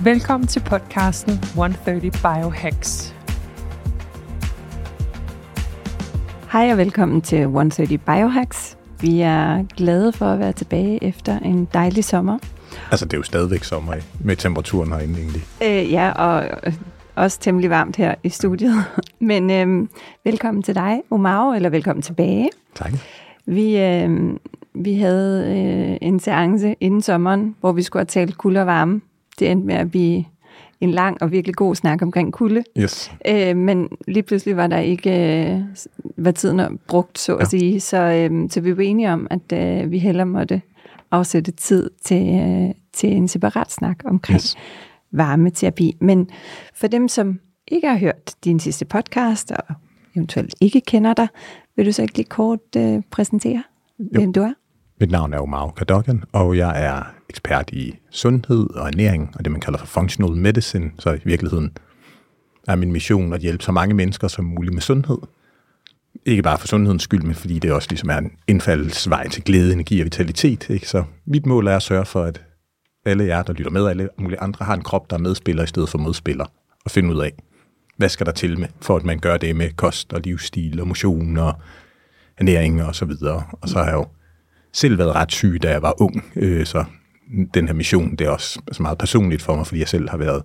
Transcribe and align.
Velkommen 0.00 0.46
til 0.46 0.60
podcasten 0.60 1.32
130 1.32 2.10
Biohacks. 2.10 3.14
Hej 6.52 6.72
og 6.72 6.78
velkommen 6.78 7.22
til 7.22 7.38
130 7.38 7.98
Biohacks. 7.98 8.78
Vi 9.00 9.20
er 9.20 9.64
glade 9.76 10.12
for 10.12 10.26
at 10.26 10.38
være 10.38 10.52
tilbage 10.52 11.04
efter 11.04 11.38
en 11.38 11.68
dejlig 11.74 12.04
sommer. 12.04 12.38
Altså, 12.90 13.04
det 13.04 13.12
er 13.12 13.18
jo 13.18 13.22
stadigvæk 13.22 13.64
sommer 13.64 13.94
med 14.24 14.36
temperaturen 14.36 14.92
herinde 14.92 15.18
egentlig. 15.18 15.42
Øh, 15.62 15.92
ja, 15.92 16.10
og 16.10 16.44
øh, 16.66 16.72
også 17.14 17.40
temmelig 17.40 17.70
varmt 17.70 17.96
her 17.96 18.14
i 18.22 18.28
studiet. 18.28 18.74
Men 19.20 19.50
øh, 19.50 19.88
velkommen 20.24 20.62
til 20.62 20.74
dig, 20.74 21.02
Omar, 21.10 21.54
eller 21.54 21.68
velkommen 21.68 22.02
tilbage. 22.02 22.48
Tak. 22.74 22.92
Vi, 23.46 23.78
øh, 23.78 24.30
vi 24.74 24.94
havde 24.94 25.44
øh, 25.46 26.08
en 26.08 26.20
seance 26.20 26.74
inden 26.80 27.02
sommeren, 27.02 27.56
hvor 27.60 27.72
vi 27.72 27.82
skulle 27.82 28.00
have 28.00 28.06
talt 28.06 28.38
kulde 28.38 28.60
og 28.60 28.66
varme. 28.66 29.00
Det 29.38 29.50
endte 29.50 29.66
med 29.66 29.74
at 29.74 29.90
blive 29.90 30.24
en 30.80 30.90
lang 30.90 31.22
og 31.22 31.32
virkelig 31.32 31.54
god 31.54 31.74
snak 31.74 32.02
omkring 32.02 32.32
kulde. 32.32 32.64
Yes. 32.78 33.12
Øh, 33.28 33.56
men 33.56 33.88
lige 34.08 34.22
pludselig 34.22 34.56
var 34.56 34.66
der 34.66 34.78
ikke, 34.78 35.10
øh, 35.50 35.60
var 36.16 36.30
tiden 36.30 36.78
brugt, 36.88 37.18
så 37.18 37.34
at 37.34 37.40
ja. 37.40 37.58
sige. 37.58 37.80
Så, 37.80 37.96
øh, 37.96 38.50
så 38.50 38.60
vi 38.60 38.76
var 38.76 38.82
enige 38.82 39.12
om, 39.12 39.26
at 39.30 39.52
øh, 39.52 39.90
vi 39.90 39.98
heller 39.98 40.24
måtte 40.24 40.62
afsætte 41.10 41.52
tid 41.52 41.90
til, 42.04 42.34
øh, 42.34 42.74
til 42.92 43.12
en 43.12 43.28
separat 43.28 43.72
snak 43.72 43.98
omkring 44.04 44.36
yes. 44.36 44.56
varmeterapi. 45.12 45.96
Men 46.00 46.30
for 46.74 46.86
dem, 46.86 47.08
som 47.08 47.40
ikke 47.68 47.88
har 47.88 47.98
hørt 47.98 48.34
din 48.44 48.60
sidste 48.60 48.84
podcast, 48.84 49.52
og 49.52 49.74
eventuelt 50.16 50.54
ikke 50.60 50.80
kender 50.80 51.14
dig, 51.14 51.28
vil 51.76 51.86
du 51.86 51.92
så 51.92 52.02
ikke 52.02 52.16
lige 52.16 52.26
kort 52.26 52.76
øh, 52.76 53.02
præsentere, 53.10 53.62
jo. 53.98 54.04
hvem 54.12 54.32
du 54.32 54.40
er? 54.40 54.52
Mit 55.00 55.10
navn 55.10 55.32
er 55.32 55.38
Omar 55.38 55.68
Kadogan, 55.68 56.24
og 56.32 56.56
jeg 56.56 56.84
er 56.84 57.17
ekspert 57.30 57.70
i 57.72 57.98
sundhed 58.10 58.70
og 58.70 58.88
ernæring, 58.88 59.30
og 59.34 59.44
det 59.44 59.52
man 59.52 59.60
kalder 59.60 59.78
for 59.78 59.86
functional 59.86 60.36
medicine. 60.36 60.90
Så 60.98 61.12
i 61.12 61.20
virkeligheden 61.24 61.76
er 62.68 62.76
min 62.76 62.92
mission 62.92 63.32
at 63.32 63.40
hjælpe 63.40 63.64
så 63.64 63.72
mange 63.72 63.94
mennesker 63.94 64.28
som 64.28 64.44
muligt 64.44 64.74
med 64.74 64.82
sundhed. 64.82 65.18
Ikke 66.26 66.42
bare 66.42 66.58
for 66.58 66.66
sundhedens 66.66 67.02
skyld, 67.02 67.22
men 67.22 67.34
fordi 67.34 67.58
det 67.58 67.72
også 67.72 67.88
ligesom 67.90 68.10
er 68.10 68.16
en 68.16 68.30
indfaldsvej 68.46 69.28
til 69.28 69.44
glæde, 69.44 69.72
energi 69.72 70.00
og 70.00 70.04
vitalitet. 70.04 70.70
Ikke? 70.70 70.88
Så 70.88 71.04
mit 71.26 71.46
mål 71.46 71.66
er 71.66 71.76
at 71.76 71.82
sørge 71.82 72.06
for, 72.06 72.22
at 72.22 72.44
alle 73.04 73.24
jer, 73.24 73.42
der 73.42 73.52
lytter 73.52 73.70
med, 73.70 73.82
og 73.82 73.90
alle 73.90 74.08
mulige 74.18 74.40
andre, 74.40 74.64
har 74.64 74.74
en 74.74 74.82
krop, 74.82 75.10
der 75.10 75.16
er 75.16 75.20
medspiller 75.20 75.62
i 75.62 75.66
stedet 75.66 75.88
for 75.88 75.98
modspiller, 75.98 76.44
og 76.84 76.90
finde 76.90 77.14
ud 77.14 77.20
af, 77.20 77.32
hvad 77.96 78.08
skal 78.08 78.26
der 78.26 78.32
til 78.32 78.58
med, 78.60 78.68
for 78.80 78.96
at 78.96 79.04
man 79.04 79.18
gør 79.18 79.36
det 79.36 79.56
med 79.56 79.70
kost 79.70 80.12
og 80.12 80.20
livsstil 80.20 80.80
og 80.80 80.88
motion 80.88 81.36
og 81.36 81.54
ernæring 82.38 82.82
og 82.82 82.94
så 82.94 83.04
videre. 83.04 83.42
Og 83.52 83.68
så 83.68 83.78
har 83.78 83.84
jeg 83.84 83.94
jo 83.94 84.06
selv 84.72 84.98
været 84.98 85.14
ret 85.14 85.32
syg, 85.32 85.58
da 85.62 85.70
jeg 85.70 85.82
var 85.82 86.02
ung, 86.02 86.24
øh, 86.36 86.66
så 86.66 86.84
den 87.54 87.66
her 87.66 87.74
mission, 87.74 88.10
det 88.10 88.26
er 88.26 88.30
også 88.30 88.60
altså 88.66 88.82
meget 88.82 88.98
personligt 88.98 89.42
for 89.42 89.56
mig, 89.56 89.66
fordi 89.66 89.80
jeg 89.80 89.88
selv 89.88 90.10
har 90.10 90.16
været 90.16 90.42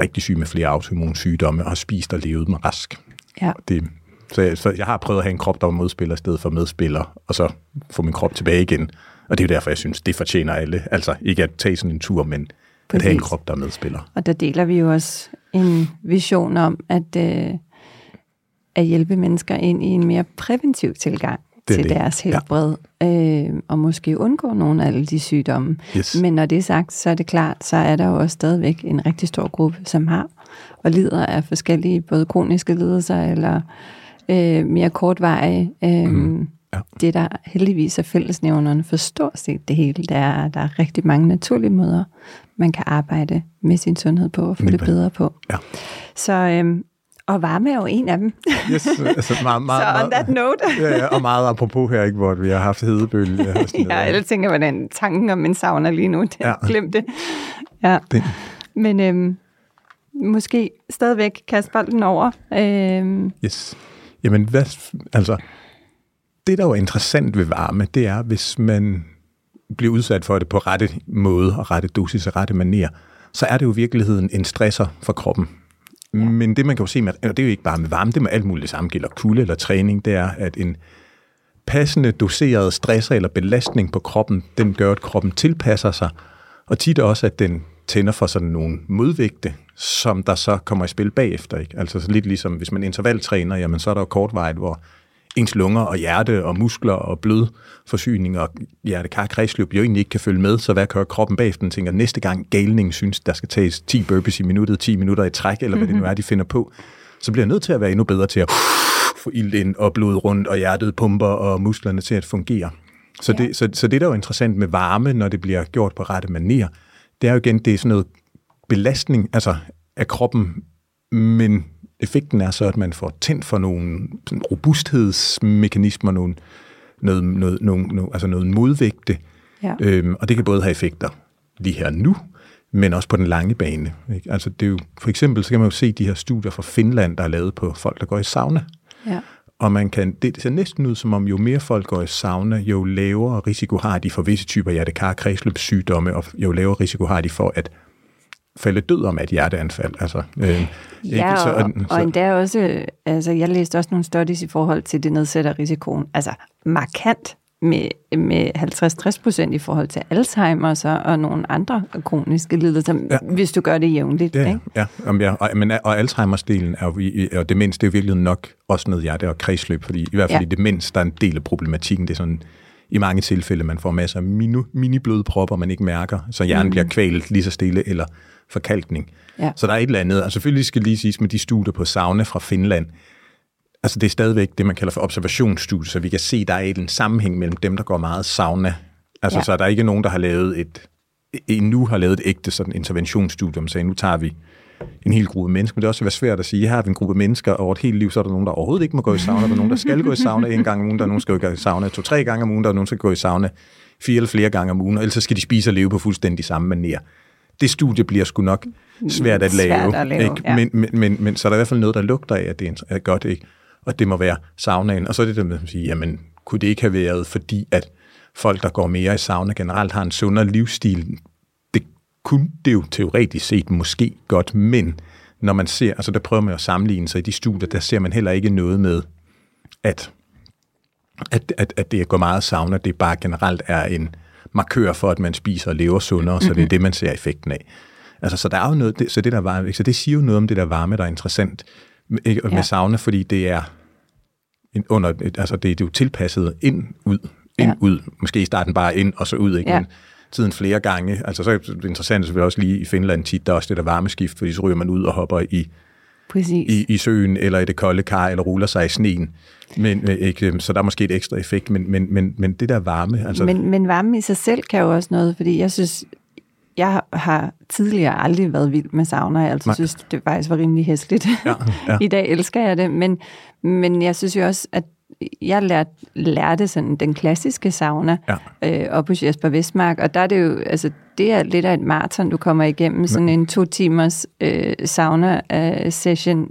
rigtig 0.00 0.22
syg 0.22 0.38
med 0.38 0.46
flere 0.46 0.68
autoimmune 0.68 1.16
sygdomme 1.16 1.64
og 1.64 1.70
har 1.70 1.74
spist 1.74 2.12
og 2.12 2.18
levet 2.18 2.48
mig 2.48 2.64
rask. 2.64 3.00
Ja. 3.42 3.52
Det, 3.68 3.84
så, 4.32 4.42
jeg, 4.42 4.58
så 4.58 4.70
jeg 4.70 4.86
har 4.86 4.96
prøvet 4.96 5.18
at 5.18 5.24
have 5.24 5.30
en 5.30 5.38
krop, 5.38 5.60
der 5.60 5.66
var 5.66 5.72
modspiller 5.72 6.14
i 6.14 6.18
stedet 6.18 6.40
for 6.40 6.50
medspiller, 6.50 7.18
og 7.26 7.34
så 7.34 7.52
få 7.90 8.02
min 8.02 8.12
krop 8.12 8.34
tilbage 8.34 8.62
igen. 8.62 8.90
Og 9.28 9.38
det 9.38 9.44
er 9.44 9.48
jo 9.48 9.54
derfor, 9.54 9.70
jeg 9.70 9.78
synes, 9.78 10.00
det 10.00 10.16
fortjener 10.16 10.52
alle. 10.52 10.82
Altså 10.90 11.14
ikke 11.22 11.42
at 11.42 11.50
tage 11.58 11.76
sådan 11.76 11.90
en 11.90 11.98
tur, 11.98 12.22
men 12.22 12.46
Præcis. 12.88 12.94
at 12.94 13.02
have 13.02 13.12
en 13.14 13.20
krop, 13.20 13.48
der 13.48 13.54
er 13.54 13.58
medspiller. 13.58 14.10
Og 14.14 14.26
der 14.26 14.32
deler 14.32 14.64
vi 14.64 14.78
jo 14.78 14.92
også 14.92 15.28
en 15.52 15.88
vision 16.02 16.56
om, 16.56 16.78
at, 16.88 17.16
øh, 17.16 17.54
at 18.74 18.84
hjælpe 18.84 19.16
mennesker 19.16 19.54
ind 19.54 19.84
i 19.84 19.86
en 19.86 20.06
mere 20.06 20.24
præventiv 20.36 20.94
tilgang 20.94 21.40
det 21.76 21.84
til 21.84 21.88
det. 21.88 22.00
deres 22.00 22.20
helbred, 22.20 22.74
ja. 23.00 23.44
øh, 23.46 23.54
og 23.68 23.78
måske 23.78 24.20
undgå 24.20 24.52
nogle 24.52 24.82
af 24.82 24.86
alle 24.86 25.06
de 25.06 25.20
sygdomme. 25.20 25.76
Yes. 25.96 26.20
Men 26.22 26.34
når 26.34 26.46
det 26.46 26.58
er 26.58 26.62
sagt, 26.62 26.92
så 26.92 27.10
er 27.10 27.14
det 27.14 27.26
klart, 27.26 27.64
så 27.64 27.76
er 27.76 27.96
der 27.96 28.06
jo 28.06 28.16
også 28.18 28.34
stadigvæk 28.34 28.84
en 28.84 29.06
rigtig 29.06 29.28
stor 29.28 29.48
gruppe, 29.48 29.78
som 29.84 30.06
har 30.06 30.26
og 30.84 30.90
lider 30.90 31.26
af 31.26 31.44
forskellige, 31.44 32.00
både 32.00 32.26
kroniske 32.26 32.74
lidelser 32.74 33.22
eller 33.22 33.60
øh, 34.28 34.66
mere 34.66 34.90
kortvarige. 34.90 35.72
Øh, 35.84 36.10
mm. 36.10 36.48
ja. 36.74 36.78
Det, 37.00 37.14
der 37.14 37.28
heldigvis 37.44 37.98
er 37.98 38.02
fællesnævnerne 38.02 38.84
for 38.84 38.96
stort 38.96 39.38
set 39.38 39.68
det 39.68 39.76
hele, 39.76 39.92
det 39.92 40.16
er, 40.16 40.48
der 40.48 40.60
er 40.60 40.78
rigtig 40.78 41.06
mange 41.06 41.28
naturlige 41.28 41.70
måder, 41.70 42.04
man 42.56 42.72
kan 42.72 42.84
arbejde 42.86 43.42
med 43.62 43.76
sin 43.76 43.96
sundhed 43.96 44.28
på 44.28 44.42
og 44.42 44.56
få 44.56 44.62
Lige 44.62 44.78
det 44.78 44.86
bedre 44.86 45.10
på. 45.10 45.34
Ja. 45.50 45.56
Så 46.16 46.32
øh, 46.32 46.76
og 47.34 47.42
varme 47.42 47.70
er 47.70 47.76
jo 47.76 47.86
en 47.86 48.08
af 48.08 48.18
dem. 48.18 48.32
Yes, 48.72 48.86
altså 49.00 49.34
meget, 49.42 49.62
meget, 49.72 49.98
så 49.98 50.04
on 50.04 50.10
that 50.10 50.28
note. 50.28 50.64
ja, 50.80 50.96
ja, 50.96 51.06
og 51.06 51.22
meget 51.22 51.48
apropos 51.48 51.90
her, 51.90 52.02
ikke, 52.02 52.16
hvor 52.16 52.34
vi 52.34 52.48
har 52.48 52.58
haft 52.58 52.80
hedebølge. 52.80 53.64
ja, 53.88 53.96
jeg 53.96 54.26
tænker, 54.26 54.48
hvordan 54.48 54.88
tanken 54.88 55.30
om 55.30 55.44
en 55.44 55.54
sauna 55.54 55.90
lige 55.90 56.08
nu, 56.08 56.22
det 56.22 56.36
ja. 56.40 56.54
glem 56.66 56.92
det. 56.92 57.04
Ja. 57.82 57.98
Den. 58.10 58.22
Men 58.76 59.00
øhm, 59.00 59.36
måske 60.24 60.70
stadigvæk 60.90 61.42
kaste 61.48 61.70
bolden 61.72 62.02
over. 62.02 62.30
Øhm. 62.52 63.32
Yes. 63.44 63.76
Jamen, 64.24 64.48
hvad, 64.48 64.64
altså, 65.12 65.36
det, 66.46 66.58
der 66.58 66.66
er 66.66 66.74
interessant 66.74 67.36
ved 67.36 67.44
varme, 67.44 67.86
det 67.94 68.06
er, 68.06 68.22
hvis 68.22 68.58
man 68.58 69.04
bliver 69.76 69.92
udsat 69.92 70.24
for 70.24 70.38
det 70.38 70.48
på 70.48 70.58
rette 70.58 70.88
måde 71.06 71.56
og 71.56 71.70
rette 71.70 71.88
dosis 71.88 72.26
og 72.26 72.36
rette 72.36 72.54
manier, 72.54 72.88
så 73.32 73.46
er 73.46 73.58
det 73.58 73.66
jo 73.66 73.72
i 73.72 73.76
virkeligheden 73.76 74.30
en 74.32 74.44
stresser 74.44 74.86
for 75.02 75.12
kroppen. 75.12 75.48
Ja. 76.14 76.18
Men 76.18 76.56
det, 76.56 76.66
man 76.66 76.76
kan 76.76 76.82
jo 76.82 76.86
se, 76.86 77.02
med, 77.02 77.12
og 77.22 77.36
det 77.36 77.38
er 77.38 77.46
jo 77.46 77.50
ikke 77.50 77.62
bare 77.62 77.78
med 77.78 77.88
varme, 77.88 78.10
det 78.10 78.16
er 78.16 78.20
med 78.20 78.30
alt 78.30 78.44
muligt 78.44 78.70
samme, 78.70 78.90
gælder 78.90 79.08
kulde 79.08 79.42
eller 79.42 79.54
træning, 79.54 80.04
det 80.04 80.14
er, 80.14 80.28
at 80.38 80.56
en 80.56 80.76
passende 81.66 82.12
doseret 82.12 82.72
stresser 82.74 83.14
eller 83.14 83.28
belastning 83.28 83.92
på 83.92 83.98
kroppen, 83.98 84.44
den 84.58 84.74
gør, 84.74 84.92
at 84.92 85.00
kroppen 85.00 85.30
tilpasser 85.30 85.90
sig, 85.90 86.10
og 86.66 86.78
tit 86.78 86.98
også, 86.98 87.26
at 87.26 87.38
den 87.38 87.64
tænder 87.86 88.12
for 88.12 88.26
sådan 88.26 88.48
nogle 88.48 88.78
modvægte, 88.88 89.54
som 89.76 90.22
der 90.22 90.34
så 90.34 90.58
kommer 90.64 90.84
i 90.84 90.88
spil 90.88 91.10
bagefter. 91.10 91.58
Ikke? 91.58 91.78
Altså 91.78 92.00
så 92.00 92.10
lidt 92.10 92.26
ligesom, 92.26 92.52
hvis 92.52 92.72
man 92.72 92.82
intervaltræner, 92.82 93.56
jamen 93.56 93.80
så 93.80 93.90
er 93.90 93.94
der 93.94 94.00
jo 94.00 94.04
kortvejet, 94.04 94.56
hvor 94.56 94.80
ens 95.36 95.54
lunger 95.54 95.80
og 95.80 95.96
hjerte 95.96 96.44
og 96.44 96.58
muskler 96.58 96.92
og 96.92 97.20
blodforsyning 97.20 98.38
og 98.38 98.48
hjerte-kar-kredsløb 98.84 99.74
jo 99.74 99.82
egentlig 99.82 100.00
ikke 100.00 100.08
kan 100.08 100.20
følge 100.20 100.40
med, 100.40 100.58
så 100.58 100.72
hvad 100.72 100.86
kører 100.86 101.04
kroppen 101.04 101.36
bagefter? 101.36 101.60
Den 101.60 101.70
tænker, 101.70 101.92
næste 101.92 102.20
gang 102.20 102.46
galningen 102.50 102.92
synes, 102.92 103.20
der 103.20 103.32
skal 103.32 103.48
tages 103.48 103.80
10 103.80 104.02
burpees 104.02 104.40
i 104.40 104.42
minuttet, 104.42 104.78
10 104.78 104.96
minutter 104.96 105.24
i 105.24 105.30
træk, 105.30 105.56
eller 105.60 105.76
hvad 105.78 105.88
det 105.88 105.96
nu 105.96 106.04
er, 106.04 106.14
de 106.14 106.22
finder 106.22 106.44
på, 106.44 106.72
så 107.20 107.32
bliver 107.32 107.42
jeg 107.42 107.48
nødt 107.48 107.62
til 107.62 107.72
at 107.72 107.80
være 107.80 107.90
endnu 107.90 108.04
bedre 108.04 108.26
til 108.26 108.40
at 108.40 108.50
få 109.16 109.30
ild 109.34 109.54
ind 109.54 109.74
og 109.76 109.92
blod 109.92 110.24
rundt, 110.24 110.48
og 110.48 110.56
hjertet 110.56 110.96
pumper, 110.96 111.26
og 111.26 111.62
musklerne 111.62 112.00
til 112.00 112.14
at 112.14 112.24
fungere. 112.24 112.70
Så, 113.22 113.34
ja. 113.38 113.44
det, 113.44 113.56
så, 113.56 113.68
så 113.72 113.88
det, 113.88 114.00
der 114.00 114.06
er 114.06 114.10
jo 114.10 114.14
interessant 114.14 114.56
med 114.56 114.66
varme, 114.66 115.12
når 115.12 115.28
det 115.28 115.40
bliver 115.40 115.64
gjort 115.64 115.94
på 115.94 116.02
rette 116.02 116.32
manier, 116.32 116.68
det 117.22 117.28
er 117.28 117.32
jo 117.32 117.38
igen, 117.38 117.58
det 117.58 117.74
er 117.74 117.78
sådan 117.78 117.88
noget 117.88 118.06
belastning 118.68 119.28
altså 119.32 119.56
af 119.96 120.08
kroppen, 120.08 120.54
men 121.12 121.64
effekten 122.00 122.40
er 122.40 122.50
så, 122.50 122.64
at 122.64 122.76
man 122.76 122.92
får 122.92 123.12
tændt 123.20 123.44
for 123.44 123.58
nogle 123.58 124.08
sådan 124.26 124.42
robusthedsmekanismer, 124.50 126.12
nogle, 126.12 126.34
noget, 127.00 127.24
noget, 127.24 127.62
nogle, 127.62 128.08
altså 128.12 128.26
noget 128.26 128.46
modvægte, 128.46 129.18
ja. 129.62 129.74
øhm, 129.80 130.14
og 130.20 130.28
det 130.28 130.36
kan 130.36 130.44
både 130.44 130.62
have 130.62 130.70
effekter 130.70 131.08
lige 131.58 131.76
her 131.78 131.90
nu, 131.90 132.16
men 132.72 132.94
også 132.94 133.08
på 133.08 133.16
den 133.16 133.26
lange 133.26 133.54
bane. 133.54 133.94
Ikke? 134.14 134.32
Altså 134.32 134.50
det 134.50 134.66
er 134.66 134.70
jo, 134.70 134.78
for 135.00 135.10
eksempel, 135.10 135.44
så 135.44 135.50
kan 135.50 135.60
man 135.60 135.66
jo 135.66 135.70
se 135.70 135.92
de 135.92 136.06
her 136.06 136.14
studier 136.14 136.50
fra 136.50 136.62
Finland, 136.62 137.16
der 137.16 137.24
er 137.24 137.28
lavet 137.28 137.54
på 137.54 137.72
folk, 137.74 138.00
der 138.00 138.06
går 138.06 138.18
i 138.18 138.24
sauna. 138.24 138.64
Ja. 139.06 139.20
Og 139.58 139.72
man 139.72 139.90
kan, 139.90 140.12
det 140.12 140.42
ser 140.42 140.50
næsten 140.50 140.86
ud 140.86 140.94
som 140.94 141.12
om, 141.12 141.28
jo 141.28 141.36
mere 141.36 141.60
folk 141.60 141.86
går 141.86 142.02
i 142.02 142.06
sauna, 142.06 142.56
jo 142.56 142.84
lavere 142.84 143.40
risiko 143.40 143.78
har 143.78 143.98
de 143.98 144.10
for 144.10 144.22
visse 144.22 144.46
typer 144.46 144.70
hjertekar 144.70 145.12
kredsløbssygdomme, 145.12 146.16
og 146.16 146.24
jo 146.34 146.52
lavere 146.52 146.74
risiko 146.74 147.06
har 147.06 147.20
de 147.20 147.30
for 147.30 147.52
at 147.54 147.70
falde 148.56 148.80
død 148.80 149.04
om 149.04 149.18
et 149.18 149.28
hjerteanfald. 149.28 149.94
Altså, 150.00 150.22
øh, 150.38 150.48
ja, 150.48 150.58
ikke? 151.04 151.40
Så, 151.40 151.52
og, 151.52 151.70
så, 151.78 151.86
og 151.90 152.02
endda 152.02 152.32
også, 152.32 152.84
altså 153.06 153.32
jeg 153.32 153.48
læste 153.48 153.78
også 153.78 153.88
nogle 153.90 154.04
studies 154.04 154.42
i 154.42 154.46
forhold 154.46 154.82
til, 154.82 155.02
det 155.02 155.12
nedsætter 155.12 155.58
risikoen, 155.58 156.06
altså 156.14 156.30
markant 156.66 157.36
med, 157.62 157.88
med 158.18 158.50
50-60 158.56 159.22
procent 159.22 159.54
i 159.54 159.58
forhold 159.58 159.88
til 159.88 160.02
Alzheimer 160.10 160.82
og, 160.84 161.12
og 161.12 161.18
nogle 161.18 161.52
andre 161.52 161.82
kroniske 162.04 162.56
lidelser, 162.56 162.94
ja. 163.10 163.18
hvis 163.34 163.52
du 163.52 163.60
gør 163.60 163.78
det 163.78 163.94
jævnligt. 163.94 164.36
Ja, 164.36 164.46
ikke? 164.46 164.60
ja. 164.76 164.86
Om 165.06 165.20
ja 165.20 165.34
og, 165.34 165.50
men, 165.56 165.70
og 165.70 165.98
Alzheimers-delen 166.00 166.74
er 166.78 166.86
jo, 166.86 167.38
og 167.38 167.48
demens, 167.48 167.78
det 167.78 167.86
er 167.86 167.88
jo 167.88 167.92
virkelig 167.92 168.16
nok 168.16 168.48
også 168.68 168.90
noget 168.90 169.02
hjerte 169.02 169.28
og 169.28 169.38
kredsløb, 169.38 169.84
fordi 169.84 170.00
i 170.00 170.16
hvert 170.16 170.30
fald 170.30 170.40
ja. 170.40 170.46
i 170.46 170.56
demens, 170.56 170.92
der 170.92 171.00
er 171.00 171.04
en 171.04 171.12
del 171.20 171.36
af 171.36 171.44
problematikken, 171.44 172.08
det 172.08 172.14
er 172.14 172.16
sådan 172.16 172.42
i 172.90 172.98
mange 172.98 173.22
tilfælde, 173.22 173.64
man 173.64 173.78
får 173.78 173.90
masser 173.90 174.16
af 174.16 174.22
mini, 174.22 174.62
mini-blodpropper, 174.72 175.56
man 175.56 175.70
ikke 175.70 175.84
mærker, 175.84 176.18
så 176.30 176.44
hjernen 176.44 176.66
mm. 176.66 176.70
bliver 176.70 176.84
kvalt 176.84 177.30
lige 177.30 177.42
så 177.42 177.50
stille, 177.50 177.88
eller 177.88 178.04
forkalkning. 178.50 179.10
Ja. 179.38 179.52
Så 179.56 179.66
der 179.66 179.72
er 179.72 179.76
et 179.76 179.82
eller 179.82 180.00
andet, 180.00 180.22
og 180.24 180.32
selvfølgelig 180.32 180.64
skal 180.64 180.82
lige 180.82 180.96
siges 180.96 181.20
med 181.20 181.28
de 181.28 181.38
studier 181.38 181.72
på 181.72 181.84
sauna 181.84 182.22
fra 182.22 182.38
Finland, 182.38 182.86
altså 183.82 183.98
det 183.98 184.06
er 184.06 184.10
stadigvæk 184.10 184.48
det, 184.58 184.66
man 184.66 184.74
kalder 184.76 184.92
for 184.92 185.00
observationsstudier, 185.00 185.90
så 185.90 185.98
vi 186.00 186.08
kan 186.08 186.18
se, 186.20 186.44
der 186.44 186.54
er 186.54 186.60
en 186.60 186.88
sammenhæng 186.88 187.38
mellem 187.38 187.56
dem, 187.56 187.76
der 187.76 187.84
går 187.84 187.96
meget 187.98 188.24
sauna. 188.24 188.74
Altså, 189.22 189.38
Ja. 189.38 189.42
så 189.42 189.56
der 189.56 189.64
er 189.64 189.68
ikke 189.68 189.82
nogen, 189.82 190.04
der 190.04 190.10
har 190.10 190.18
lavet 190.18 190.60
et, 190.60 190.82
endnu 191.48 191.86
har 191.86 191.98
lavet 191.98 192.12
et 192.12 192.20
ægte 192.24 192.50
sådan 192.50 192.72
interventionsstudium, 192.74 193.68
så 193.68 193.82
nu 193.82 193.94
tager 193.94 194.16
vi 194.16 194.32
en 195.06 195.12
hel 195.12 195.26
gruppe 195.26 195.52
mennesker, 195.52 195.76
men 195.76 195.82
det 195.82 195.86
er 195.86 195.88
også 195.88 196.04
været 196.04 196.12
svært 196.12 196.40
at 196.40 196.46
sige, 196.46 196.68
her 196.68 196.74
har 196.74 196.82
vi 196.82 196.88
en 196.88 196.94
gruppe 196.94 197.14
mennesker 197.14 197.52
over 197.52 197.72
et 197.72 197.78
helt 197.78 197.96
liv, 197.96 198.10
så 198.10 198.20
er 198.20 198.24
der 198.24 198.30
nogen, 198.30 198.46
der 198.46 198.52
overhovedet 198.52 198.82
ikke 198.82 198.96
må 198.96 199.02
gå 199.02 199.14
i 199.14 199.18
sauna, 199.18 199.46
der 199.46 199.52
er 199.52 199.56
nogen, 199.56 199.70
der 199.70 199.76
skal 199.76 200.02
gå 200.02 200.12
i 200.12 200.16
sauna 200.16 200.48
en 200.48 200.64
gang 200.64 200.80
om 200.80 200.86
ugen, 200.86 200.98
der 200.98 201.04
er 201.04 201.06
nogen, 201.08 201.18
der 201.18 201.22
skal 201.22 201.38
gå 201.38 201.48
i 201.48 201.56
sauna 201.56 201.88
to-tre 201.88 202.24
gange 202.24 202.42
om 202.42 202.50
ugen, 202.50 202.64
der 202.64 202.70
er 202.70 202.74
nogen, 202.74 202.86
der 202.86 202.88
skal 202.88 202.98
gå 202.98 203.10
i 203.10 203.16
sauna 203.16 203.48
fire 204.00 204.16
eller 204.16 204.28
flere 204.28 204.50
gange 204.50 204.70
om 204.70 204.80
ugen, 204.80 204.96
og 204.96 205.02
ellers 205.02 205.14
så 205.14 205.20
skal 205.20 205.36
de 205.36 205.40
spise 205.40 205.70
og 205.70 205.74
leve 205.74 205.90
på 205.90 205.98
fuldstændig 205.98 206.44
samme 206.44 206.74
manér. 206.74 206.98
Det 207.60 207.70
studie 207.70 208.04
bliver 208.04 208.24
sgu 208.24 208.42
nok 208.42 208.66
svært 209.08 209.42
at 209.42 209.54
lave. 209.54 209.68
Svært 209.68 209.94
at 209.94 210.06
lave, 210.06 210.22
ikke? 210.22 210.42
ja. 210.44 210.56
men, 210.56 210.70
men, 210.72 210.90
men, 210.92 211.16
men, 211.20 211.36
så 211.36 211.48
er 211.48 211.50
der 211.50 211.56
i 211.56 211.58
hvert 211.58 211.68
fald 211.68 211.80
noget, 211.80 211.94
der 211.94 212.02
lugter 212.02 212.34
af, 212.34 212.42
at 212.42 212.58
det 212.58 212.82
er 212.88 212.98
godt, 212.98 213.24
ikke? 213.24 213.46
og 213.86 213.98
det 213.98 214.08
må 214.08 214.16
være 214.16 214.36
saunaen. 214.56 215.08
Og 215.08 215.14
så 215.14 215.22
er 215.22 215.26
det 215.26 215.36
der 215.36 215.44
med 215.44 215.58
at 215.62 215.68
sige, 215.68 215.84
jamen, 215.84 216.20
kunne 216.44 216.58
det 216.58 216.66
ikke 216.66 216.82
have 216.82 216.92
været, 216.92 217.26
fordi 217.26 217.68
at 217.70 217.90
folk, 218.34 218.62
der 218.62 218.68
går 218.68 218.86
mere 218.86 219.14
i 219.14 219.18
sauna 219.18 219.52
generelt, 219.56 219.92
har 219.92 220.02
en 220.02 220.10
sundere 220.10 220.46
livsstil? 220.46 221.18
Det 221.74 221.82
kunne 222.24 222.50
det 222.64 222.72
jo 222.72 222.84
teoretisk 222.90 223.46
set 223.46 223.70
måske 223.70 224.14
godt, 224.28 224.54
men 224.54 225.00
når 225.40 225.52
man 225.52 225.66
ser, 225.66 225.94
altså 225.94 226.10
der 226.10 226.18
prøver 226.18 226.42
man 226.42 226.54
at 226.54 226.60
sammenligne 226.60 227.08
sig 227.08 227.18
i 227.18 227.22
de 227.22 227.32
studier, 227.32 227.68
der 227.68 227.80
ser 227.80 227.98
man 227.98 228.12
heller 228.12 228.30
ikke 228.30 228.50
noget 228.50 228.80
med, 228.80 229.02
at, 229.82 230.12
at, 231.30 231.52
at, 231.58 231.74
at 231.76 231.90
det 231.90 232.00
at 232.00 232.08
gå 232.08 232.16
meget 232.16 232.44
sauna, 232.44 232.78
det 232.78 232.96
bare 232.96 233.16
generelt 233.20 233.62
er 233.66 233.84
en 233.84 234.14
markør 234.54 234.92
for, 234.92 235.10
at 235.10 235.18
man 235.18 235.34
spiser 235.34 235.70
og 235.70 235.76
lever 235.76 235.98
sundere, 235.98 236.40
så 236.42 236.54
det 236.54 236.62
er 236.62 236.68
det, 236.68 236.80
man 236.80 236.92
ser 236.92 237.12
effekten 237.12 237.52
af. 237.52 237.64
Altså, 238.22 238.36
så 238.36 238.48
der 238.48 238.56
er 238.58 238.68
jo 238.68 238.74
noget, 238.74 238.98
det, 238.98 239.10
så 239.10 239.20
det 239.20 239.32
der 239.32 239.38
varme, 239.38 239.72
så 239.72 239.82
det 239.82 239.96
siger 239.96 240.14
jo 240.14 240.20
noget 240.22 240.36
om 240.36 240.46
det 240.48 240.56
der 240.56 240.62
varme, 240.64 240.96
der 240.96 241.04
er 241.04 241.08
interessant 241.08 241.64
med, 242.10 242.18
ikke, 242.24 242.40
med 242.44 242.52
Ja. 242.52 242.62
sauna, 242.62 242.96
fordi 242.96 243.22
det 243.22 243.48
er 243.48 243.62
en, 244.74 244.84
under, 244.88 245.12
altså 245.38 245.56
det, 245.56 245.62
det 245.62 245.80
er 245.80 245.84
jo 245.84 245.90
tilpasset 245.90 246.54
ind, 246.60 246.84
ud, 247.04 247.18
ind, 247.58 247.68
Ja. 247.70 247.74
ud. 247.80 247.98
Måske 248.20 248.42
i 248.42 248.44
starten 248.44 248.74
bare 248.74 248.96
ind, 248.96 249.12
og 249.16 249.26
så 249.26 249.36
ud, 249.36 249.58
ikke? 249.58 249.70
Ja. 249.70 249.78
Men 249.80 249.86
tiden 250.32 250.52
flere 250.52 250.80
gange. 250.80 251.22
Altså 251.26 251.42
så 251.42 251.50
er 251.50 251.58
det 251.58 251.84
interessant 251.84 252.24
selvfølgelig 252.24 252.44
også 252.44 252.60
lige 252.60 252.78
i 252.78 252.84
Finland 252.84 253.24
tit, 253.24 253.46
der 253.46 253.52
er 253.52 253.56
også 253.56 253.68
det 253.68 253.76
der 253.76 253.82
varmeskift, 253.82 254.38
fordi 254.38 254.52
så 254.52 254.62
ryger 254.62 254.76
man 254.76 254.90
ud 254.90 255.04
og 255.04 255.12
hopper 255.12 255.40
i, 255.50 255.70
Præcis. 256.30 256.72
i, 256.72 256.84
i 256.88 256.96
søen, 256.96 257.36
eller 257.36 257.58
i 257.58 257.64
det 257.64 257.76
kolde 257.76 258.02
kar, 258.02 258.28
eller 258.28 258.42
ruller 258.42 258.66
sig 258.66 258.86
i 258.86 258.88
sneen. 258.88 259.30
Men, 259.76 260.10
øh, 260.10 260.14
ikke, 260.14 260.60
så 260.60 260.72
der 260.72 260.78
er 260.78 260.82
måske 260.82 261.04
et 261.04 261.10
ekstra 261.10 261.36
effekt, 261.36 261.70
men, 261.70 261.90
men, 261.90 262.14
men, 262.14 262.34
men 262.38 262.52
det 262.52 262.68
der 262.68 262.78
varme, 262.78 263.28
altså... 263.28 263.44
Men, 263.44 263.70
men 263.70 263.88
varme 263.88 264.18
i 264.18 264.20
sig 264.20 264.36
selv 264.36 264.62
kan 264.62 264.80
jo 264.80 264.94
også 264.94 265.08
noget, 265.12 265.36
fordi 265.36 265.58
jeg 265.58 265.72
synes, 265.72 266.04
jeg 266.76 267.00
har 267.12 267.52
tidligere 267.68 268.22
aldrig 268.22 268.52
været 268.52 268.72
vild 268.72 268.90
med 268.92 269.04
sauna. 269.04 269.40
Jeg 269.40 269.50
altid 269.50 269.68
Nej. 269.68 269.74
synes, 269.74 269.94
det 269.94 270.22
faktisk 270.24 270.50
var 270.50 270.56
rimelig 270.56 270.86
hæsligt. 270.86 271.26
Ja, 271.44 271.54
ja. 271.88 271.98
I 272.06 272.08
dag 272.08 272.28
elsker 272.28 272.60
jeg 272.60 272.76
det, 272.76 272.90
men, 272.90 273.18
men 273.62 274.02
jeg 274.02 274.16
synes 274.16 274.36
jo 274.36 274.46
også, 274.46 274.68
at 274.72 274.84
jeg 275.42 275.62
lærte, 275.62 275.90
lærte 276.14 276.68
sådan 276.68 276.96
den 276.96 277.14
klassiske 277.14 277.70
sauna 277.70 278.16
Ja. 278.28 278.84
øh, 278.84 278.88
op 278.90 279.08
hos 279.08 279.22
Jesper 279.22 279.48
Vestmark, 279.48 279.98
og 279.98 280.14
der 280.14 280.20
er 280.20 280.26
det 280.26 280.42
jo, 280.42 280.58
altså 280.58 280.90
det 281.18 281.32
er 281.32 281.42
lidt 281.42 281.64
af 281.64 281.74
et 281.74 281.80
maraton, 281.80 282.30
du 282.30 282.36
kommer 282.36 282.64
igennem, 282.64 283.06
sådan 283.06 283.28
en 283.28 283.46
to 283.46 283.64
timers 283.64 284.26
øh, 284.40 284.74
sauna-session 284.84 286.48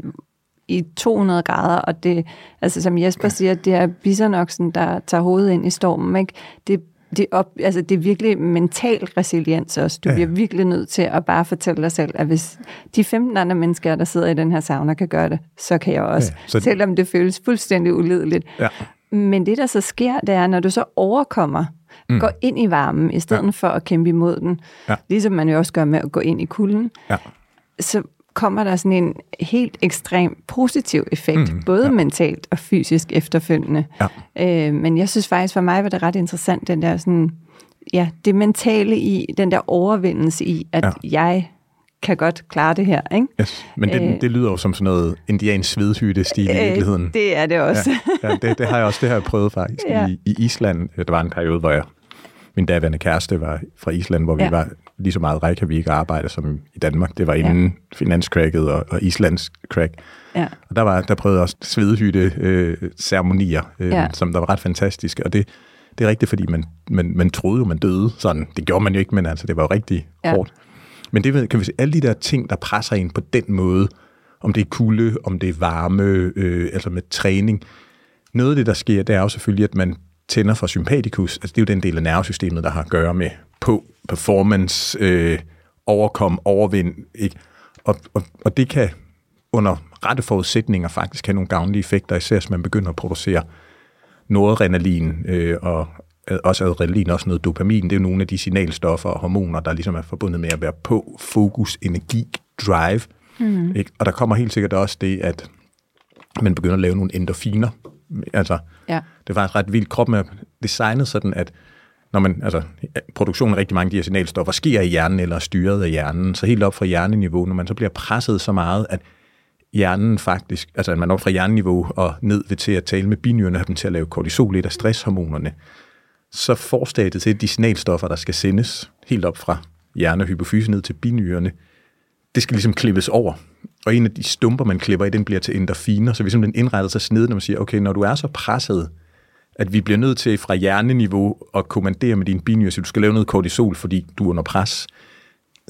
i 0.67 0.83
200 0.97 1.43
grader, 1.43 1.77
og 1.77 2.03
det, 2.03 2.25
altså 2.61 2.81
som 2.81 2.97
Jesper 2.97 3.29
siger, 3.29 3.53
det 3.53 3.73
er 3.73 3.87
bisonoksen, 3.87 4.71
der 4.71 4.99
tager 5.07 5.21
hovedet 5.21 5.51
ind 5.51 5.65
i 5.65 5.69
stormen, 5.69 6.15
ikke? 6.15 6.33
Det, 6.67 6.81
det, 7.17 7.25
op, 7.31 7.49
altså 7.59 7.81
det 7.81 7.95
er 7.95 7.99
virkelig 7.99 8.37
mental 8.37 9.05
resiliens 9.17 9.77
også. 9.77 9.99
Du 10.03 10.09
Ja. 10.09 10.15
bliver 10.15 10.27
virkelig 10.27 10.65
nødt 10.65 10.89
til 10.89 11.01
at 11.01 11.25
bare 11.25 11.45
fortælle 11.45 11.81
dig 11.83 11.91
selv, 11.91 12.11
at 12.15 12.27
hvis 12.27 12.59
de 12.95 13.03
15 13.03 13.37
andre 13.37 13.55
mennesker, 13.55 13.95
der 13.95 14.05
sidder 14.05 14.27
i 14.27 14.33
den 14.33 14.51
her 14.51 14.59
sauna, 14.59 14.93
kan 14.93 15.07
gøre 15.07 15.29
det, 15.29 15.39
så 15.57 15.77
kan 15.77 15.93
jeg 15.93 16.03
også. 16.03 16.31
Ja, 16.35 16.47
så- 16.47 16.59
Selvom 16.59 16.95
det 16.95 17.07
føles 17.07 17.41
fuldstændig 17.45 17.93
ulideligt. 17.95 18.45
Ja. 18.59 18.67
Men 19.11 19.45
det, 19.45 19.57
der 19.57 19.65
så 19.65 19.81
sker, 19.81 20.19
det 20.19 20.35
er, 20.35 20.47
når 20.47 20.59
du 20.59 20.69
så 20.69 20.83
overkommer, 20.95 21.65
mm. 22.09 22.19
går 22.19 22.31
ind 22.41 22.59
i 22.59 22.69
varmen, 22.69 23.11
i 23.11 23.19
stedet 23.19 23.43
ja. 23.45 23.49
for 23.49 23.67
at 23.67 23.83
kæmpe 23.83 24.09
imod 24.09 24.39
den, 24.39 24.59
Ja. 24.89 24.95
ligesom 25.09 25.33
man 25.33 25.49
jo 25.49 25.57
også 25.57 25.73
gør 25.73 25.85
med 25.85 25.99
at 25.99 26.11
gå 26.11 26.19
ind 26.19 26.41
i 26.41 26.45
kulden, 26.45 26.91
Ja. 27.09 27.15
så 27.79 28.03
kommer 28.33 28.63
der 28.63 28.75
sådan 28.75 28.93
en 29.03 29.13
helt 29.39 29.77
ekstrem 29.81 30.43
positiv 30.47 31.03
effekt, 31.11 31.53
Mm, 31.53 31.63
både 31.65 31.85
ja. 31.85 31.91
mentalt 31.91 32.47
og 32.51 32.59
fysisk 32.59 33.07
efterfølgende. 33.11 33.85
Ja. 34.37 34.67
Øh, 34.67 34.73
men 34.73 34.97
jeg 34.97 35.09
synes 35.09 35.27
faktisk, 35.27 35.53
for 35.53 35.61
mig 35.61 35.83
var 35.83 35.89
det 35.89 36.03
ret 36.03 36.15
interessant, 36.15 36.67
den 36.67 36.81
der 36.81 36.97
sådan, 36.97 37.29
ja, 37.93 38.09
det 38.25 38.35
mentale 38.35 38.97
i, 38.97 39.25
den 39.37 39.51
der 39.51 39.59
overvindelse 39.67 40.45
i, 40.45 40.67
at 40.71 40.83
Ja. 40.85 40.91
jeg 41.11 41.49
kan 42.01 42.17
godt 42.17 42.47
klare 42.49 42.73
det 42.73 42.85
her, 42.85 43.01
ikke? 43.15 43.27
Yes. 43.41 43.65
Men 43.77 43.89
det, 43.89 44.01
Øh. 44.01 44.21
det 44.21 44.31
lyder 44.31 44.51
jo 44.51 44.57
som 44.57 44.73
sådan 44.73 44.83
noget 44.83 45.15
indiansk 45.27 45.71
svedhytte-stil 45.71 46.49
i 46.49 46.53
virkeligheden. 46.53 47.05
Øh, 47.05 47.13
det 47.13 47.37
er 47.37 47.45
det 47.45 47.59
også. 47.61 47.89
Ja, 48.23 48.29
ja 48.29 48.35
det, 48.41 48.57
det 48.57 48.67
har 48.67 48.77
jeg 48.77 48.85
også 48.85 48.99
det 49.01 49.09
har 49.09 49.15
jeg 49.15 49.23
prøvet 49.23 49.51
faktisk 49.51 49.85
ja. 49.89 50.07
I, 50.07 50.19
i 50.25 50.35
Island. 50.39 50.89
Der 50.95 51.11
var 51.11 51.21
en 51.21 51.29
periode, 51.29 51.59
hvor 51.59 51.71
jeg, 51.71 51.83
min 52.55 52.65
daværende 52.65 52.97
kæreste 52.97 53.41
var 53.41 53.59
fra 53.77 53.91
Island, 53.91 54.23
hvor. 54.23 54.37
Ja. 54.39 54.45
vi 54.45 54.51
var 54.51 54.67
lige 54.99 55.13
så 55.13 55.19
meget 55.19 55.59
og 55.87 55.93
arbejde 55.93 56.29
som 56.29 56.59
i 56.73 56.79
Danmark. 56.79 57.17
Det 57.17 57.27
var 57.27 57.33
inden 57.33 57.63
ja. 57.63 57.95
finanscracket 57.95 58.71
og, 58.71 58.85
og 58.89 59.03
Islands 59.03 59.51
crack. 59.73 59.93
ja. 60.35 60.47
Og 60.69 60.75
der, 60.75 60.81
var, 60.81 61.01
der 61.01 61.15
prøvede 61.15 61.41
også 61.41 61.55
svedhytte 61.61 62.31
øh, 62.37 62.77
ceremonier, 62.99 63.61
øh, 63.79 63.89
ja. 63.89 64.07
Som 64.13 64.33
der 64.33 64.39
var 64.39 64.49
ret 64.49 64.59
fantastiske. 64.59 65.25
Og 65.25 65.33
det, 65.33 65.47
det 65.97 66.05
er 66.05 66.09
rigtigt, 66.09 66.29
fordi 66.29 66.45
man, 66.49 66.63
man, 66.89 67.11
man 67.15 67.29
troede 67.29 67.59
jo, 67.59 67.65
man 67.65 67.77
døde 67.77 68.09
sådan. 68.17 68.47
Det 68.57 68.65
gjorde 68.65 68.83
man 68.83 68.93
jo 68.93 68.99
ikke, 68.99 69.15
men 69.15 69.25
altså, 69.25 69.47
det 69.47 69.55
var 69.55 69.63
jo 69.63 69.67
rigtig 69.71 70.07
ja. 70.25 70.31
Hårdt. 70.31 70.53
Men 71.11 71.23
det 71.23 71.49
kan 71.49 71.59
vi 71.59 71.65
se, 71.65 71.71
alle 71.77 71.93
de 71.93 72.01
der 72.01 72.13
ting, 72.13 72.49
der 72.49 72.55
presser 72.55 72.95
en 72.95 73.09
på 73.09 73.21
den 73.33 73.43
måde, 73.47 73.87
om 74.41 74.53
det 74.53 74.61
er 74.61 74.65
kulde, 74.69 75.17
om 75.23 75.39
det 75.39 75.49
er 75.49 75.53
varme, 75.59 76.03
øh, 76.35 76.69
altså 76.73 76.89
med 76.89 77.01
træning. 77.09 77.61
Noget 78.33 78.49
af 78.49 78.55
det, 78.55 78.65
der 78.65 78.73
sker, 78.73 79.03
det 79.03 79.15
er 79.15 79.21
jo 79.21 79.29
selvfølgelig, 79.29 79.63
at 79.63 79.75
man 79.75 79.95
tænder 80.27 80.53
for 80.53 80.67
sympatikus. 80.67 81.37
Altså 81.37 81.53
det 81.55 81.57
er 81.57 81.61
jo 81.61 81.75
den 81.75 81.83
del 81.83 81.97
af 81.97 82.03
nervesystemet, 82.03 82.63
der 82.63 82.69
har 82.69 82.81
at 82.81 82.89
gøre 82.89 83.13
med 83.13 83.29
på 83.59 83.85
performance, 84.09 84.97
øh, 85.01 85.39
overkom, 85.85 86.39
overvind. 86.45 86.95
Ikke? 87.15 87.35
Og, 87.83 87.95
og, 88.13 88.23
og 88.45 88.57
det 88.57 88.69
kan 88.69 88.89
under 89.53 89.75
rette 90.05 90.23
forudsætninger 90.23 90.87
faktisk 90.87 91.25
have 91.27 91.33
nogle 91.33 91.47
gavnlige 91.47 91.79
effekter, 91.79 92.15
især 92.15 92.35
hvis 92.35 92.49
man 92.49 92.63
begynder 92.63 92.89
at 92.89 92.95
producere 92.95 93.43
noradrenalin 94.27 95.25
øh, 95.25 95.57
og 95.61 95.87
også 96.43 96.65
adrenalin, 96.65 97.09
også 97.09 97.29
noget 97.29 97.43
dopamin. 97.43 97.83
Det 97.83 97.91
er 97.91 97.95
jo 97.95 98.01
nogle 98.03 98.21
af 98.21 98.27
de 98.27 98.37
signalstoffer 98.37 99.09
og 99.09 99.19
hormoner, 99.19 99.59
der 99.59 99.73
ligesom 99.73 99.95
er 99.95 100.01
forbundet 100.01 100.39
med 100.39 100.53
at 100.53 100.61
være 100.61 100.73
på, 100.83 101.17
fokus, 101.19 101.77
energi, 101.81 102.27
drive. 102.65 103.01
Mm. 103.39 103.75
Ikke? 103.75 103.91
Og 103.99 104.05
der 104.05 104.11
kommer 104.11 104.35
helt 104.35 104.53
sikkert 104.53 104.73
også 104.73 104.97
det, 105.01 105.19
at 105.19 105.49
man 106.41 106.55
begynder 106.55 106.73
at 106.73 106.79
lave 106.79 106.95
nogle 106.95 107.15
endorfiner. 107.15 107.69
Altså, 108.33 108.57
Ja. 108.89 108.99
det 109.27 109.29
er 109.29 109.33
faktisk 109.33 109.55
ret 109.55 109.73
vildt. 109.73 109.89
Kroppen 109.89 110.15
er 110.15 110.23
designet 110.63 111.07
sådan, 111.07 111.33
at 111.33 111.53
når 112.13 112.19
man, 112.19 112.41
altså, 112.43 112.61
produktionen 113.15 113.53
af 113.53 113.57
rigtig 113.57 113.75
mange 113.75 113.87
af 113.87 113.91
de 113.91 113.97
her 113.97 114.03
signalstoffer 114.03 114.51
sker 114.51 114.81
i 114.81 114.87
hjernen 114.87 115.19
eller 115.19 115.35
er 115.35 115.39
styret 115.39 115.83
af 115.83 115.89
hjernen, 115.89 116.35
så 116.35 116.45
helt 116.45 116.63
op 116.63 116.73
fra 116.73 116.85
hjerneniveau, 116.85 117.45
når 117.45 117.55
man 117.55 117.67
så 117.67 117.73
bliver 117.73 117.89
presset 117.89 118.41
så 118.41 118.51
meget, 118.51 118.87
at 118.89 119.01
hjernen 119.73 120.17
faktisk, 120.17 120.69
altså 120.75 120.91
at 120.91 120.97
man 120.97 121.11
op 121.11 121.21
fra 121.21 121.29
hjerneniveau 121.29 121.87
og 121.95 122.13
ned 122.21 122.43
ved 122.49 122.57
til 122.57 122.71
at 122.71 122.83
tale 122.83 123.09
med 123.09 123.17
binyrerne, 123.17 123.57
have 123.57 123.65
dem 123.65 123.75
til 123.75 123.87
at 123.87 123.93
lave 123.93 124.05
kortisol, 124.05 124.55
et 124.55 124.65
af 124.65 124.71
stresshormonerne, 124.71 125.53
så 126.31 126.55
forstadiet 126.55 127.21
til 127.21 127.41
de 127.41 127.47
signalstoffer, 127.47 128.07
der 128.07 128.15
skal 128.15 128.33
sendes 128.33 128.91
helt 129.07 129.25
op 129.25 129.37
fra 129.37 129.57
hjerne 129.95 130.23
og 130.23 130.27
hypofyse 130.27 130.71
ned 130.71 130.81
til 130.81 130.93
binyrerne, 130.93 131.51
det 132.35 132.43
skal 132.43 132.55
ligesom 132.55 132.73
klippes 132.73 133.07
over. 133.07 133.33
Og 133.85 133.95
en 133.95 134.05
af 134.05 134.11
de 134.11 134.23
stumper, 134.23 134.65
man 134.65 134.79
klipper 134.79 135.05
i, 135.05 135.09
den 135.09 135.25
bliver 135.25 135.39
til 135.39 135.57
endorfiner, 135.57 136.13
så 136.13 136.23
vi 136.23 136.29
simpelthen 136.29 136.65
indretter 136.65 136.89
sig 136.89 137.01
sned, 137.01 137.27
når 137.27 137.35
man 137.35 137.41
siger, 137.41 137.59
okay, 137.59 137.77
når 137.77 137.93
du 137.93 138.01
er 138.01 138.15
så 138.15 138.27
presset, 138.27 138.89
at 139.59 139.73
vi 139.73 139.81
bliver 139.81 139.97
nødt 139.97 140.17
til 140.17 140.37
fra 140.37 140.55
hjerneniveau 140.55 141.37
at 141.55 141.67
kommandere 141.67 142.15
med 142.15 142.25
din 142.25 142.39
binyre, 142.39 142.71
så 142.71 142.81
du 142.81 142.87
skal 142.87 143.01
lave 143.01 143.13
noget 143.13 143.27
kortisol, 143.27 143.75
fordi 143.75 144.05
du 144.17 144.25
er 144.25 144.29
under 144.29 144.43
pres, 144.43 144.87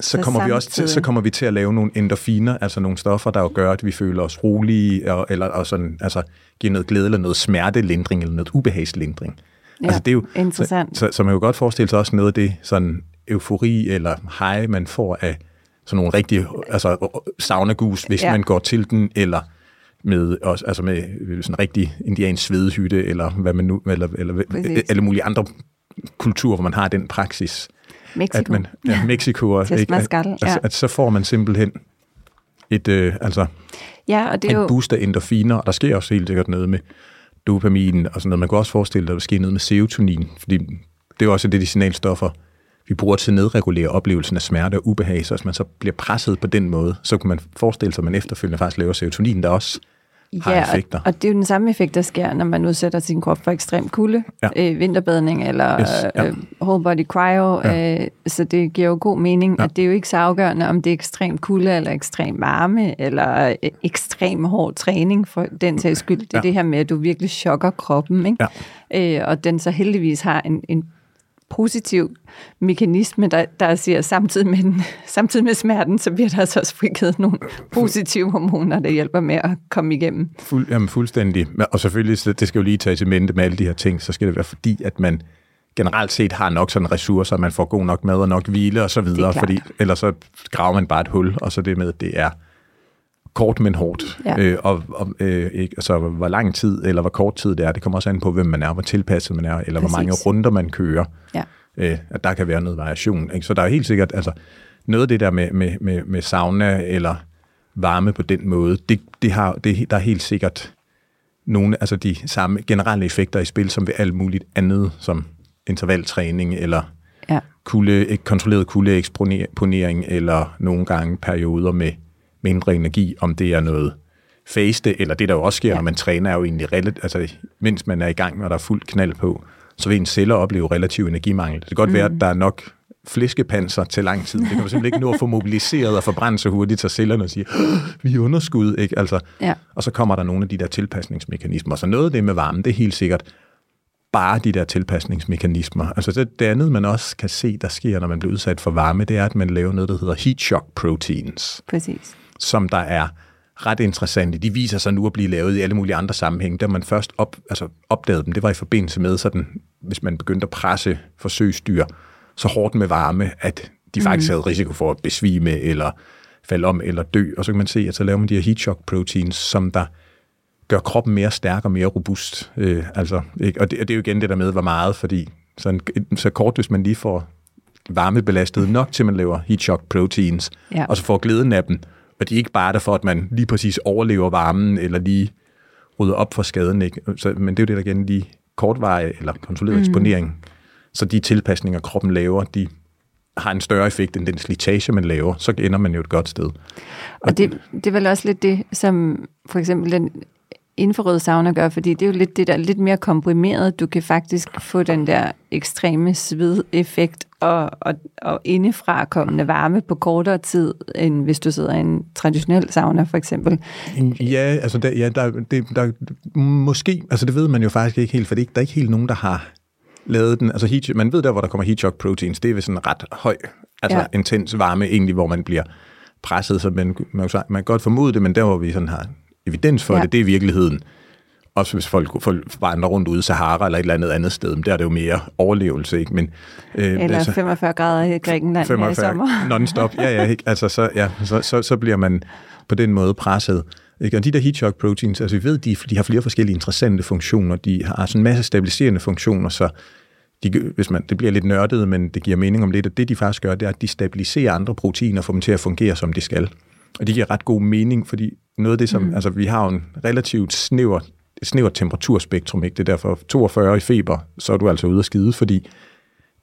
så, 0.00 0.10
Så 0.10 0.22
kommer 0.22 0.46
vi 0.46 0.52
også 0.52 0.70
til, 0.70 0.88
så 0.88 1.00
kommer 1.00 1.20
vi 1.20 1.30
til 1.30 1.46
at 1.46 1.52
lave 1.52 1.72
nogle 1.72 1.90
endorfiner, 1.94 2.58
altså 2.58 2.80
nogle 2.80 2.98
stoffer, 2.98 3.30
der 3.30 3.40
jo 3.40 3.50
gør, 3.54 3.72
at 3.72 3.84
vi 3.84 3.92
føler 3.92 4.22
os 4.22 4.44
rolige, 4.44 5.12
og, 5.12 5.26
eller 5.30 5.46
og 5.46 5.66
sådan, 5.66 5.98
altså, 6.00 6.22
giver 6.60 6.72
noget 6.72 6.86
glæde, 6.86 7.04
eller 7.04 7.18
noget 7.18 7.36
smertelindring, 7.36 8.22
eller 8.22 8.34
noget 8.34 8.50
ubehagslindring. 8.52 9.40
Ja, 9.82 9.86
altså, 9.86 10.00
det 10.00 10.08
er 10.08 10.12
jo, 10.12 10.24
interessant. 10.34 10.98
Så, 10.98 11.06
så, 11.06 11.12
så 11.12 11.22
man 11.22 11.30
kan 11.30 11.34
jo 11.34 11.40
godt 11.40 11.56
forestille 11.56 11.88
sig 11.88 11.98
også 11.98 12.16
noget 12.16 12.28
af 12.28 12.34
det 12.34 12.54
sådan 12.62 13.02
eufori 13.28 13.88
eller 13.88 14.16
high, 14.38 14.70
man 14.70 14.86
får 14.86 15.18
af 15.20 15.38
sådan 15.86 15.96
nogle 15.96 16.10
rigtige 16.14 16.46
altså, 16.68 17.20
saunagus, 17.38 18.02
hvis. 18.02 18.22
Ja. 18.22 18.30
man 18.30 18.42
går 18.42 18.58
til 18.58 18.90
den, 18.90 19.10
eller 19.16 19.40
med, 20.04 20.36
også, 20.42 20.64
altså 20.66 20.82
med 20.82 21.02
sådan 21.42 21.54
en 21.54 21.58
rigtig 21.58 21.96
indiansk 22.04 22.46
svedehytte, 22.46 23.04
eller 23.04 23.30
hvad 23.30 23.52
man 23.52 23.64
nu, 23.64 23.82
eller, 23.86 24.08
eller 24.18 24.42
Præcis. 24.50 24.90
alle 24.90 25.02
mulige 25.02 25.24
andre 25.24 25.44
kulturer, 26.18 26.56
hvor 26.56 26.62
man 26.62 26.74
har 26.74 26.88
den 26.88 27.08
praksis. 27.08 27.68
Mexico. 28.16 28.38
At 28.38 28.48
man, 28.48 28.66
ja, 28.86 29.04
Mexico, 29.04 29.50
og, 29.50 29.70
ikke, 29.80 29.94
at, 29.94 30.26
ja. 30.42 30.56
at 30.62 30.72
så 30.72 30.88
får 30.88 31.10
man 31.10 31.24
simpelthen 31.24 31.72
et, 32.70 32.88
øh, 32.88 33.14
altså, 33.20 33.46
ja, 34.08 34.30
og 34.30 34.42
det 34.42 34.50
er 34.50 34.54
en 34.54 34.60
jo... 34.60 34.68
boost 34.68 34.92
af 34.92 35.02
endorfiner, 35.02 35.54
og 35.54 35.66
der 35.66 35.72
sker 35.72 35.96
også 35.96 36.14
helt 36.14 36.28
sikkert 36.28 36.48
noget 36.48 36.68
med 36.68 36.78
dopamin 37.46 38.06
og 38.06 38.12
sådan 38.14 38.28
noget. 38.28 38.38
Man 38.38 38.48
kan 38.48 38.58
også 38.58 38.72
forestille 38.72 39.06
sig, 39.06 39.12
at 39.12 39.14
der 39.14 39.20
sker 39.20 39.40
noget 39.40 39.52
med 39.52 39.60
serotonin, 39.60 40.30
fordi 40.38 40.58
det 40.58 40.66
er 41.20 41.24
jo 41.24 41.32
også 41.32 41.48
det, 41.48 41.60
de 41.60 41.66
signalstoffer, 41.66 42.30
vi 42.90 42.94
bruger 42.94 43.16
til 43.16 43.30
at 43.30 43.34
nedregulere 43.34 43.88
oplevelsen 43.88 44.36
af 44.36 44.42
smerte 44.42 44.74
og 44.76 44.86
ubehag, 44.86 45.26
så 45.26 45.34
hvis 45.34 45.44
man 45.44 45.54
så 45.54 45.64
bliver 45.64 45.94
presset 45.98 46.40
på 46.40 46.46
den 46.46 46.70
måde, 46.70 46.94
så 47.02 47.16
kan 47.18 47.28
man 47.28 47.40
forestille 47.56 47.92
sig, 47.94 48.02
at 48.02 48.04
man 48.04 48.14
efterfølgende 48.14 48.58
faktisk 48.58 48.78
laver 48.78 48.92
serotonin, 48.92 49.42
der 49.42 49.48
også 49.48 49.80
har 50.42 50.52
Ja, 50.52 50.62
effekter. 50.62 50.98
og, 50.98 51.06
og 51.06 51.14
det 51.22 51.28
er 51.28 51.32
jo 51.32 51.36
den 51.36 51.44
samme 51.44 51.70
effekt, 51.70 51.94
der 51.94 52.02
sker, 52.02 52.34
når 52.34 52.44
man 52.44 52.64
udsætter 52.66 52.98
sin 52.98 53.20
krop 53.20 53.44
for 53.44 53.50
ekstrem 53.50 53.88
kulde, 53.88 54.24
Ja. 54.42 54.48
øh, 54.56 54.78
vinterbadning 54.78 55.48
eller 55.48 55.80
Yes, 55.80 55.88
ja. 56.14 56.26
øh, 56.26 56.36
whole 56.62 56.82
body 56.84 57.04
cryo, 57.06 57.60
Ja. 57.64 58.00
øh, 58.02 58.08
så 58.26 58.44
det 58.44 58.72
giver 58.72 58.88
jo 58.88 58.98
god 59.00 59.18
mening, 59.18 59.56
Ja. 59.58 59.64
at 59.64 59.76
det 59.76 59.82
er 59.82 59.86
jo 59.86 59.92
ikke 59.92 60.08
så 60.08 60.16
afgørende, 60.16 60.68
om 60.68 60.82
det 60.82 60.90
er 60.90 60.94
ekstrem 60.94 61.38
kulde 61.38 61.76
eller 61.76 61.90
ekstrem 61.90 62.40
varme 62.40 63.00
eller 63.00 63.48
øh, 63.48 63.54
ekstrem 63.82 64.44
hård 64.44 64.74
træning 64.74 65.28
for 65.28 65.46
den 65.60 65.78
sags 65.78 65.98
skyld. 65.98 66.18
Det 66.20 66.34
er 66.34 66.38
Ja. 66.38 66.42
det 66.42 66.52
her 66.54 66.62
med, 66.62 66.78
at 66.78 66.88
du 66.88 66.96
virkelig 66.96 67.30
chokker 67.30 67.70
kroppen, 67.70 68.26
ikke? 68.26 69.18
Øh, 69.20 69.28
og 69.28 69.44
den 69.44 69.58
så 69.58 69.70
heldigvis 69.70 70.20
har 70.20 70.40
en, 70.40 70.60
en 70.68 70.84
positiv 71.50 72.16
mekanisme, 72.60 73.26
der, 73.26 73.44
der 73.60 73.74
siger, 73.74 74.00
samtidig 74.00 74.46
med, 74.46 74.58
den, 74.58 74.82
samtidig 75.06 75.44
med 75.44 75.54
smerten, 75.54 75.98
så 75.98 76.10
bliver 76.10 76.28
der 76.28 76.38
altså 76.38 76.60
også 76.60 76.74
frigivet 76.74 77.18
nogle 77.18 77.38
positive 77.72 78.30
hormoner, 78.30 78.80
der 78.80 78.90
hjælper 78.90 79.20
med 79.20 79.34
at 79.44 79.50
komme 79.70 79.94
igennem. 79.94 80.30
Fuld, 80.38 80.66
jamen 80.70 80.88
fuldstændig. 80.88 81.46
Og 81.72 81.80
selvfølgelig, 81.80 82.18
så 82.18 82.32
det 82.32 82.48
skal 82.48 82.58
jo 82.58 82.62
lige 82.62 82.76
tages 82.76 83.00
i 83.00 83.04
mente 83.04 83.32
med 83.32 83.44
alle 83.44 83.56
de 83.56 83.64
her 83.64 83.72
ting, 83.72 84.02
så 84.02 84.12
skal 84.12 84.28
det 84.28 84.36
være 84.36 84.44
fordi, 84.44 84.78
at 84.84 85.00
man 85.00 85.22
generelt 85.76 86.12
set 86.12 86.32
har 86.32 86.50
nok 86.50 86.70
sådan 86.70 86.92
ressourcer, 86.92 87.34
at 87.34 87.40
man 87.40 87.52
får 87.52 87.64
god 87.64 87.84
nok 87.84 88.04
mad 88.04 88.16
og 88.16 88.28
nok 88.28 88.48
hvile 88.48 88.82
og 88.82 88.90
så 88.90 89.00
videre, 89.00 89.32
fordi 89.38 89.58
ellers 89.78 89.98
så 89.98 90.12
graver 90.50 90.74
man 90.74 90.86
bare 90.86 91.00
et 91.00 91.08
hul, 91.08 91.34
og 91.42 91.52
så 91.52 91.62
det 91.62 91.78
med, 91.78 91.88
at 91.88 92.00
det 92.00 92.10
er 92.14 92.30
kort, 93.34 93.60
men 93.60 93.74
hårdt. 93.74 94.18
Ja. 94.24 94.38
Øh, 94.38 94.58
og, 94.62 94.82
og 94.88 95.12
øh, 95.20 95.50
ikke, 95.54 95.74
altså, 95.76 95.98
hvor 95.98 96.28
lang 96.28 96.54
tid 96.54 96.84
eller 96.84 97.02
hvor 97.02 97.10
kort 97.10 97.34
tid 97.36 97.56
det 97.56 97.66
er, 97.66 97.72
det 97.72 97.82
kommer 97.82 97.96
også 97.96 98.08
an 98.08 98.20
på, 98.20 98.32
hvem 98.32 98.46
man 98.46 98.62
er, 98.62 98.72
hvor 98.72 98.82
tilpasset 98.82 99.36
man 99.36 99.44
er, 99.44 99.58
eller 99.66 99.80
Præcis. 99.80 99.94
hvor 99.94 99.98
mange 99.98 100.12
runder 100.26 100.50
man 100.50 100.70
kører. 100.70 101.04
Ja. 101.34 101.42
Øh, 101.76 101.98
at 102.10 102.24
der 102.24 102.34
kan 102.34 102.48
være 102.48 102.60
noget 102.60 102.76
variation. 102.76 103.30
Ikke? 103.34 103.46
Så 103.46 103.54
der 103.54 103.62
er 103.62 103.68
helt 103.68 103.86
sikkert, 103.86 104.12
altså 104.14 104.32
noget 104.86 105.02
af 105.02 105.08
det 105.08 105.20
der 105.20 105.30
med, 105.30 105.50
med, 105.50 105.72
med, 105.80 106.02
med 106.04 106.22
sauna 106.22 106.82
eller 106.86 107.14
varme 107.74 108.12
på 108.12 108.22
den 108.22 108.48
måde, 108.48 108.76
det, 108.88 109.00
det 109.22 109.32
har, 109.32 109.52
det, 109.52 109.90
der 109.90 109.96
er 109.96 110.00
helt 110.00 110.22
sikkert 110.22 110.74
nogle, 111.46 111.76
altså 111.80 111.96
de 111.96 112.28
samme 112.28 112.60
generelle 112.66 113.04
effekter 113.04 113.40
i 113.40 113.44
spil, 113.44 113.70
som 113.70 113.86
ved 113.86 113.94
alt 113.98 114.14
muligt 114.14 114.44
andet, 114.56 114.92
som 114.98 115.24
intervaltræning 115.66 116.54
eller 116.54 116.82
Ja. 117.28 117.38
kulde, 117.64 118.16
kontrolleret 118.16 118.66
kuldeeksponering, 118.66 120.04
eller 120.08 120.56
nogle 120.58 120.84
gange 120.84 121.16
perioder 121.16 121.72
med 121.72 121.92
mindre 122.42 122.74
energi, 122.74 123.14
om 123.20 123.34
det 123.34 123.52
er 123.54 123.60
noget 123.60 123.94
faste, 124.46 125.00
eller 125.00 125.14
det 125.14 125.28
der 125.28 125.34
jo 125.34 125.42
også 125.42 125.56
sker, 125.56 125.68
ja. 125.68 125.74
Når 125.74 125.82
man 125.82 125.94
træner, 125.94 126.30
er 126.30 126.34
jo 126.34 126.44
egentlig 126.44 126.72
relativt, 126.72 126.98
altså 127.02 127.34
mens 127.60 127.86
man 127.86 128.02
er 128.02 128.08
i 128.08 128.12
gang, 128.12 128.44
og 128.44 128.50
der 128.50 128.54
er 128.54 128.60
fuld 128.60 128.82
knald 128.86 129.14
på, 129.14 129.44
så 129.76 129.88
vil 129.88 129.96
ens 129.98 130.08
celler 130.10 130.34
opleve 130.34 130.66
relativ 130.70 131.06
energimangel. 131.06 131.60
Det 131.60 131.68
kan 131.68 131.74
godt 131.74 131.90
mm. 131.90 131.94
være, 131.94 132.04
at 132.04 132.12
der 132.20 132.26
er 132.26 132.34
nok 132.34 132.62
flæskepanser 133.08 133.84
til 133.84 134.04
lang 134.04 134.26
tid. 134.26 134.40
Det 134.40 134.48
kan 134.48 134.58
man 134.58 134.68
simpelthen 134.68 134.84
ikke 134.94 134.98
nå 135.06 135.12
at 135.12 135.18
få 135.18 135.26
mobiliseret 135.26 135.96
og 135.96 136.04
forbrænde 136.04 136.38
så 136.38 136.48
hurtigt, 136.50 136.80
så 136.80 136.88
cellerne 136.88 137.28
siger, 137.28 137.44
"Åh, 137.60 137.78
vi 138.02 138.14
er 138.14 138.18
underskud, 138.18 138.74
ikke? 138.76 138.98
Altså, 138.98 139.20
Ja. 139.40 139.54
og 139.74 139.82
så 139.82 139.90
kommer 139.90 140.16
der 140.16 140.22
nogle 140.22 140.42
af 140.42 140.48
de 140.48 140.56
der 140.56 140.66
tilpasningsmekanismer. 140.66 141.76
Så 141.76 141.86
noget 141.86 142.04
af 142.04 142.10
det 142.12 142.24
med 142.24 142.34
varmen, 142.34 142.62
det 142.64 142.70
er 142.70 142.74
helt 142.74 142.94
sikkert 142.94 143.22
bare 144.12 144.38
de 144.38 144.52
der 144.52 144.64
tilpasningsmekanismer. 144.64 145.84
Altså 145.96 146.12
det, 146.12 146.38
det 146.38 146.46
andet, 146.46 146.72
man 146.72 146.84
også 146.84 147.16
kan 147.16 147.28
se, 147.28 147.56
der 147.56 147.68
sker, 147.68 148.00
når 148.00 148.06
man 148.06 148.18
bliver 148.18 148.32
udsat 148.32 148.60
for 148.60 148.70
varme, 148.70 149.04
det 149.04 149.16
er, 149.16 149.24
at 149.24 149.34
man 149.34 149.50
laver 149.50 149.72
noget, 149.72 149.88
der 149.88 149.98
hedder 149.98 150.14
heat 150.14 150.40
shock 150.40 150.64
proteins, 150.74 151.62
Præcis. 151.68 152.16
Som 152.40 152.68
der 152.68 152.78
er 152.78 153.08
ret 153.56 153.80
interessante. 153.80 154.38
De 154.38 154.52
viser 154.52 154.78
sig 154.78 154.94
nu 154.94 155.06
at 155.06 155.12
blive 155.12 155.28
lavet 155.28 155.56
i 155.56 155.60
alle 155.60 155.74
mulige 155.74 155.94
andre 155.96 156.14
sammenhænge. 156.14 156.58
Da 156.58 156.66
man 156.66 156.82
først 156.82 157.12
op, 157.18 157.36
altså 157.50 157.68
opdagede 157.88 158.24
dem, 158.24 158.32
det 158.32 158.42
var 158.42 158.50
i 158.50 158.54
forbindelse 158.54 159.00
med, 159.00 159.18
sådan, 159.18 159.46
hvis 159.80 160.02
man 160.02 160.18
begyndte 160.18 160.44
at 160.44 160.50
presse 160.50 160.98
forsøgsdyr 161.18 161.84
så 162.36 162.48
hårdt 162.48 162.74
med 162.74 162.86
varme, 162.86 163.30
at 163.40 163.70
de 163.94 164.00
faktisk 164.02 164.30
havde 164.30 164.40
risiko 164.40 164.72
for 164.72 164.90
at 164.90 164.96
besvime 165.02 165.60
eller 165.60 165.90
falde 166.48 166.66
om 166.68 166.80
eller 166.84 167.02
dø. 167.02 167.30
Og 167.38 167.44
så 167.44 167.52
kan 167.52 167.56
man 167.58 167.66
se, 167.66 167.80
at 167.88 167.94
så 167.94 168.04
laver 168.04 168.18
man 168.18 168.28
de 168.28 168.34
her 168.34 168.42
heat 168.42 168.58
shock 168.60 168.80
proteins, 168.86 169.36
som 169.36 169.70
der 169.70 169.86
gør 170.68 170.78
kroppen 170.78 171.14
mere 171.14 171.30
stærk 171.30 171.64
og 171.64 171.70
mere 171.72 171.86
robust. 171.86 172.52
Øh, 172.56 172.84
altså, 172.94 173.20
ikke? 173.40 173.60
Og, 173.60 173.70
det, 173.70 173.80
og 173.80 173.88
det 173.88 173.94
er 173.94 173.96
jo 173.96 174.00
igen 174.00 174.20
det 174.20 174.28
der 174.30 174.36
med, 174.36 174.52
hvor 174.52 174.62
meget, 174.62 174.96
fordi 174.96 175.28
sådan, 175.58 175.80
så 176.16 176.30
kort, 176.30 176.54
hvis 176.56 176.70
man 176.70 176.82
lige 176.82 176.96
får 176.96 177.28
varmebelastet 177.90 178.68
nok 178.68 178.92
til, 178.92 179.06
man 179.06 179.16
laver 179.16 179.40
heat 179.46 179.62
shock 179.62 179.82
proteins, 179.88 180.50
Ja. 180.74 180.86
og 180.88 180.96
så 180.96 181.02
får 181.04 181.18
glæden 181.18 181.52
af 181.52 181.64
dem, 181.64 181.80
og 182.20 182.28
de 182.28 182.34
er 182.34 182.38
ikke 182.38 182.52
bare 182.52 182.72
der 182.72 182.78
for, 182.78 182.94
at 182.94 183.04
man 183.04 183.28
lige 183.30 183.46
præcis 183.46 183.78
overlever 183.78 184.30
varmen, 184.30 184.78
eller 184.78 184.98
lige 184.98 185.32
rydder 186.00 186.14
op 186.14 186.34
for 186.34 186.42
skaden. 186.42 186.82
Ikke? 186.82 187.00
Så, 187.16 187.34
men 187.36 187.56
det 187.56 187.62
er 187.62 187.62
jo 187.62 187.76
det, 187.76 187.86
der 187.86 187.92
igen 187.92 188.06
lige 188.06 188.30
kortvarig 188.56 189.12
eller 189.18 189.32
kontrolleret 189.32 189.76
mm. 189.76 189.82
eksponering. 189.82 190.44
Så 190.94 191.04
de 191.04 191.20
tilpasninger, 191.20 191.80
kroppen 191.80 192.14
laver, 192.14 192.44
de 192.44 192.68
har 193.36 193.50
en 193.50 193.60
større 193.60 193.86
effekt 193.86 194.16
end 194.16 194.26
den 194.26 194.38
slitage, 194.38 194.92
man 194.92 195.04
laver, 195.04 195.34
så 195.38 195.54
ender 195.58 195.78
man 195.78 195.94
jo 195.94 196.00
et 196.00 196.08
godt 196.08 196.28
sted. 196.28 196.50
Og 197.20 197.38
det, 197.38 197.60
det 197.72 197.86
er 197.86 197.90
vel 197.90 198.06
også 198.06 198.28
lidt 198.28 198.42
det, 198.42 198.62
som 198.72 199.24
for 199.50 199.58
eksempel 199.58 199.92
den 199.92 200.10
infrarøde 200.80 201.20
sauna 201.20 201.52
gør, 201.52 201.68
fordi 201.68 201.94
det 201.94 202.02
er 202.02 202.06
jo 202.06 202.18
lidt 202.18 202.36
det 202.36 202.46
der 202.46 202.56
lidt 202.56 202.78
mere 202.78 202.96
komprimeret. 202.96 203.80
Du 203.80 203.86
kan 203.86 204.02
faktisk 204.02 204.60
få 204.60 204.82
den 204.82 205.06
der 205.06 205.32
ekstreme 205.50 206.14
svedeffekt 206.14 207.24
og, 207.40 207.70
og, 207.80 207.94
og 208.22 208.40
indefra 208.44 209.04
kommende 209.04 209.48
varme 209.48 209.80
på 209.88 209.94
kortere 209.94 210.38
tid, 210.38 210.74
end 210.94 211.24
hvis 211.24 211.40
du 211.40 211.50
sidder 211.50 211.74
i 211.74 211.80
en 211.80 212.02
traditionel 212.14 212.72
sauna 212.72 213.02
for 213.02 213.16
eksempel. 213.16 213.58
Ja, 214.20 214.58
altså 214.62 214.78
der, 214.78 214.90
ja, 214.90 215.08
der, 215.08 215.30
det, 215.30 215.64
der, 215.76 215.92
måske, 216.38 217.02
altså 217.10 217.26
det 217.26 217.34
ved 217.34 217.48
man 217.48 217.62
jo 217.62 217.68
faktisk 217.68 217.98
ikke 217.98 218.12
helt, 218.12 218.26
for 218.26 218.34
det 218.34 218.42
er 218.42 218.46
der 218.54 218.58
er 218.58 218.60
ikke 218.60 218.72
helt 218.72 218.90
nogen, 218.90 219.08
der 219.08 219.14
har 219.14 219.52
lavet 220.06 220.40
den. 220.40 220.50
Altså 220.50 220.66
heat, 220.66 220.90
man 220.94 221.12
ved 221.12 221.22
der, 221.22 221.32
hvor 221.32 221.40
der 221.40 221.48
kommer 221.48 221.64
heat 221.64 221.78
shock 221.78 221.98
proteins, 221.98 222.40
det 222.40 222.50
er 222.50 222.54
ved 222.54 222.62
sådan 222.62 222.86
ret 222.86 223.04
høj, 223.12 223.36
altså 223.82 223.98
ja. 223.98 224.04
Intens 224.12 224.58
varme 224.58 224.86
egentlig, 224.86 225.14
hvor 225.14 225.26
man 225.26 225.44
bliver 225.44 225.62
presset, 226.22 226.60
så 226.60 226.70
man, 226.70 226.96
man, 227.12 227.28
man 227.48 227.58
kan 227.58 227.64
godt 227.64 227.82
formode 227.82 228.12
det, 228.12 228.22
men 228.22 228.34
der, 228.34 228.44
hvor 228.44 228.58
vi 228.58 228.72
sådan 228.72 228.88
har 228.88 229.06
evidens 229.50 229.84
for 229.84 229.96
ja. 229.96 230.02
Det, 230.02 230.12
det 230.12 230.18
er 230.18 230.22
i 230.22 230.26
virkeligheden, 230.26 230.80
også 231.54 231.72
hvis 231.76 231.86
folk, 231.88 232.22
folk 232.22 232.44
vandrer 232.60 232.88
rundt 232.88 233.08
ude 233.08 233.18
i 233.18 233.22
Sahara 233.22 233.66
eller 233.66 233.78
et 233.78 233.82
eller 233.82 233.94
andet 233.94 234.10
andet 234.10 234.32
sted, 234.32 234.54
men 234.54 234.62
der 234.62 234.72
er 234.72 234.76
det 234.76 234.84
jo 234.84 234.88
mere 234.88 235.20
overlevelse, 235.38 236.00
ikke? 236.00 236.14
Men, 236.14 236.30
øh, 236.74 237.02
Eller 237.02 237.16
altså- 237.16 237.32
45 237.32 237.72
grader 237.72 238.14
i 238.14 238.18
Grækenland 238.18 238.68
her 238.68 238.90
i 238.90 238.94
sommer. 238.94 239.26
non-stop. 239.58 239.94
Ja, 239.98 240.10
ja, 240.10 240.24
ikke? 240.24 240.42
Altså, 240.46 240.68
så, 240.68 240.88
ja, 240.94 241.08
så, 241.24 241.42
så, 241.42 241.62
så 241.62 241.76
bliver 241.76 241.96
man 241.96 242.22
på 242.68 242.74
den 242.74 242.92
måde 242.92 243.14
presset. 243.14 243.62
Ikke? 244.00 244.16
Og 244.16 244.24
de 244.24 244.30
der 244.30 244.38
heat 244.38 244.56
shock 244.56 244.76
proteins, 244.76 245.20
altså 245.20 245.36
vi 245.36 245.44
ved, 245.44 245.58
de, 245.58 245.76
de 245.90 245.96
har 245.96 246.02
flere 246.02 246.22
forskellige 246.22 246.54
interessante 246.54 247.02
funktioner. 247.02 247.56
De 247.56 247.84
har 247.84 248.06
sådan 248.06 248.20
en 248.20 248.24
masse 248.24 248.42
stabiliserende 248.42 249.00
funktioner, 249.00 249.48
så 249.48 249.68
de, 250.42 250.72
hvis 250.74 250.90
man, 250.90 251.04
det 251.08 251.16
bliver 251.16 251.32
lidt 251.32 251.44
nørdet, 251.44 251.88
men 251.88 252.08
det 252.08 252.22
giver 252.22 252.36
mening 252.36 252.64
om 252.64 252.70
lidt, 252.70 252.86
at 252.86 252.96
det 252.96 253.08
de 253.08 253.16
faktisk 253.16 253.42
gør, 253.42 253.54
det 253.54 253.66
er, 253.66 253.70
at 253.70 253.82
de 253.82 253.88
stabiliserer 253.88 254.52
andre 254.52 254.74
proteiner 254.74 255.20
og 255.20 255.24
får 255.24 255.32
dem 255.32 255.40
til 255.40 255.52
at 255.52 255.60
fungere, 255.60 255.96
som 255.96 256.12
de 256.12 256.20
skal. 256.20 256.48
Og 257.00 257.06
det 257.06 257.14
giver 257.14 257.30
ret 257.30 257.44
god 257.44 257.60
mening, 257.62 258.06
fordi 258.06 258.30
noget 258.58 258.72
af 258.72 258.78
det, 258.78 258.88
som, 258.88 259.02
mm. 259.02 259.14
altså 259.14 259.30
vi 259.30 259.46
har 259.46 259.64
jo 259.64 259.70
en 259.70 259.84
relativt 260.04 260.52
snæver, 260.52 261.00
snævert 261.42 261.74
temperaturspektrum, 261.74 262.64
ikke? 262.64 262.74
det 262.74 262.88
er 262.88 262.92
derfor 262.92 263.18
42 263.28 263.76
i 263.76 263.80
feber, 263.80 264.18
så 264.38 264.52
er 264.52 264.56
du 264.56 264.68
altså 264.68 264.86
ude 264.86 264.98
at 264.98 265.04
skide, 265.04 265.32
fordi 265.32 265.68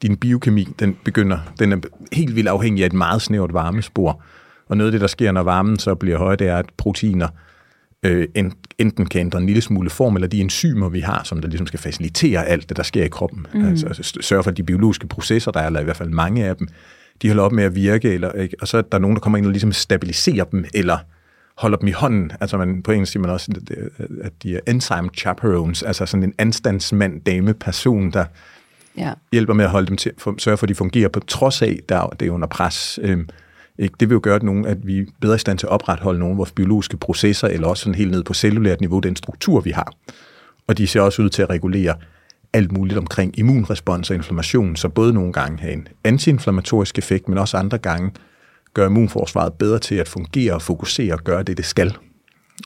din 0.02 0.18
biokemi, 0.18 0.68
den 0.80 0.98
begynder, 1.04 1.40
den 1.60 1.74
er 1.74 1.78
helt 2.14 2.36
vildt 2.36 2.50
afhængig 2.50 2.84
af 2.84 2.86
et 2.86 2.94
meget 2.94 3.22
snævert 3.22 3.54
varmespor. 3.54 4.22
Og 4.68 4.78
noget 4.78 4.88
af 4.88 4.92
det, 4.92 5.02
der 5.02 5.08
sker, 5.08 5.32
når 5.32 5.44
varmen 5.44 5.80
så 5.80 5.96
bliver 5.96 6.18
høj, 6.18 6.36
det 6.36 6.48
er, 6.48 6.58
at 6.58 6.66
proteiner 6.78 7.28
øh, 8.06 8.28
en- 8.36 8.54
enten 8.78 9.06
kan 9.06 9.22
ændre 9.22 9.40
en 9.40 9.46
lille 9.46 9.62
smule 9.62 9.90
form, 9.90 10.16
eller 10.16 10.28
de 10.28 10.42
enzymer, 10.42 10.90
vi 10.90 11.00
har, 11.00 11.24
som 11.24 11.42
der 11.42 11.48
ligesom 11.48 11.68
skal 11.68 11.80
facilitere 11.80 12.46
alt 12.46 12.70
det, 12.70 12.78
der 12.78 12.84
sker 12.84 13.04
i 13.04 13.08
kroppen. 13.08 13.48
Mm. 13.54 13.66
Altså, 13.66 13.88
altså 13.88 14.18
sørge 14.22 14.44
for, 14.44 14.52
at 14.52 14.58
de 14.58 14.64
biologiske 14.64 15.08
processer, 15.08 15.52
der 15.52 15.60
er, 15.60 15.68
eller 15.68 15.80
i 15.80 15.84
hvert 15.84 15.98
fald 15.98 16.10
mange 16.10 16.46
af 16.46 16.56
dem, 16.56 16.68
de 17.22 17.28
holder 17.28 17.44
op 17.44 17.52
med 17.52 17.64
at 17.64 17.76
virke, 17.76 18.14
eller, 18.14 18.32
ikke? 18.32 18.56
og 18.62 18.68
så 18.68 18.78
er 18.78 18.82
der 18.82 18.98
nogen, 18.98 19.16
der 19.16 19.22
kommer 19.22 19.38
ind 19.38 19.46
og 19.46 19.52
ligesom 19.52 19.72
stabiliserer 19.72 20.44
dem, 20.44 20.66
eller 20.74 20.98
holder 21.58 21.78
dem 21.78 21.88
i 21.88 21.92
hånden. 21.92 22.32
Altså 22.40 22.58
man, 22.58 22.84
på 22.84 22.92
engelsk 22.92 23.12
siger 23.12 23.22
man 23.22 23.32
også, 23.32 23.52
at 24.24 24.32
de 24.44 24.56
er 24.56 24.60
enzyme 24.68 25.10
chaperones, 25.18 25.84
altså 25.84 26.06
sådan 26.06 26.24
en 26.24 26.34
anstandsmand, 26.38 27.22
dame, 27.22 27.54
person, 27.54 28.12
der 28.12 28.26
Ja. 28.98 29.14
hjælper 29.32 29.54
med 29.54 29.66
at 29.66 29.72
holde 29.72 29.88
dem 29.88 29.98
til, 29.98 30.12
for, 30.18 30.36
sørge 30.38 30.58
for, 30.58 30.66
at 30.66 30.70
de 30.70 30.76
fungerer 30.76 31.10
på 31.10 31.20
trods 31.20 31.62
af, 31.62 31.80
der 31.90 32.08
det 32.08 32.28
er 32.28 32.32
under 32.32 32.48
pres. 32.48 33.00
Øhm, 33.02 33.30
ikke? 33.80 33.96
Det 34.00 34.10
vil 34.10 34.16
jo 34.16 34.20
gøre, 34.24 34.36
at, 34.36 34.44
nogen, 34.44 34.66
at 34.66 34.88
vi 34.88 35.00
er 35.00 35.06
bedre 35.22 35.36
i 35.36 35.40
stand 35.40 35.58
til 35.58 35.66
at 35.68 35.72
opretholde 35.72 36.20
nogle 36.20 36.34
af 36.34 36.38
vores 36.38 36.52
biologiske 36.52 36.98
processer, 36.98 37.48
eller 37.48 37.68
også 37.68 37.84
sådan 37.84 37.96
helt 37.96 38.12
ned 38.12 38.24
på 38.24 38.34
cellulært 38.34 38.82
niveau, 38.82 39.00
den 39.00 39.16
struktur, 39.16 39.60
vi 39.60 39.72
har. 39.72 39.94
Og 40.68 40.78
de 40.78 40.88
ser 40.88 41.02
også 41.02 41.22
ud 41.22 41.30
til 41.30 41.42
at 41.42 41.50
regulere 41.50 41.96
alt 42.58 42.72
muligt 42.72 42.98
omkring 42.98 43.40
immunrespons 43.40 44.10
og 44.10 44.16
inflammation, 44.16 44.76
så 44.76 44.90
både 44.90 45.14
nogle 45.14 45.34
gange 45.34 45.60
have 45.60 45.74
en 45.74 45.88
antiinflammatorisk 46.04 46.98
effekt, 46.98 47.30
men 47.30 47.38
også 47.38 47.58
andre 47.58 47.78
gange 47.78 48.12
gør 48.74 48.88
immunforsvaret 48.88 49.54
bedre 49.54 49.80
til 49.80 49.96
at 49.96 50.08
fungere 50.08 50.54
og 50.54 50.62
fokusere 50.62 51.14
og 51.14 51.24
gøre 51.24 51.44
det, 51.44 51.58
det 51.58 51.66
skal. 51.66 51.98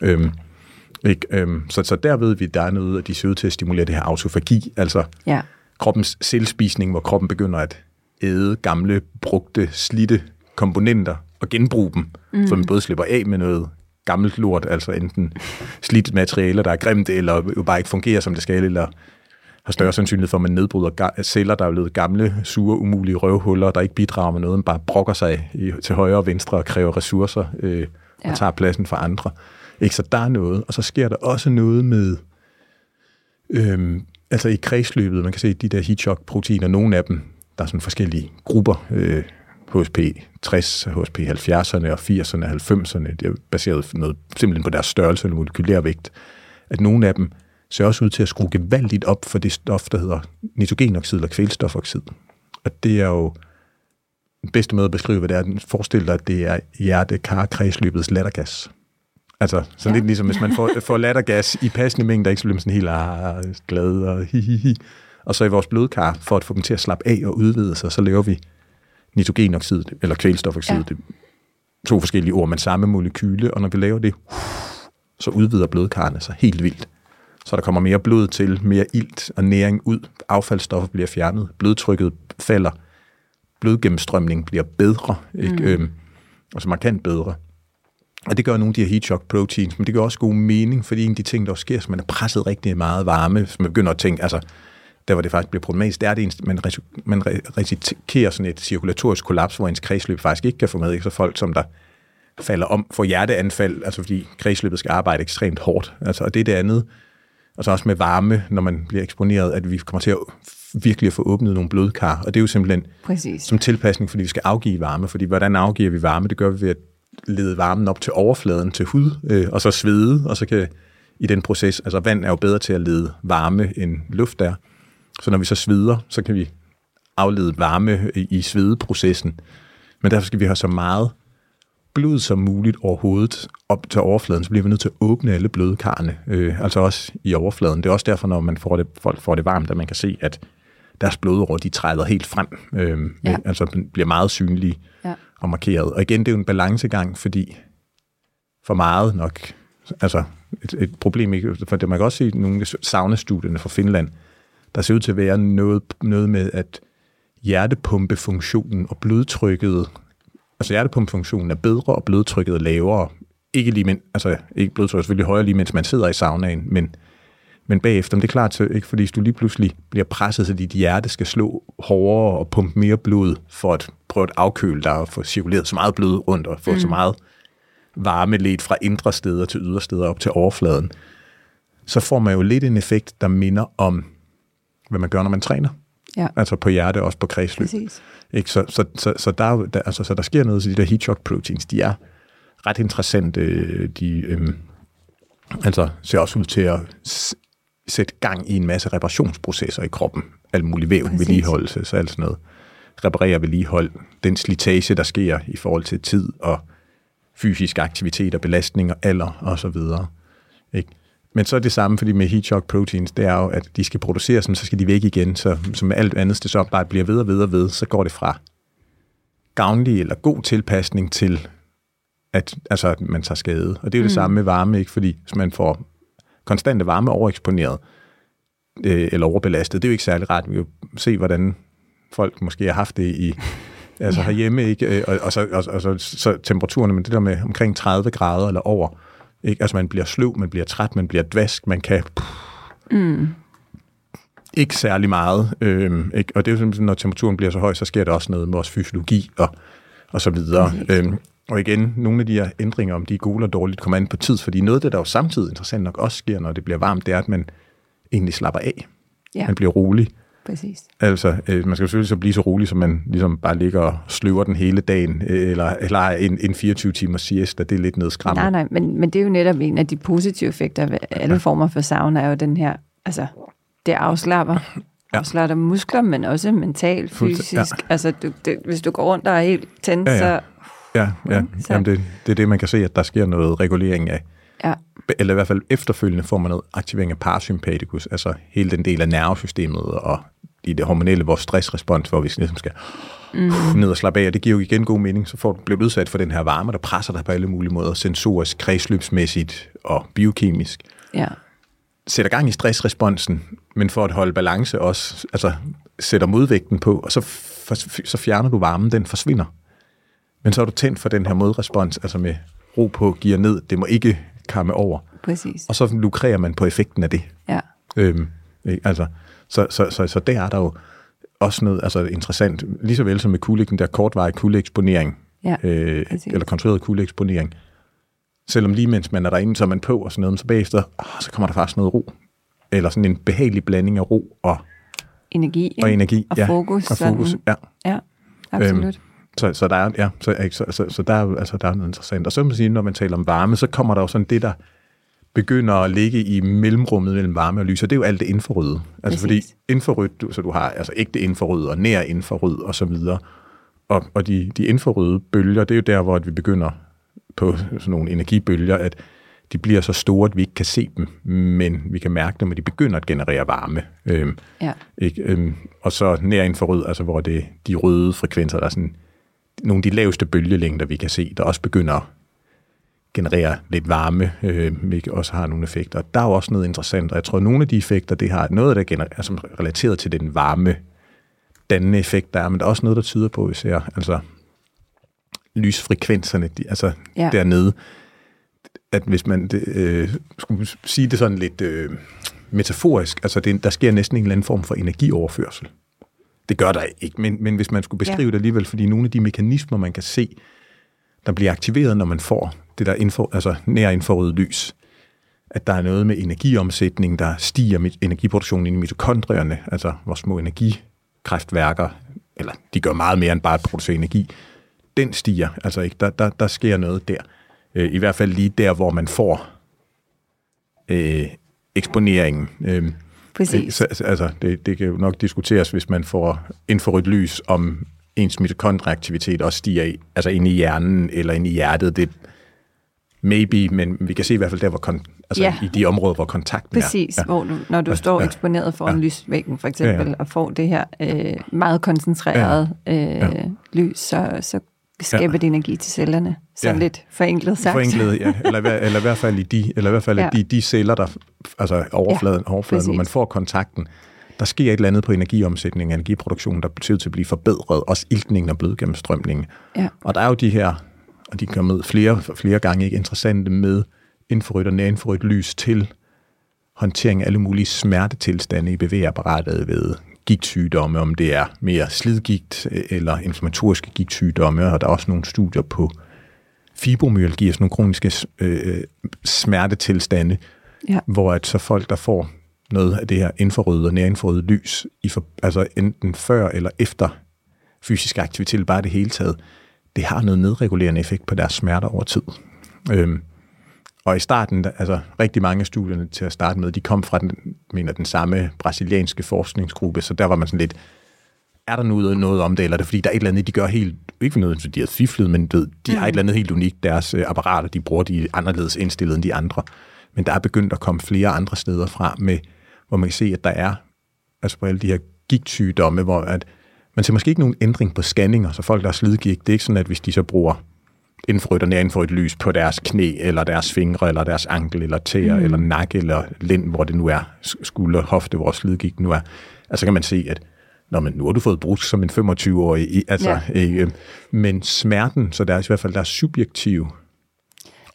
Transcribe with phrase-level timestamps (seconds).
[0.03, 0.31] Øhm,
[1.05, 1.27] ikke?
[1.31, 3.47] Øhm, så, så der ved vi, at der er noget, at de ser ud til
[3.47, 5.41] at stimulere det her autofagi, altså Ja.
[5.79, 7.83] kroppens selvspisning, hvor kroppen begynder at
[8.21, 10.21] æde gamle, brugte, slitte
[10.55, 12.47] komponenter og genbruge dem, mm.
[12.47, 13.69] så man både slipper af med noget
[14.05, 15.33] gammelt lort, altså enten
[15.81, 18.87] slidt materiale, der er grimt, eller jo bare ikke fungerer, som det skal, eller
[19.65, 23.71] har større sandsynlighed for, at man nedbryder celler, der er blevet gamle, sure, umulige røvhuller,
[23.71, 26.65] der ikke bidrager med noget, men bare brokker sig i, til højre og venstre og
[26.65, 27.87] kræver ressourcer øh,
[28.17, 28.35] og ja.
[28.35, 29.31] tager pladsen for andre.
[29.81, 29.95] Ikke?
[29.95, 30.63] Så der er noget.
[30.67, 32.17] Og så sker der også noget med,
[33.49, 37.21] øhm, altså i kredsløbet, man kan se de der heat shock proteiner, nogle af dem,
[37.57, 39.23] der er sådan forskellige grupper, øh,
[39.75, 39.99] HSP
[40.41, 45.27] 60, HSP 70'erne og 80'erne og 90'erne, det er baseret noget, simpelthen på deres størrelse
[45.27, 46.11] eller molekylær vægt,
[46.69, 47.31] at nogle af dem
[47.71, 50.19] ser også ud til at skrue gevaldigt op for det stof, der hedder
[50.55, 52.01] nitrogenoxid eller kvælstofoxid.
[52.63, 53.33] Og det er jo
[54.41, 55.59] den bedste måde at beskrive, hvad det er.
[55.67, 58.71] Forestil dig, at det er hjerte-kar-kredsløbets lattergas.
[59.39, 59.95] Altså, så ja.
[59.95, 62.73] lidt ligesom, hvis man får, får lattergas i passende mængder, ikke så bliver man sådan
[62.73, 64.75] helt ah, glad og hi, hi, hi.
[65.25, 67.75] Og så i vores blodkar, for at få dem til at slappe af og udvide
[67.75, 68.39] sig, så laver vi
[69.15, 70.75] nitrogenoxid, eller kvælstofoxid.
[70.75, 70.83] Ja.
[70.89, 70.97] Det
[71.87, 73.53] to forskellige ord, men samme molekyle.
[73.53, 74.13] Og når vi laver det,
[75.19, 76.87] så udvider blodkarrene sig helt vildt.
[77.45, 79.99] Så der kommer mere blod til, mere ilt og næring ud.
[80.29, 81.49] Affaldsstoffer bliver fjernet.
[81.57, 82.71] Blodtrykket falder.
[83.61, 85.15] Blodgennemstrømning bliver bedre.
[85.39, 85.55] Ikke?
[85.55, 85.63] Mm.
[85.63, 85.89] Øhm,
[86.55, 87.35] altså markant bedre.
[88.25, 90.33] Og det gør nogle af de her heat shock proteins, men det gør også god
[90.33, 93.05] mening, fordi en af de ting, der også sker, så man er presset rigtig meget
[93.05, 94.39] varme, så man begynder at tænke, altså,
[95.07, 96.59] der hvor det faktisk bliver problematisk, det er det, man,
[97.05, 97.23] man
[97.57, 101.03] risikerer sådan et cirkulatorisk kollaps, hvor ens kredsløb faktisk ikke kan få med, ikke?
[101.03, 101.63] så folk, som der
[102.41, 105.93] falder om, får hjerteanfald, altså fordi kredsløbet skal arbejde ekstremt hårdt.
[106.01, 106.85] Altså, og det er det andet,
[107.57, 110.17] og så også med varme, når man bliver eksponeret, at vi kommer til at
[110.83, 112.23] virkelig at få åbnet nogle blodkar.
[112.25, 113.43] Og det er jo simpelthen Præcis.
[113.43, 115.07] som tilpasning, fordi vi skal afgive varme.
[115.07, 116.27] Fordi hvordan afgiver vi varme?
[116.27, 116.77] Det gør vi ved at
[117.27, 120.67] lede varmen op til overfladen, til hud, øh, og så svede, og så kan
[121.19, 124.53] i den proces, altså vand er jo bedre til at lede varme end luft er.
[125.21, 126.49] Så når vi så sveder, så kan vi
[127.17, 129.39] aflede varme i, i svedeprocessen.
[130.01, 131.09] Men derfor skal vi have så meget
[131.93, 135.49] blod som muligt overhovedet op til overfladen, så bliver vi nødt til at åbne alle
[135.49, 137.83] blødkarne, øh, altså også i overfladen.
[137.83, 139.95] Det er også derfor, når man får det, folk får det varmt, at man kan
[139.95, 140.39] se, at
[141.01, 143.37] deres blodår, de træder helt frem, øh, ja.
[143.45, 145.13] altså bliver meget synlige ja.
[145.41, 145.93] og markeret.
[145.93, 147.57] Og igen, det er jo en balancegang, fordi
[148.65, 149.39] for meget nok,
[150.01, 150.23] altså
[150.63, 151.55] et, et problem, ikke?
[151.67, 154.09] for det man kan også se nogle saunastudierne fra Finland,
[154.75, 156.79] der ser ud til at være noget, noget med, at
[157.43, 159.89] hjertepumpefunktionen og blodtrykket
[160.61, 163.09] altså hjertepumpefunktionen er bedre, og blodtrykket er lavere.
[163.53, 166.95] Ikke lige, men, altså ikke blodtrykket selvfølgelig højere lige, mens man sidder i saunaen, men,
[167.67, 170.47] men bagefter, men det er klart, så, ikke, fordi hvis du lige pludselig bliver presset,
[170.47, 174.81] så dit hjerte skal slå hårdere og pumpe mere blod, for at prøve at afkøle
[174.81, 176.79] dig og få cirkuleret så meget blod rundt, og få mm.
[176.79, 177.15] så meget
[177.95, 180.91] varme ledt fra indre steder til ydre steder op til overfladen,
[181.85, 184.05] så får man jo lidt en effekt, der minder om,
[184.89, 185.69] hvad man gør, når man træner.
[186.17, 186.27] Ja.
[186.35, 187.65] Altså på hjerte, også på kredsløb.
[187.67, 188.01] Præcis.
[188.33, 188.51] Ikke?
[188.51, 191.03] Så, så, så, så, der, der, altså, så der sker noget, så de der heat
[191.03, 191.93] shock proteins, de er
[192.65, 193.87] ret interessante.
[193.87, 194.55] De øhm,
[195.63, 196.79] altså, ser også ud til at
[197.87, 200.23] sætte gang i en masse reparationsprocesser i kroppen.
[200.53, 201.19] Alt muligt væv, Præcis.
[201.19, 202.37] vedligeholdelse, så alt sådan noget.
[203.05, 203.91] Reparere vedligehold.
[204.23, 206.59] Den slitage, der sker i forhold til tid og
[207.35, 210.07] fysisk aktivitet og belastning og alder og så videre.
[210.73, 210.89] Ikke?
[211.35, 213.83] Men så er det samme, fordi med heat shock proteins, det er jo, at de
[213.83, 215.35] skal produceres, så skal de væk igen.
[215.35, 218.03] Så som alt andet, det så bare bliver ved og ved og ved, så går
[218.03, 218.39] det fra
[219.55, 221.47] gavnlig eller god tilpasning til,
[222.33, 223.77] at, altså, at man tager skade.
[223.81, 224.15] Og det er jo det mm.
[224.15, 224.91] samme med varme, ikke?
[224.91, 225.81] fordi hvis man får
[226.45, 227.79] konstante varme overeksponeret,
[228.85, 230.49] øh, eller overbelastet, det er jo ikke særlig rart.
[230.49, 231.55] Vi kan jo se, hvordan
[232.13, 233.33] folk måske har haft det i
[233.99, 234.97] altså herhjemme, ikke?
[234.97, 238.11] Øh, og, og, så, og, og så, så temperaturen, men det der med omkring 30
[238.11, 238.97] grader eller over,
[239.43, 239.61] ikke?
[239.61, 242.03] Altså man bliver sløv, man bliver træt, man bliver dvask, man kan...
[242.91, 243.27] Mm.
[244.53, 245.53] Ikke særlig meget.
[245.61, 246.31] Øhm, ikke?
[246.35, 248.47] Og det er jo simpelthen, når temperaturen bliver så høj, så sker der også noget
[248.47, 249.49] med vores fysiologi og,
[250.11, 250.71] og så videre.
[250.73, 250.85] Mm.
[250.95, 251.17] Øhm,
[251.49, 254.07] og igen, nogle af de her ændringer, om de er gode eller dårligt, kommer an
[254.07, 256.65] på tid, fordi noget af det, der jo samtidig interessant nok også sker, når det
[256.65, 257.49] bliver varmt, det er, at man
[258.11, 258.87] egentlig slapper af.
[259.35, 259.45] Ja.
[259.45, 260.07] Man bliver rolig.
[260.45, 260.83] Præcis.
[260.99, 263.97] Altså, øh, man skal selvfølgelig så blive så rolig, som man ligesom bare ligger og
[264.07, 267.97] sløver den hele dagen, øh, eller, eller en, en 24 timers siesta, det er lidt
[267.97, 268.51] nedskræmmende.
[268.51, 271.33] Nej, nej, men, men det er jo netop en af de positive effekter ved alle
[271.33, 271.37] ja.
[271.37, 272.75] former for sauna, er jo den her,
[273.05, 273.25] altså,
[273.85, 274.55] det afslapper,
[275.13, 275.19] ja.
[275.19, 277.53] afslapper muskler, men også mentalt, fysisk.
[277.53, 277.63] Ja.
[277.89, 280.19] Altså, du, det, hvis du går rundt og er helt tændt, ja, ja.
[280.19, 280.39] så...
[280.95, 281.41] Ja, ja.
[281.59, 281.73] Så.
[281.73, 284.23] Jamen, det, det er det, man kan se, at der sker noget regulering af.
[284.63, 284.73] Ja.
[285.19, 289.01] Eller i hvert fald efterfølgende får man noget aktivering af parasympaticus, altså hele den del
[289.01, 290.19] af nervesystemet og
[290.63, 292.71] i det hormonelle, vores stressrespons, hvor vi ligesom skal
[293.33, 293.51] mm.
[293.75, 295.83] ned og slappe af, og det giver jo igen god mening, så får du blevet
[295.83, 300.07] udsat for den her varme, der presser dig på alle mulige måder, sensorisk, kredsløbsmæssigt og
[300.13, 300.81] biokemisk.
[301.13, 301.27] Ja.
[302.07, 303.43] Sætter gang i stressresponsen,
[303.75, 305.53] men for at holde balance også, altså
[305.99, 309.45] sætter modvægten på, og så, for, så fjerner du varmen, den forsvinder.
[310.43, 312.35] Men så er du tændt for den her modrespons, altså med
[312.77, 314.19] ro på, gear ned, det må ikke
[314.51, 314.99] kamme over.
[315.23, 315.65] Præcis.
[315.69, 317.21] Og så lukrerer man på effekten af det.
[317.49, 317.59] Ja.
[317.97, 318.27] Øhm,
[318.65, 318.81] ikke?
[318.87, 319.05] altså,
[319.47, 320.73] så, så, så, så der er der jo
[321.39, 325.55] også noget altså interessant, lige så vel som med kugle, den der kortvarige kuldeeksponering, Ja,
[325.63, 326.33] øh, præcis.
[326.33, 327.53] eller kontrolleret kuldeeksponering.
[328.49, 330.77] Selvom lige mens man er derinde, så er man på og sådan noget, så bagefter,
[330.99, 332.11] åh, så kommer der faktisk noget ro.
[332.71, 334.57] Eller sådan en behagelig blanding af ro og,
[335.31, 335.79] Energi.
[335.83, 336.27] og energi.
[336.29, 336.91] Og ja, fokus.
[336.91, 337.41] Og fokus, sådan.
[337.47, 337.55] ja.
[337.91, 337.99] Ja,
[338.51, 338.83] absolut.
[338.85, 338.93] Øhm.
[339.41, 341.89] Så, så der er, ja, så, så, så, så der, er, altså, der er noget
[341.89, 342.25] interessant.
[342.27, 344.41] Og så man sige, når man taler om varme, så kommer der jo sådan det,
[344.41, 344.53] der
[345.33, 348.25] begynder at ligge i mellemrummet mellem varme og lys, og det er jo alt det
[348.27, 348.81] infrarøde.
[349.03, 349.21] Altså Præcis.
[349.21, 349.41] fordi
[349.73, 353.17] infrarødt, du- så du har altså ægte infrarød og nær infrarød og så videre.
[353.89, 356.69] Og, og de, de infrarøde bølger, det er jo der, hvor vi begynder
[357.35, 358.95] på sådan nogle energibølger, at
[359.53, 362.51] de bliver så store, at vi ikke kan se dem, men vi kan mærke dem,
[362.51, 363.83] at de begynder at generere varme.
[364.05, 364.73] Øhm, Ja.
[364.97, 365.21] ikke?
[365.23, 368.95] Øhm, og så nær infrarød, altså hvor det de røde frekvenser, der er sådan
[369.63, 372.03] nogle af de laveste bølgelængder, vi kan se, der også begynder at
[373.13, 376.01] generere lidt varme, øh, hvilket også har nogle effekter.
[376.13, 378.31] Der er jo også noget interessant, og jeg tror, at nogle af de effekter, det
[378.31, 380.75] har noget, der gener- er som relateret til den varme
[381.69, 384.19] dannende effekt, der er, men der er også noget, der tyder på, især altså
[385.55, 387.29] lysfrekvenserne, de, altså ja.
[387.31, 387.73] dernede,
[388.91, 391.89] at hvis man det, øh, skulle sige det sådan lidt øh,
[392.51, 395.67] metaforisk, altså det, der sker næsten en eller anden form for energioverførsel.
[396.49, 398.25] Det gør der ikke, men, men hvis man skulle beskrive Ja.
[398.27, 400.35] det alligevel, fordi nogle af de mekanismer, man kan se,
[401.25, 404.75] der bliver aktiveret, når man får det der info, altså nær infrarøde lys,
[405.51, 410.37] at der er noget med energiomsætning, der stiger mit- energiproduktionen i mitokondrierne, altså vores små
[410.39, 411.89] energikræftværker,
[412.35, 414.29] eller de gør meget mere end bare at producere energi,
[414.97, 417.17] den stiger, altså ikke, der, der, der sker noget der.
[417.75, 419.47] Øh, I hvert fald lige der, hvor man får
[420.89, 421.25] øh,
[421.75, 422.49] eksponeringen.
[422.61, 422.91] Øh,
[423.41, 423.73] Præcis.
[423.73, 427.85] så, så- altså, det, det kan jo nok diskuteres, hvis man får infrarødt lys, om
[428.15, 431.95] ens mitokondrieaktivitet også stiger i, altså ind i hjernen eller ind i hjertet.
[431.95, 432.09] Det
[433.21, 435.55] maybe, men vi kan se i hvert fald der, hvor kon, altså Ja.
[435.63, 437.21] i de områder, hvor kontakten Præcis, er.
[437.21, 437.25] ja.
[437.25, 438.25] hvor du, når du Ja, står ja.
[438.25, 439.01] eksponeret foran Ja.
[439.05, 440.15] lysvæggen for eksempel, Ja, ja.
[440.19, 443.23] og får det her øh, meget koncentreret øh,
[443.73, 444.59] lys, så, så
[445.05, 446.35] skaber det energi til cellerne.
[446.55, 446.79] Sådan Ja.
[446.79, 447.73] lidt forenklet sagt.
[447.73, 448.33] Forenklet, ja.
[448.45, 450.23] Eller, eller i hvert fald i de, eller i hvert fald Ja.
[450.23, 450.29] ja.
[450.37, 451.07] de, de celler, der,
[451.59, 453.87] altså overfladen, ja, overfladen hvor man får kontakten,
[454.39, 458.05] der sker et eller andet på energiomsætningen, energiproduktionen, der betyder til at blive forbedret, også
[458.09, 459.45] iltningen og blodgennemstrømningen.
[459.77, 459.87] Ja.
[460.03, 460.73] Og der er jo de her,
[461.31, 463.83] og de kommer med flere, flere gange, ikke interessante med
[464.29, 465.93] infrarødt og nærinfrarødt lys til
[466.75, 472.83] håndtering af alle mulige smertetilstande i bevægeapparatet ved gigtsygdomme, om det er mere slidgigt øh,
[472.89, 475.91] eller inflammatoriske gigtsygdomme, og der er også nogle studier på
[476.75, 478.83] fibromyalgi sådan nogle kroniske øh,
[479.25, 480.37] smertetilstande,
[480.89, 480.99] Ja.
[481.05, 482.29] hvor at så folk, der får
[482.71, 487.09] noget af det her infrarøde og nærinfrarøde lys, i for, altså enten før eller efter
[487.83, 489.35] fysisk aktivitet, bare det hele taget,
[489.95, 492.21] det har noget nedregulerende effekt på deres smerter over tid.
[492.91, 493.21] Øhm,
[494.05, 497.19] og i starten, altså rigtig mange af studierne til at starte med, de kom fra
[497.19, 497.31] den,
[497.73, 500.73] mener, den samme brasilianske forskningsgruppe, så der var man sådan lidt,
[501.67, 503.47] er der noget, noget om det, eller er det fordi, der er et eller andet,
[503.47, 506.23] de gør helt, ikke for noget, de har fiflet, men ved, de har et eller
[506.23, 509.63] andet helt unikt, deres øh, apparater, de bruger de er anderledes indstillet end de andre.
[510.15, 512.39] Men der er begyndt at komme flere andre steder fra, med,
[512.87, 513.75] hvor man kan se, at der er,
[514.41, 514.97] altså på alle de her
[515.29, 516.45] gigtsygdomme, hvor at,
[516.95, 519.53] man ser måske ikke nogen ændring på scanninger, så folk, der har slidgigt, det er
[519.53, 520.63] ikke sådan, at hvis de så bruger
[521.27, 525.35] infrarødt og nærinfrarødt lys på deres knæ, eller deres fingre, eller deres ankel, eller tæer,
[525.37, 525.43] mm.
[525.43, 529.19] eller nakke, eller lænd, hvor det nu er, sk- skulder, hofte, hvor slidgigt nu er.
[529.69, 530.39] Altså kan man se, at
[530.91, 532.83] Nå, men nu har du fået brugt som en 25-årig.
[532.95, 533.39] i- Altså, Ja.
[533.59, 533.91] ikke?
[534.31, 536.87] Men smerten, så der er i hvert fald der er subjektiv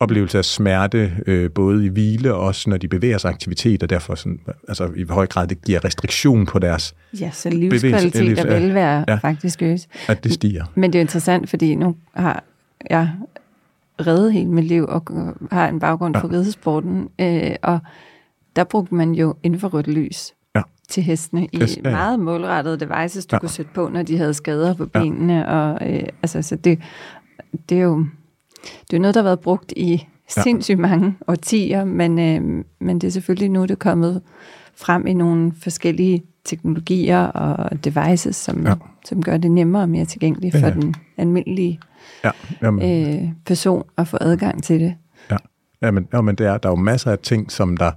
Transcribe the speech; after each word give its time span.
oplevelse 0.01 0.39
af 0.39 0.45
smerte, 0.45 1.12
øh, 1.27 1.51
både 1.51 1.85
i 1.85 1.89
hvile 1.89 2.35
og 2.35 2.41
også 2.41 2.71
når 2.71 2.77
de 2.77 2.89
bevæger 2.89 3.19
sig 3.19 3.31
aktivitet, 3.31 3.83
og 3.83 3.91
derfor 3.91 4.15
sådan, 4.15 4.41
altså, 4.69 4.91
i 4.97 5.05
høj 5.09 5.27
grad 5.27 5.47
det 5.47 5.65
giver 5.65 5.85
restriktion 5.85 6.47
på 6.47 6.59
deres, 6.59 6.95
Ja, 7.21 7.31
så 7.33 7.51
livskvalitet 7.51 8.39
og 8.39 8.49
velvære 8.49 9.05
Ja. 9.09 9.15
faktisk 9.15 9.62
øges. 9.62 9.89
at 10.09 10.25
det 10.25 10.33
stiger. 10.33 10.65
Men 10.75 10.93
det 10.93 10.99
er 10.99 11.01
interessant, 11.03 11.51
fordi 11.51 11.75
nu 11.75 11.97
har 12.15 12.45
jeg 12.90 13.11
reddet 14.07 14.33
hele 14.33 14.51
mit 14.51 14.64
liv 14.64 14.85
og 14.88 15.03
har 15.51 15.68
en 15.68 15.79
baggrund 15.79 16.16
Ja. 16.16 16.20
for 16.22 16.33
ridesporten, 16.33 17.09
øh, 17.20 17.51
og 17.62 17.79
der 18.57 18.64
brugte 18.64 18.94
man 18.94 19.12
jo 19.12 19.35
infrarødt 19.42 19.88
lys 19.88 20.35
Ja. 20.55 20.62
til 20.88 21.03
hestene 21.03 21.46
i 21.53 21.57
Hest, 21.59 21.79
ja, 21.85 21.90
ja. 21.90 21.96
meget 21.96 22.20
målrettede 22.20 22.77
devices, 22.81 23.27
du 23.27 23.35
Ja. 23.37 23.40
kunne 23.40 23.49
sætte 23.49 23.70
på, 23.75 23.88
når 23.88 24.03
de 24.03 24.16
havde 24.18 24.35
skader 24.35 24.75
på 24.75 24.88
Ja. 24.94 25.01
benene. 25.01 25.49
Og, 25.49 25.92
øh, 25.94 26.03
altså, 26.22 26.42
så 26.42 26.57
det, 26.57 26.79
det 27.68 27.79
er 27.79 27.83
jo 27.83 28.07
det 28.90 28.96
er 28.96 29.01
noget, 29.01 29.14
der 29.14 29.20
har 29.20 29.29
været 29.29 29.40
brugt 29.40 29.72
i 29.77 30.07
Ja. 30.37 30.42
sindssygt 30.42 30.79
mange 30.79 31.14
årtier, 31.29 31.85
men, 31.85 32.18
øh, 32.18 32.64
men 32.81 32.99
det 32.99 33.07
er 33.07 33.11
selvfølgelig 33.11 33.51
nu, 33.51 33.62
det 33.62 33.70
er 33.70 33.75
kommet 33.75 34.22
frem 34.77 35.07
i 35.07 35.14
nogle 35.14 35.53
forskellige 35.62 36.22
teknologier 36.44 37.18
og 37.27 37.85
devices, 37.85 38.37
som, 38.37 38.62
ja. 38.62 38.68
Ja. 38.68 38.75
som 39.05 39.22
gør 39.22 39.37
det 39.37 39.51
nemmere 39.51 39.83
og 39.83 39.88
mere 39.88 40.05
tilgængeligt 40.05 40.55
Ja, 40.55 40.61
for 40.61 40.66
ja. 40.66 40.72
den 40.75 40.94
almindelige 41.16 41.81
Ja, 42.25 42.31
jamen, 42.62 43.07
øh, 43.07 43.29
person 43.47 43.83
at 43.99 44.09
få 44.09 44.19
adgang 44.21 44.64
til 44.64 44.81
det. 44.81 44.95
Ja, 45.31 45.37
ja 45.83 45.90
men, 45.90 46.09
ja, 46.12 46.21
men 46.21 46.35
det 46.35 46.47
er, 46.47 46.59
der 46.59 46.69
er 46.69 46.73
jo 46.73 46.77
masser 46.77 47.11
af 47.11 47.19
ting, 47.19 47.53
som 47.53 47.77
der 47.77 47.90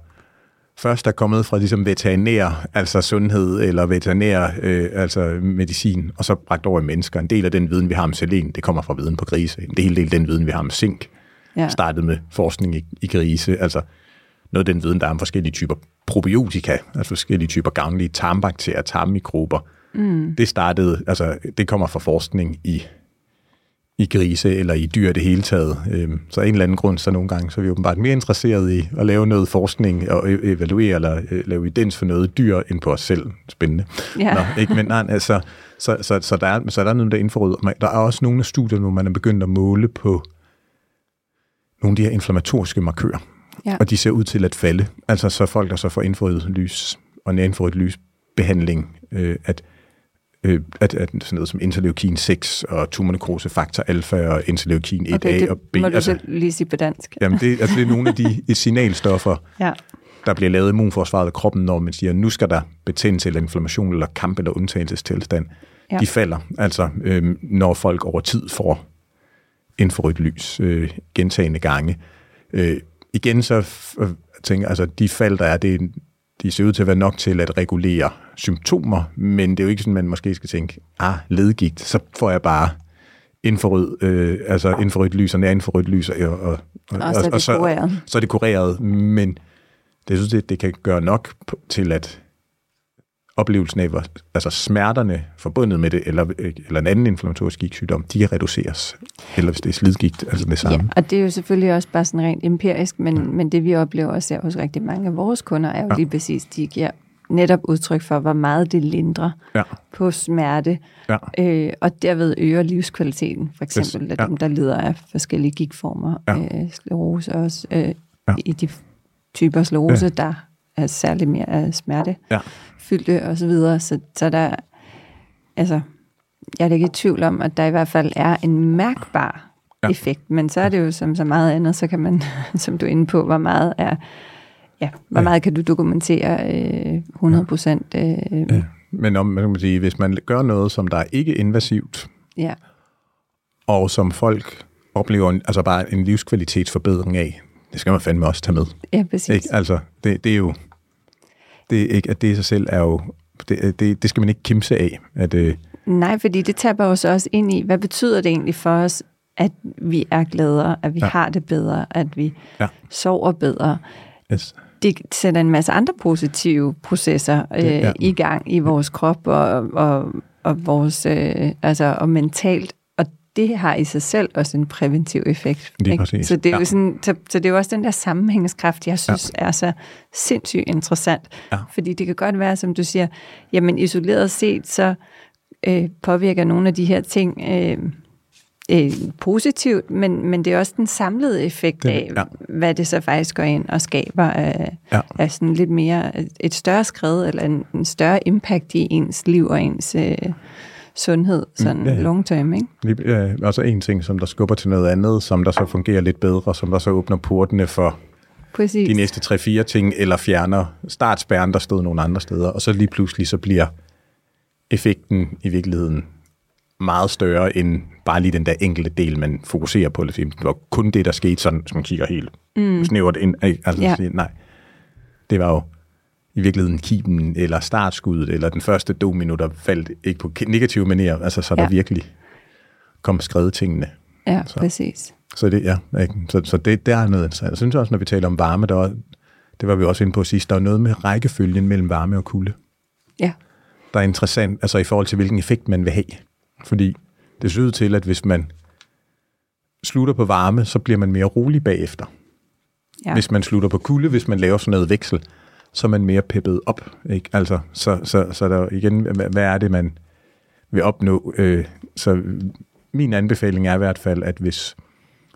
først 0.78 1.06
er 1.06 1.12
kommet 1.12 1.46
fra 1.46 1.58
ligesom 1.58 1.86
veterinær, 1.86 2.66
altså 2.74 3.00
sundhed, 3.00 3.60
eller 3.60 3.86
veterinær, 3.86 4.48
øh, 4.62 4.88
altså 4.92 5.38
medicin, 5.42 6.10
og 6.16 6.24
så 6.24 6.34
bragt 6.34 6.66
over 6.66 6.80
i 6.80 6.84
mennesker. 6.84 7.20
En 7.20 7.26
del 7.26 7.44
af 7.44 7.50
den 7.50 7.70
viden, 7.70 7.88
vi 7.88 7.94
har 7.94 8.02
om 8.02 8.12
selen, 8.12 8.50
det 8.50 8.62
kommer 8.62 8.82
fra 8.82 8.94
viden 8.94 9.16
på 9.16 9.24
grise. 9.24 9.62
En 9.62 9.74
del 9.76 9.98
af 9.98 10.06
den 10.06 10.26
viden, 10.26 10.46
vi 10.46 10.50
har 10.50 10.58
om 10.58 10.70
zink, 10.70 11.06
ja. 11.56 11.68
startede 11.68 12.06
med 12.06 12.18
forskning 12.30 12.74
i, 12.74 12.84
i 13.02 13.06
grise. 13.06 13.56
Altså 13.58 13.82
noget 14.52 14.68
af 14.68 14.74
den 14.74 14.82
viden, 14.82 15.00
der 15.00 15.06
er 15.06 15.10
om 15.10 15.18
forskellige 15.18 15.52
typer 15.52 15.74
probiotika, 16.06 16.78
altså 16.94 17.08
forskellige 17.08 17.48
typer 17.48 17.70
gavnlige 17.70 18.08
tarmbakterier, 18.08 18.82
tarmmikrober. 18.82 19.66
Mm. 19.94 20.34
Det 20.38 20.48
startede, 20.48 21.02
altså 21.06 21.38
det 21.58 21.68
kommer 21.68 21.86
fra 21.86 21.98
forskning 21.98 22.56
i 22.64 22.82
i 24.00 24.06
grise 24.06 24.56
eller 24.56 24.74
i 24.74 24.86
dyr 24.86 25.12
det 25.12 25.22
hele 25.22 25.42
taget. 25.42 25.76
Øhm, 25.90 26.20
så 26.30 26.40
af 26.40 26.46
en 26.46 26.54
eller 26.54 26.62
anden 26.62 26.76
grund, 26.76 26.98
så 26.98 27.10
nogle 27.10 27.28
gange, 27.28 27.50
så 27.50 27.60
er 27.60 27.62
vi 27.62 27.70
åbenbart 27.70 27.98
mere 27.98 28.12
interesseret 28.12 28.72
i 28.72 28.88
at 28.98 29.06
lave 29.06 29.26
noget 29.26 29.48
forskning 29.48 30.10
og 30.10 30.22
e- 30.22 30.46
evaluere 30.46 30.94
eller 30.94 31.22
øh, 31.30 31.42
lave 31.46 31.60
evidens 31.60 31.96
for 31.96 32.04
noget 32.06 32.38
dyr 32.38 32.60
end 32.70 32.80
på 32.80 32.92
os 32.92 33.00
selv. 33.00 33.30
Spændende. 33.48 33.84
Ja. 34.18 34.34
Nå, 34.34 34.40
ikke? 34.60 34.74
Men 34.74 34.86
nej, 34.86 35.06
altså, 35.08 35.40
så, 35.78 35.96
så, 36.00 36.18
så, 36.22 36.36
der 36.36 36.46
er, 36.46 36.60
så 36.68 36.84
der 36.84 36.90
er 36.90 36.94
noget, 36.94 37.12
der 37.12 37.18
indforråd. 37.18 37.74
Der 37.80 37.86
er 37.86 37.98
også 37.98 38.18
nogle 38.22 38.38
af 38.38 38.44
studierne, 38.44 38.80
hvor 38.80 38.90
man 38.90 39.06
er 39.06 39.10
begyndt 39.10 39.42
at 39.42 39.48
måle 39.48 39.88
på 39.88 40.22
nogle 41.82 41.92
af 41.92 41.96
de 41.96 42.02
her 42.02 42.10
inflammatoriske 42.10 42.80
markører. 42.80 43.18
Ja. 43.66 43.76
Og 43.80 43.90
de 43.90 43.96
ser 43.96 44.10
ud 44.10 44.24
til 44.24 44.44
at 44.44 44.54
falde. 44.54 44.86
Altså 45.08 45.30
så 45.30 45.46
folk, 45.46 45.70
der 45.70 45.76
så 45.76 45.88
får 45.88 46.02
infrarødt 46.02 46.50
lys 46.50 46.98
og 47.24 47.34
nær-infrarødt 47.34 47.74
lysbehandling, 47.74 48.96
øh, 49.12 49.36
at, 49.44 49.62
øh, 50.44 50.60
at, 50.80 50.94
at 50.94 51.10
sådan 51.10 51.24
noget 51.36 51.48
som 51.48 51.60
interleukin 51.62 52.16
6 52.16 52.64
og 52.68 52.90
tumornekrose 52.90 53.48
faktor 53.48 53.82
alfa 53.86 54.28
og 54.28 54.42
interleukin 54.46 55.06
1A 55.06 55.14
Okay, 55.14 55.40
det 55.40 55.48
og 55.48 55.58
B. 55.72 55.76
må 55.76 55.88
du 55.88 55.94
altså, 55.94 56.18
lige 56.24 56.52
sige 56.52 56.66
på 56.68 56.76
dansk. 56.76 57.16
jamen 57.20 57.38
det, 57.38 57.60
altså, 57.60 57.76
det 57.76 57.82
er 57.82 57.86
nogle 57.88 58.08
af 58.08 58.14
de 58.14 58.42
signalstoffer, 58.54 59.36
Ja. 59.60 59.72
der 60.26 60.34
bliver 60.34 60.50
lavet 60.50 60.68
immunforsvaret 60.70 61.26
af 61.26 61.32
kroppen, 61.32 61.64
når 61.64 61.78
man 61.78 61.92
siger, 61.92 62.12
nu 62.12 62.30
skal 62.30 62.50
der 62.50 62.60
betændelse 62.84 63.28
eller 63.28 63.40
inflammation 63.40 63.92
eller 63.92 64.06
kamp 64.06 64.38
eller 64.38 64.56
undtagelsestilstand. 64.56 65.46
Ja. 65.92 65.98
De 65.98 66.06
falder, 66.06 66.38
altså 66.58 66.88
øh, 67.04 67.36
når 67.42 67.74
folk 67.74 68.04
over 68.04 68.20
tid 68.20 68.48
får 68.48 68.86
infrarødt 69.78 70.20
lys 70.20 70.60
øh, 70.60 70.90
gentagende 71.14 71.58
gange. 71.58 71.98
Øh, 72.52 72.76
igen 73.14 73.42
så 73.42 73.66
øh, 74.00 74.08
tænker 74.42 74.68
altså 74.68 74.86
de 74.86 75.08
fald, 75.08 75.38
der 75.38 75.44
er, 75.44 75.56
det, 75.56 75.74
er- 75.74 75.88
de 76.42 76.50
ser 76.50 76.64
ud 76.64 76.72
til 76.72 76.82
at 76.82 76.86
være 76.86 76.96
nok 76.96 77.18
til 77.18 77.40
at 77.40 77.56
regulere 77.58 78.10
symptomer, 78.36 79.02
men 79.16 79.50
det 79.50 79.60
er 79.60 79.64
jo 79.64 79.70
ikke 79.70 79.82
sådan, 79.82 79.94
man 79.94 80.08
måske 80.08 80.34
skal 80.34 80.48
tænke, 80.48 80.80
ah, 80.98 81.14
ledgigt, 81.28 81.80
så 81.80 81.98
får 82.18 82.30
jeg 82.30 82.42
bare 82.42 82.68
infrarød, 83.42 83.96
øh, 84.02 84.38
altså 84.46 84.76
infrarødt 84.76 85.14
lys 85.14 85.34
og 85.34 85.40
nær 85.40 85.50
infrarødt 85.50 85.88
lys, 85.88 86.08
og, 86.08 86.16
og, 86.28 86.38
og, 86.40 86.58
Og 86.90 87.14
så 87.14 87.20
er 87.20 87.30
det 87.30 87.58
kureret. 87.58 88.02
så 88.06 88.18
er 88.18 88.20
det 88.20 88.28
kureret, 88.28 88.80
men 88.80 89.38
det 90.08 90.18
synes 90.18 90.32
jeg, 90.32 90.48
det 90.48 90.58
kan 90.58 90.72
gøre 90.82 91.00
nok 91.00 91.34
til, 91.68 91.92
at 91.92 92.20
oplevelsen 93.40 93.80
af, 93.80 93.88
hvor, 93.88 94.02
altså 94.34 94.50
smerterne 94.50 95.24
forbundet 95.38 95.80
med 95.80 95.90
det, 95.90 96.02
eller, 96.06 96.26
eller 96.66 96.80
en 96.80 96.86
anden 96.86 97.06
inflammatorisk 97.06 97.58
gigtsygdom, 97.58 98.02
de 98.02 98.26
reduceres. 98.26 98.96
Eller 99.36 99.50
hvis 99.50 99.60
det 99.60 99.68
er 99.68 99.74
slidgigt, 99.74 100.24
altså 100.30 100.44
det 100.44 100.58
samme. 100.58 100.76
Ja, 100.76 100.88
og 101.02 101.10
det 101.10 101.18
er 101.18 101.22
jo 101.22 101.30
selvfølgelig 101.30 101.74
også 101.74 101.88
bare 101.92 102.04
sådan 102.04 102.20
rent 102.26 102.44
empirisk, 102.44 102.98
men, 102.98 103.16
ja. 103.16 103.22
men 103.22 103.48
det 103.48 103.64
vi 103.64 103.74
oplever 103.74 104.12
og 104.12 104.22
ser 104.22 104.40
hos 104.40 104.56
rigtig 104.56 104.82
mange 104.82 105.06
af 105.08 105.16
vores 105.16 105.42
kunder, 105.42 105.70
er 105.70 105.82
jo 105.82 105.88
ja. 105.90 105.96
Lige 105.96 106.06
præcis, 106.06 106.44
de 106.44 106.66
giver 106.66 106.90
netop 107.30 107.60
udtryk 107.64 108.02
for, 108.02 108.18
hvor 108.18 108.32
meget 108.32 108.72
det 108.72 108.84
lindrer 108.84 109.30
Ja, 109.54 109.62
på 109.96 110.10
smerte, 110.10 110.78
ja, 111.08 111.16
øh, 111.38 111.72
og 111.80 112.02
derved 112.02 112.34
øger 112.38 112.62
livskvaliteten, 112.62 113.50
for 113.56 113.64
eksempel 113.64 114.02
Yes, 114.06 114.12
af 114.18 114.22
ja. 114.22 114.26
dem, 114.26 114.36
der 114.36 114.48
lider 114.48 114.76
af 114.76 114.94
forskellige 115.10 115.50
gigtformer, 115.52 116.14
Ja. 116.28 116.36
øh, 116.38 116.70
sklerose 116.72 117.32
også, 117.32 117.66
øh, 117.70 117.94
Ja. 118.28 118.34
i 118.46 118.52
de 118.52 118.68
typer 119.34 119.62
sklerose, 119.62 120.04
ja. 120.04 120.08
der 120.08 120.32
er 120.76 120.86
særlig 120.86 121.28
mere 121.28 121.48
af 121.50 121.74
smerte 121.74 122.16
ja. 122.30 122.38
Fyldte 122.80 123.22
og 123.22 123.38
så 123.38 123.46
videre, 123.46 123.80
så, 123.80 124.00
så 124.16 124.30
der, 124.30 124.54
altså, 125.56 125.80
jeg 126.58 126.68
er 126.68 126.72
ikke 126.74 126.86
i 126.86 126.90
tvivl 126.92 127.22
om, 127.22 127.42
at 127.42 127.56
der 127.56 127.64
i 127.64 127.70
hvert 127.70 127.88
fald 127.88 128.12
er 128.16 128.36
en 128.42 128.64
mærkbar 128.76 129.50
ja. 129.82 129.88
effekt, 129.88 130.30
men 130.30 130.48
så 130.48 130.60
er 130.60 130.68
det 130.68 130.78
jo 130.78 130.90
som 130.92 131.14
så 131.14 131.24
meget 131.24 131.52
andet, 131.52 131.76
så 131.76 131.86
kan 131.86 131.98
man, 131.98 132.22
som 132.54 132.78
du 132.78 132.86
er 132.86 132.90
inde 132.90 133.06
på, 133.06 133.24
hvor 133.24 133.38
meget 133.38 133.74
er, 133.78 133.96
ja, 134.80 134.88
hvor 135.08 135.20
Ja. 135.20 135.24
meget 135.24 135.42
kan 135.42 135.54
du 135.54 135.60
dokumentere 135.62 136.54
øh, 136.94 137.02
100 137.14 137.44
procent, 137.44 137.86
øh, 137.94 138.02
ja. 138.50 138.62
Men 138.92 139.16
om, 139.16 139.26
man 139.26 139.52
kan 139.54 139.60
sige, 139.60 139.78
hvis 139.78 139.98
man 139.98 140.16
gør 140.26 140.42
noget, 140.42 140.72
som 140.72 140.88
der 140.88 140.96
er 140.96 141.04
ikke 141.12 141.34
invasivt, 141.34 142.08
ja, 142.36 142.54
og 143.66 143.90
som 143.90 144.10
folk 144.10 144.64
oplever 144.94 145.30
en, 145.30 145.42
altså 145.44 145.62
bare 145.62 145.92
en 145.92 146.04
livskvalitetsforbedring 146.04 147.16
af, 147.16 147.40
det 147.72 147.80
skal 147.80 147.90
man 147.90 148.00
fandme 148.00 148.26
også 148.26 148.42
tage 148.42 148.54
med. 148.54 148.64
ja, 148.92 149.04
præcis. 149.10 149.28
Ikke? 149.34 149.48
Altså, 149.54 149.78
det, 150.04 150.24
det 150.24 150.32
er 150.32 150.36
jo, 150.36 150.54
det, 151.70 151.76
ikke, 151.90 152.10
at 152.10 152.20
det 152.20 152.28
i 152.28 152.34
sig 152.34 152.44
selv 152.44 152.66
er 152.68 152.78
jo, 152.78 153.00
det, 153.48 153.80
det, 153.80 154.02
det 154.02 154.10
skal 154.10 154.20
man 154.20 154.28
ikke 154.28 154.42
kimse 154.42 154.76
af. 154.78 154.98
At, 155.14 155.34
øh, 155.34 155.54
Nej, 155.86 156.18
fordi 156.18 156.42
det 156.42 156.56
taber 156.56 156.84
jo 156.84 156.96
så 156.96 157.08
også 157.12 157.28
ind 157.32 157.52
i, 157.52 157.62
hvad 157.62 157.78
betyder 157.78 158.20
det 158.20 158.30
egentlig 158.30 158.54
for 158.54 158.70
os, 158.70 159.02
at 159.36 159.52
vi 159.82 160.06
er 160.10 160.24
gladere, 160.24 160.76
at 160.82 160.94
vi 160.94 160.98
Ja. 161.02 161.06
har 161.06 161.28
det 161.28 161.44
bedre, 161.44 161.86
at 161.90 162.16
vi 162.16 162.32
Ja. 162.60 162.66
sover 162.90 163.32
bedre. 163.32 163.78
yes. 164.32 164.54
det 164.82 165.00
sætter 165.12 165.40
en 165.40 165.50
masse 165.50 165.72
andre 165.72 165.94
positive 166.02 166.74
processer 166.82 167.42
øh, 167.56 167.62
Det- 167.62 167.80
ja. 167.80 167.92
i 168.00 168.12
gang 168.12 168.52
i 168.54 168.58
vores 168.58 168.88
krop 168.88 169.26
og, 169.26 169.50
og, 169.72 170.12
og 170.42 170.66
vores 170.66 171.06
øh, 171.06 171.52
altså 171.62 171.96
og 172.00 172.08
mentalt 172.08 172.72
det 173.48 173.58
har 173.58 173.74
i 173.74 173.84
sig 173.84 174.02
selv 174.02 174.28
også 174.34 174.56
en 174.56 174.66
præventiv 174.66 175.22
effekt. 175.26 175.72
Lige 175.78 175.92
ikke? 175.92 176.02
præcis. 176.02 176.26
Så 176.26 176.36
det 176.36 176.46
er 176.46 176.50
Ja. 176.50 176.58
jo 176.58 176.64
sådan, 176.64 176.98
så, 177.02 177.14
så 177.30 177.38
det 177.38 177.46
er 177.46 177.50
jo 177.50 177.56
også 177.56 177.76
den 177.76 177.84
der 177.84 177.90
sammenhængskraft, 177.90 178.86
jeg 178.86 178.98
synes 178.98 179.32
ja. 179.40 179.46
er 179.46 179.50
så 179.50 179.72
sindssygt 180.14 180.64
interessant. 180.66 181.22
Ja. 181.52 181.56
Fordi 181.74 181.92
det 181.92 182.06
kan 182.06 182.14
godt 182.14 182.38
være, 182.38 182.56
som 182.56 182.74
du 182.74 182.84
siger, 182.84 183.06
jamen 183.52 183.78
isoleret 183.78 184.30
set, 184.30 184.66
så 184.66 184.94
øh, 185.66 185.88
påvirker 186.02 186.44
nogle 186.44 186.68
af 186.68 186.74
de 186.74 186.84
her 186.84 187.00
ting 187.00 187.40
øh, 187.50 187.78
øh, 188.72 188.92
positivt, 189.20 189.90
men, 189.90 190.26
men 190.28 190.44
det 190.44 190.52
er 190.52 190.58
også 190.58 190.72
den 190.76 190.86
samlede 190.86 191.42
effekt 191.42 191.82
Det- 191.82 191.88
af, 191.88 192.10
ja. 192.16 192.22
hvad 192.48 192.74
det 192.74 192.86
så 192.86 193.00
faktisk 193.00 193.34
går 193.34 193.42
ind 193.42 193.68
og 193.68 193.80
skaber 193.80 194.24
af, 194.24 194.76
Ja. 194.92 195.00
af 195.18 195.30
sådan 195.30 195.54
lidt 195.54 195.70
mere 195.70 196.12
et 196.40 196.54
større 196.54 196.84
skred, 196.84 197.26
eller 197.28 197.42
en, 197.42 197.64
en 197.74 197.84
større 197.84 198.28
impact 198.28 198.74
i 198.74 198.86
ens 198.90 199.26
liv 199.26 199.46
og 199.46 199.62
ens 199.62 199.94
øh, 199.94 200.16
sundhed, 200.94 201.46
sådan 201.54 201.76
Mm, 201.76 201.84
ja, 201.84 201.90
ja, 201.90 201.96
ja. 201.96 202.02
long 202.02 202.26
term, 202.26 202.54
ikke? 202.54 202.66
Lige, 202.82 202.96
ja, 203.06 203.34
og 203.42 203.54
så 203.54 203.62
en 203.62 203.80
ting, 203.80 204.04
som 204.04 204.18
der 204.18 204.26
skubber 204.26 204.54
til 204.54 204.68
noget 204.68 204.88
andet, 204.88 205.22
som 205.22 205.44
der 205.44 205.50
så 205.50 205.66
fungerer 205.66 206.00
lidt 206.00 206.20
bedre, 206.20 206.54
som 206.54 206.70
der 206.70 206.78
så 206.78 206.90
åbner 206.90 207.16
portene 207.16 207.66
for 207.66 207.98
Præcis. 208.54 208.88
de 208.88 208.94
næste 208.94 209.34
3-4 209.34 209.62
ting, 209.62 209.92
eller 209.96 210.16
fjerner 210.16 210.64
startspærren, 210.88 211.52
der 211.52 211.58
stod 211.58 211.82
nogle 211.82 212.02
andre 212.02 212.20
steder, 212.20 212.48
og 212.48 212.62
så 212.62 212.72
lige 212.72 212.88
pludselig 212.88 213.28
så 213.28 213.38
bliver 213.38 213.66
effekten 214.70 215.28
i 215.42 215.48
virkeligheden 215.48 216.04
meget 216.80 217.10
større 217.10 217.56
end 217.56 217.82
bare 218.04 218.20
lige 218.20 218.32
den 218.32 218.46
der 218.46 218.54
enkelte 218.60 218.90
del, 218.90 219.18
man 219.18 219.40
fokuserer 219.44 219.88
på. 219.88 220.04
Det 220.04 220.34
var 220.42 220.56
kun 220.70 220.90
det, 220.90 221.04
der 221.04 221.12
skete, 221.12 221.42
sådan, 221.42 221.60
hvis 221.60 221.74
man 221.74 221.82
kigger 221.82 222.06
helt 222.06 222.30
mm. 222.56 222.84
snævert 222.84 223.16
ind. 223.16 223.34
Altså, 223.42 223.82
ja. 223.82 223.96
nej, 223.98 224.30
det 225.30 225.38
var 225.38 225.50
jo 225.50 225.62
i 226.34 226.40
virkeligheden 226.40 226.78
kimen, 226.78 227.36
eller 227.36 227.60
startskuddet, 227.60 228.28
eller 228.28 228.48
den 228.48 228.60
første 228.60 228.92
domino, 228.92 229.34
der 229.34 229.48
faldt 229.54 229.90
ikke 230.04 230.18
på 230.18 230.32
negative 230.48 230.86
manier, 230.86 231.18
altså 231.18 231.42
så 231.42 231.54
ja. 231.58 231.62
Der 231.62 231.68
virkelig 231.68 232.12
kom 233.02 233.20
skrevet 233.20 233.52
tingene. 233.52 233.90
Ja, 234.26 234.42
Så. 234.46 234.54
præcis. 234.54 235.14
Så 235.36 235.48
det, 235.48 235.64
ja, 235.64 235.76
ikke? 236.00 236.14
Så, 236.28 236.40
så 236.44 236.56
det, 236.56 236.86
der 236.86 236.96
er 236.96 237.08
noget 237.08 237.24
interessant. 237.24 237.50
Jeg 237.50 237.56
synes 237.56 237.74
også, 237.74 237.94
når 237.94 237.98
vi 237.98 238.04
taler 238.04 238.26
om 238.26 238.38
varme, 238.38 238.66
der 238.66 238.74
var, 238.74 238.92
det 239.60 239.68
var 239.68 239.74
vi 239.74 239.84
også 239.84 240.04
inde 240.04 240.12
på 240.12 240.24
sidst, 240.24 240.50
der 240.50 240.56
er 240.56 240.60
noget 240.60 240.80
med 240.80 241.04
rækkefølgen 241.04 241.68
mellem 241.68 241.88
varme 241.88 242.16
og 242.16 242.24
kulde, 242.24 242.52
Ja, 243.20 243.32
der 243.94 244.00
er 244.00 244.04
interessant, 244.04 244.58
altså 244.62 244.78
i 244.78 244.84
forhold 244.84 245.06
til, 245.06 245.16
hvilken 245.16 245.38
effekt 245.38 245.68
man 245.68 245.84
vil 245.84 245.92
have. 245.92 246.04
Fordi 246.64 246.94
det 247.42 247.52
ser 247.52 247.62
ud 247.62 247.70
til, 247.70 247.94
at 247.94 248.04
hvis 248.04 248.24
man 248.24 248.50
slutter 249.84 250.14
på 250.14 250.24
varme, 250.24 250.64
så 250.64 250.78
bliver 250.78 250.98
man 250.98 251.12
mere 251.12 251.24
rolig 251.24 251.64
bagefter. 251.64 252.06
Ja. 253.06 253.12
Hvis 253.12 253.30
man 253.30 253.42
slutter 253.42 253.68
på 253.68 253.78
kulde, 253.78 254.08
hvis 254.08 254.28
man 254.28 254.40
laver 254.40 254.58
sådan 254.58 254.70
noget 254.70 254.90
veksel, 254.90 255.22
så 255.72 255.86
er 255.86 255.88
man 255.88 256.04
mere 256.04 256.22
peppet 256.22 256.60
op. 256.66 256.90
Ikke? 257.10 257.30
Altså, 257.32 257.58
så, 257.72 257.98
så, 258.02 258.26
så 258.32 258.48
der 258.48 258.68
igen, 258.72 259.00
hvad, 259.30 259.44
er 259.44 259.58
det, 259.58 259.70
man 259.70 259.98
vil 260.70 260.82
opnå? 260.82 261.34
Øh, 261.38 261.64
så 261.96 262.22
min 262.92 263.12
anbefaling 263.12 263.66
er 263.66 263.74
i 263.74 263.78
hvert 263.78 263.98
fald, 263.98 264.22
at 264.22 264.36
hvis 264.38 264.76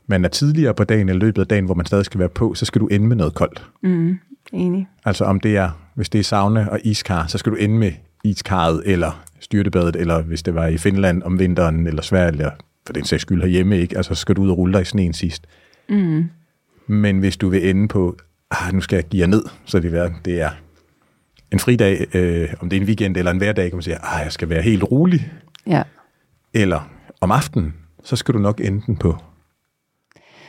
man 0.06 0.24
er 0.24 0.28
tidligere 0.28 0.74
på 0.74 0.84
dagen 0.84 1.08
eller 1.08 1.20
løbet 1.20 1.42
af 1.42 1.48
dagen, 1.48 1.64
hvor 1.64 1.74
man 1.74 1.86
stadig 1.86 2.04
skal 2.04 2.20
være 2.20 2.28
på, 2.28 2.54
så 2.54 2.64
skal 2.64 2.80
du 2.80 2.86
ende 2.86 3.06
med 3.06 3.16
noget 3.16 3.34
koldt. 3.34 3.66
Mm, 3.82 4.18
enig. 4.52 4.88
Altså 5.04 5.24
om 5.24 5.40
det 5.40 5.56
er, 5.56 5.70
hvis 5.94 6.08
det 6.08 6.18
er 6.18 6.22
sauna 6.22 6.66
og 6.70 6.80
iskar, 6.84 7.26
så 7.26 7.38
skal 7.38 7.52
du 7.52 7.56
ende 7.56 7.78
med 7.78 7.92
iskarret 8.24 8.82
eller 8.84 9.24
styrtebadet, 9.40 9.96
eller 9.96 10.22
hvis 10.22 10.42
det 10.42 10.54
var 10.54 10.66
i 10.66 10.78
Finland 10.78 11.22
om 11.22 11.38
vinteren, 11.38 11.86
eller 11.86 12.02
Sverige, 12.02 12.28
eller 12.28 12.50
for 12.86 12.92
den 12.92 13.04
sags 13.04 13.22
skyld 13.22 13.40
herhjemme, 13.42 13.78
ikke? 13.78 13.96
Altså 13.96 14.14
så 14.14 14.20
skal 14.20 14.36
du 14.36 14.42
ud 14.42 14.50
og 14.50 14.58
rulle 14.58 14.72
dig 14.72 14.82
i 14.82 14.84
sneen 14.84 15.12
sidst. 15.12 15.46
Mm, 15.88 16.24
Men 16.86 17.18
hvis 17.18 17.36
du 17.36 17.48
vil 17.48 17.70
ende 17.70 17.88
på, 17.88 18.16
ah, 18.62 18.74
nu 18.74 18.80
skal 18.80 18.96
jeg 18.96 19.04
give 19.04 19.20
jer 19.20 19.26
ned, 19.26 19.44
så 19.64 19.80
det, 19.80 19.94
er, 19.94 20.10
det 20.24 20.40
er 20.40 20.50
en 21.52 21.58
fridag, 21.58 22.06
øh, 22.14 22.48
om 22.60 22.68
det 22.68 22.76
er 22.76 22.80
en 22.80 22.86
weekend 22.86 23.16
eller 23.16 23.30
en 23.30 23.38
hverdag, 23.38 23.70
kan 23.70 23.76
man 23.76 23.82
sige, 23.82 23.96
ah, 23.96 24.24
jeg 24.24 24.32
skal 24.32 24.48
være 24.48 24.62
helt 24.62 24.82
rolig, 24.82 25.32
ja. 25.66 25.82
eller 26.54 26.90
om 27.20 27.30
aftenen, 27.30 27.74
så 28.04 28.16
skal 28.16 28.34
du 28.34 28.38
nok 28.38 28.60
ende 28.60 28.82
den 28.86 28.96
på, 28.96 29.16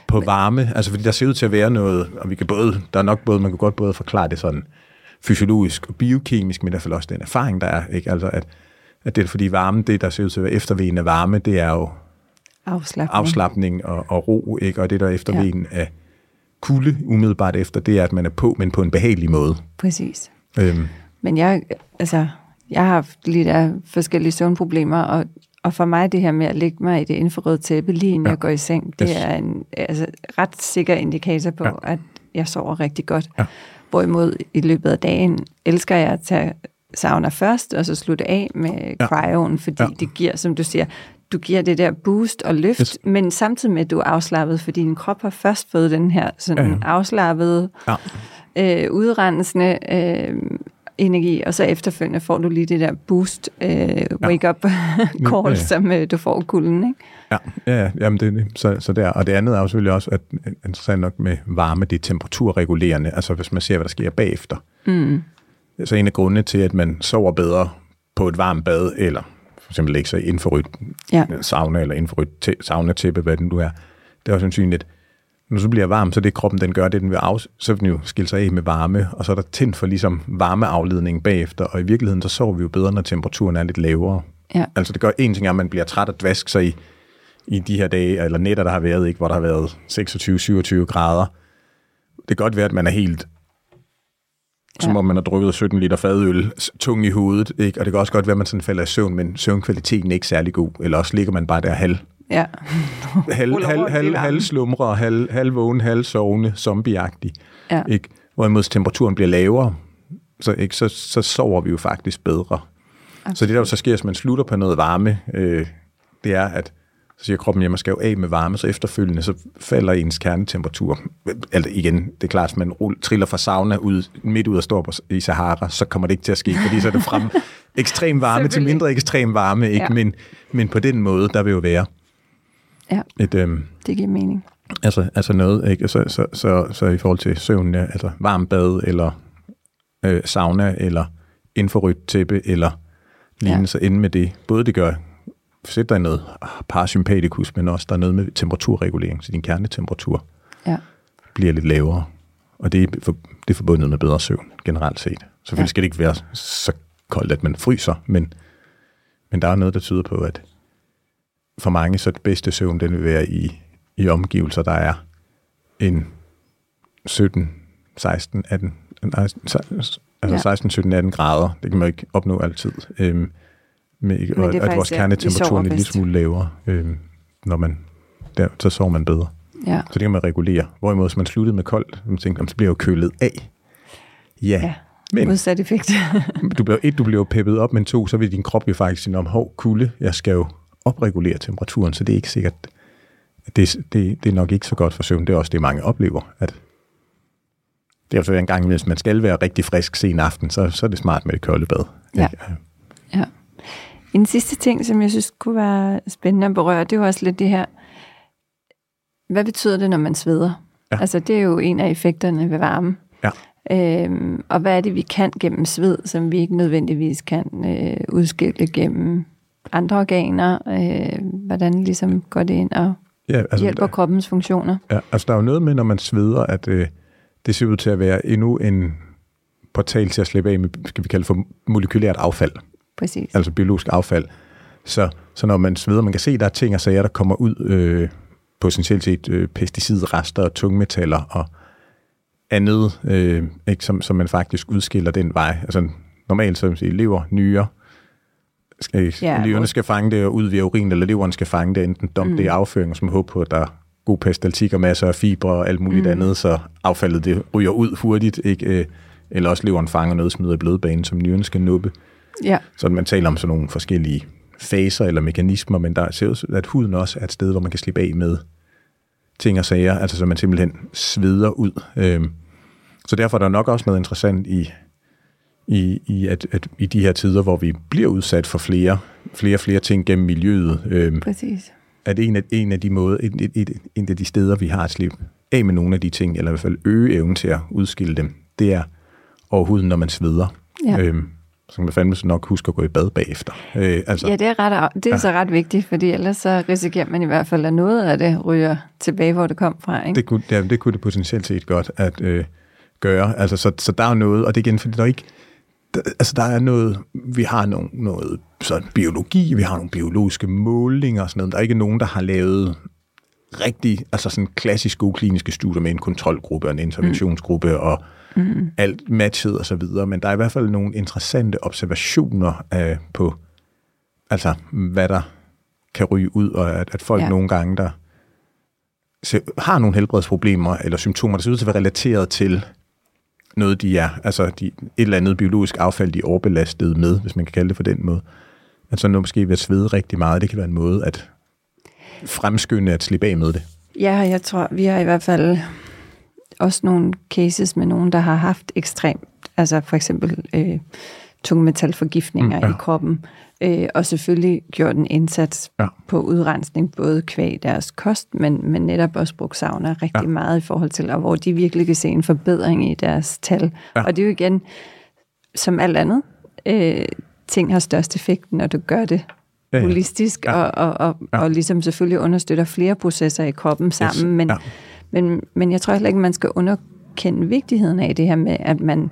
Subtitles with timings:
[0.08, 0.72] på varme.
[0.76, 3.04] Altså fordi der ser ud til at være noget, og vi kan både, der er
[3.04, 4.64] nok både, man kan godt både forklare det sådan
[5.22, 8.12] fysiologisk og biokemisk, men i hvert fald også den erfaring, der er, ikke?
[8.12, 8.48] Altså at,
[9.06, 11.40] at det er fordi varme, det der ser ud til at være eftervejen af varme,
[11.40, 11.90] det er jo
[12.66, 13.18] Afslappning.
[13.20, 14.82] afslappning og, og ro, ikke?
[14.82, 15.78] og det der er eftervejen ja.
[15.78, 15.92] af
[16.66, 19.56] kulde umiddelbart efter, det er, at man er på, men på en behagelig måde.
[19.78, 20.32] Præcis.
[20.60, 20.88] Øhm,
[21.22, 21.62] Men jeg,
[22.00, 22.28] altså,
[22.70, 25.26] jeg har haft lidt af forskellige søvnproblemer, og,
[25.64, 28.26] og for mig det her med at lægge mig i det infrarøde tæppe, lige inden
[28.26, 28.30] Ja.
[28.32, 29.18] jeg går i seng, det Yes.
[29.18, 30.06] er en altså,
[30.38, 31.72] ret sikker indikator på, Ja.
[31.84, 32.00] at
[32.36, 33.30] jeg sover rigtig godt.
[33.40, 33.46] Ja.
[33.90, 36.54] Hvorimod i løbet af dagen elsker jeg at tage
[36.94, 39.08] sauna først, og så slutte af med Ja.
[39.08, 39.88] cryoen, fordi ja.
[40.00, 40.86] det giver, som du siger,
[41.32, 42.98] du giver det der boost og løft, Yes.
[43.04, 46.30] men samtidig med, at du er afslappet, fordi din krop har først fået den her
[46.38, 46.76] sådan Ja, ja.
[46.82, 46.88] ja.
[46.88, 48.86] afslappede, Ja.
[48.86, 50.36] øh, udrensende øh,
[50.98, 53.88] energi, og så efterfølgende får du lige det der boost, øh,
[54.24, 54.62] wake-up
[55.30, 55.56] call, Ja, ja.
[55.56, 57.00] som øh, du får kulden, ikke?
[57.32, 59.10] Ja, ja, ja jamen det, så, så der.
[59.10, 60.22] Og det andet er jo selvfølgelig også, at
[60.66, 64.56] interessant nok med varme, det er temperaturregulerende, altså hvis man ser, hvad der sker bagefter.
[64.88, 65.22] Mm.
[65.86, 67.70] Så en af grundene til, at man sover bedre
[68.16, 69.22] på et varmt bad, eller
[69.76, 70.66] eksempel lægge sig inden for et
[71.12, 71.26] Ja.
[71.42, 73.70] sauna, eller inden for et tæ- saunatæppe, hvad det nu er,
[74.26, 74.88] det er jo sandsynligt,
[75.50, 77.80] når så bliver varm, så det kroppen den gør, det den vil af, så vil
[77.80, 81.24] den jo skille sig af med varme, og så er der tændt for ligesom varmeafledning
[81.24, 84.22] bagefter, og i virkeligheden så sover vi jo bedre, når temperaturen er lidt lavere.
[84.56, 84.66] Ja.
[84.76, 86.76] Altså det gør en ting, er, at man bliver træt og dvask sig i,
[87.48, 89.78] i de her dage, eller nætter, der har været, ikke, hvor der har været
[90.82, 91.26] 26-27 grader.
[92.18, 93.28] Det kan godt være, at man er helt
[94.80, 94.98] som Ja.
[94.98, 97.80] om man har drukket 17 liter fadøl, tung i hovedet, ikke?
[97.80, 100.14] og det kan også godt være, at man sådan falder i søvn, men søvnkvaliteten er
[100.16, 101.98] ikke særlig god, eller også ligger man bare der halv,
[102.32, 102.46] Ja.
[103.32, 107.32] halv, halv, halv, halv slumre, halv, halv vågen, halv sovende, zombieagtig.
[107.72, 107.84] Ja.
[107.90, 108.10] Ikke?
[108.36, 109.76] Hvorimod temperaturen bliver lavere,
[110.42, 112.60] så, ikke, så, så sover vi jo faktisk bedre.
[113.36, 115.66] Så det der jo så sker, hvis man slutter på noget varme, øh,
[116.24, 116.74] det er, at
[117.18, 120.18] så siger kroppen, at man skal jo af med varme, så efterfølgende så falder ens
[120.18, 121.00] kernetemperatur.
[121.52, 124.82] Altså igen, det er klart, at man triller fra sauna ud, midt ud og står
[124.82, 127.24] på, i Sahara, så kommer det ikke til at ske, fordi så er det frem
[127.78, 129.84] ekstrem varme til mindre ekstrem varme, ikke?
[129.84, 129.90] Ja.
[129.90, 130.14] Men,
[130.52, 131.86] men på den måde, der vil jo være
[132.92, 134.46] ja, et, øhm, det giver mening.
[134.84, 135.88] Altså, altså noget, ikke?
[135.88, 139.22] Så, så, så, så i forhold til søvn, altså varmt bad, eller
[140.06, 141.06] øh, sauna, eller
[141.56, 142.72] infrarødt tæppe, eller
[143.42, 143.66] lignende, ja.
[143.66, 144.32] Så inde med det.
[144.48, 144.94] Både det gør,
[145.66, 150.26] sæt dig noget ah, parasympatikus, men også der er noget med temperaturregulering, så din kernetemperatur
[150.68, 150.78] Ja.
[151.34, 152.06] bliver lidt lavere.
[152.60, 153.12] Og det er, for,
[153.48, 155.26] det er forbundet med bedre søvn, generelt set.
[155.44, 155.68] Selvfølgelig Ja.
[155.68, 156.72] skal det ikke være så
[157.10, 158.34] koldt, at man fryser, men,
[159.32, 160.42] men der er noget, der tyder på, at
[161.60, 163.62] for mange, så det bedste søvn, den vil være i,
[163.98, 164.94] i omgivelser, der er
[165.80, 166.08] en
[167.06, 167.52] 17,
[167.98, 168.74] 16, 18,
[169.04, 170.38] nej, altså Ja.
[170.38, 171.50] 16, 17, 18 grader.
[171.64, 172.72] Det kan man ikke opnå altid.
[173.00, 173.32] Øhm,
[174.00, 176.98] med, og, at faktisk, vores ja, vi kernetemperatur sover er en lille smule lavere, øhm,
[177.46, 177.78] når man,
[178.38, 179.28] der, så sover man bedre.
[179.68, 179.82] Ja.
[179.88, 180.66] Så det kan man regulere.
[180.80, 183.50] Hvorimod, hvis man sluttede med koldt, så tænkte man, så bliver jo kølet af.
[184.42, 184.74] Ja, ja.
[185.14, 185.92] men Modsat effekt.
[186.58, 188.74] du bliver, et, du bliver jo peppet op, men to, så vil din krop jo
[188.74, 190.46] faktisk sige, om hov, kulde, jeg skal jo
[190.86, 192.54] opregulere temperaturen, så det er ikke sikkert,
[193.56, 195.28] det, det, det er nok ikke så godt for søvn.
[195.28, 196.56] Det er også det, mange oplever, at
[198.12, 200.88] det er en gang, hvis man skal være rigtig frisk sen aften, så, så er
[200.88, 201.86] det smart med det kolde bad.
[202.16, 202.28] Ja.
[202.28, 202.44] Ikke?
[203.14, 203.26] Ja.
[204.16, 207.26] En sidste ting, som jeg synes kunne være spændende at berøre, det er jo også
[207.26, 207.66] lidt det her,
[209.34, 210.66] hvad betyder det, når man sveder?
[210.92, 210.98] Ja.
[211.02, 212.96] Altså, det er jo en af effekterne ved varme.
[213.24, 213.30] Ja.
[213.72, 217.98] Øhm, og hvad er det, vi kan gennem sved, som vi ikke nødvendigvis kan øh,
[218.10, 219.26] udskille gennem
[219.72, 220.58] andre organer?
[220.68, 222.94] Øh, hvordan ligesom går det ind og
[223.30, 224.78] Ja, altså, hjælper kroppens funktioner?
[224.92, 226.88] Ja, altså der er jo noget med, når man sveder, at øh,
[227.46, 228.94] det ser ud til at være endnu en
[229.74, 232.52] portal til at slippe af med, skal vi kalde for molekylært affald.
[232.98, 233.36] Præcis.
[233.36, 234.26] altså biologisk affald.
[234.86, 237.10] Så, så når man sveder, man kan se, at der er ting og sager, der
[237.10, 238.10] kommer ud, øh,
[238.60, 241.46] potentielt set øh, pesticidrester og tungmetaller og
[242.52, 245.58] andet, øh, ikke, som, som man faktisk udskiller den vej.
[245.62, 245.88] Altså
[246.30, 247.68] normalt, så man sige, lever, nyre,
[248.82, 251.84] skal, Ja, leverne skal fange det og ud via urin, eller leveren skal fange det,
[251.84, 252.38] enten dumpe mm.
[252.38, 253.66] det i afføring, som håber på, at der er
[254.06, 256.12] god pestaltik og masser af fibre og alt muligt mm.
[256.12, 258.66] andet, så affaldet det ryger ud hurtigt, ikke?
[258.66, 258.86] Øh,
[259.32, 261.92] eller også leveren fanger noget, smider i blødbanen, som nyren skal nuppe.
[262.44, 264.26] Ja, Så man taler om sådan nogle forskellige
[264.60, 267.72] faser eller mekanismer, men der ser ud at huden også er et sted, hvor man
[267.72, 268.38] kan slippe af med
[269.40, 271.82] ting og sager, altså så man simpelthen sveder ud.
[271.96, 272.32] Øhm,
[273.08, 274.72] så derfor er der nok også noget interessant i,
[275.68, 278.98] i, i, at, at i de her tider, hvor vi bliver udsat for flere,
[279.34, 281.74] flere, flere ting gennem miljøet, øhm, præcis.
[282.06, 284.68] at en af, en af de måder, en, en, en, en af de steder, vi
[284.68, 285.18] har at slippe
[285.52, 288.16] af med nogle af de ting, eller i hvert fald øge evnen til at udskille
[288.16, 288.84] dem, det er
[289.50, 290.56] over huden, når man sveder.
[290.86, 291.00] Ja.
[291.00, 291.30] Øhm,
[291.70, 293.54] så kan man fandme nok huske at gå i bad bagefter.
[293.76, 295.18] Øh, altså, Ja, det er, ret, det er ja.
[295.18, 298.46] så ret vigtigt, fordi ellers så risikerer man i hvert fald, at noget af det
[298.46, 300.08] ryger tilbage, hvor det kom fra.
[300.08, 300.16] Ikke?
[300.16, 302.46] det, kunne, ja, det kunne det potentielt set godt at øh,
[303.00, 303.40] gøre.
[303.40, 305.24] Altså, så, så der er noget, og det er igen, fordi der er ikke,
[305.94, 310.48] der, altså der er noget, vi har nogle, noget sådan biologi, vi har nogle biologiske
[310.48, 311.52] målinger og sådan noget.
[311.52, 312.76] Der er ikke nogen, der har lavet
[313.60, 317.80] rigtig, altså sådan klassisk gode kliniske studier med en kontrolgruppe og en interventionsgruppe mm.
[317.80, 318.04] og
[318.36, 318.72] mm.
[318.78, 322.98] alt matchet og så videre, men der er i hvert fald nogle interessante observationer øh,
[323.14, 323.36] på,
[324.30, 325.22] altså hvad der
[325.94, 327.30] kan ryge ud, og at, at folk Ja.
[327.30, 327.90] nogle gange, der
[329.24, 332.66] se- har nogle helbredsproblemer eller symptomer, der ser ud til at være relateret til
[333.58, 337.36] noget, de er, altså de, et eller andet biologisk affald, de er overbelastet med, hvis
[337.36, 338.22] man kan kalde det på den måde.
[338.92, 341.30] At så noget måske ved at svede rigtig meget, det kan være en måde at
[342.26, 343.64] fremskynde at slippe af med det.
[344.00, 345.58] Ja, jeg tror, vi har i hvert fald
[346.60, 349.24] også nogle cases med nogen, der har haft ekstremt,
[349.58, 350.80] altså for eksempel øh,
[351.44, 352.70] tungmetalforgiftninger Mm, ja.
[352.70, 353.26] i kroppen,
[353.64, 355.88] øh, og selvfølgelig gjort en indsats Ja.
[356.08, 360.28] på udrensning, både kvæg deres kost, men, men netop også brugt sauna rigtig Ja.
[360.28, 363.72] meget i forhold til, og hvor de virkelig kan se en forbedring i deres tal.
[363.96, 364.02] Ja.
[364.04, 364.62] Og det er jo igen,
[365.56, 366.22] som alt andet,
[366.66, 367.06] øh,
[367.48, 369.26] ting har størst effekt, når du gør det
[369.74, 369.84] Ja, ja.
[369.86, 370.54] holistisk, Ja.
[370.54, 371.40] og, og, og, Ja.
[371.40, 374.56] og ligesom selvfølgelig understøtter flere processer i kroppen sammen, men, Ja.
[375.16, 378.80] Men, men jeg tror heller ikke, man skal underkende vigtigheden af det her med, at
[378.80, 379.12] man,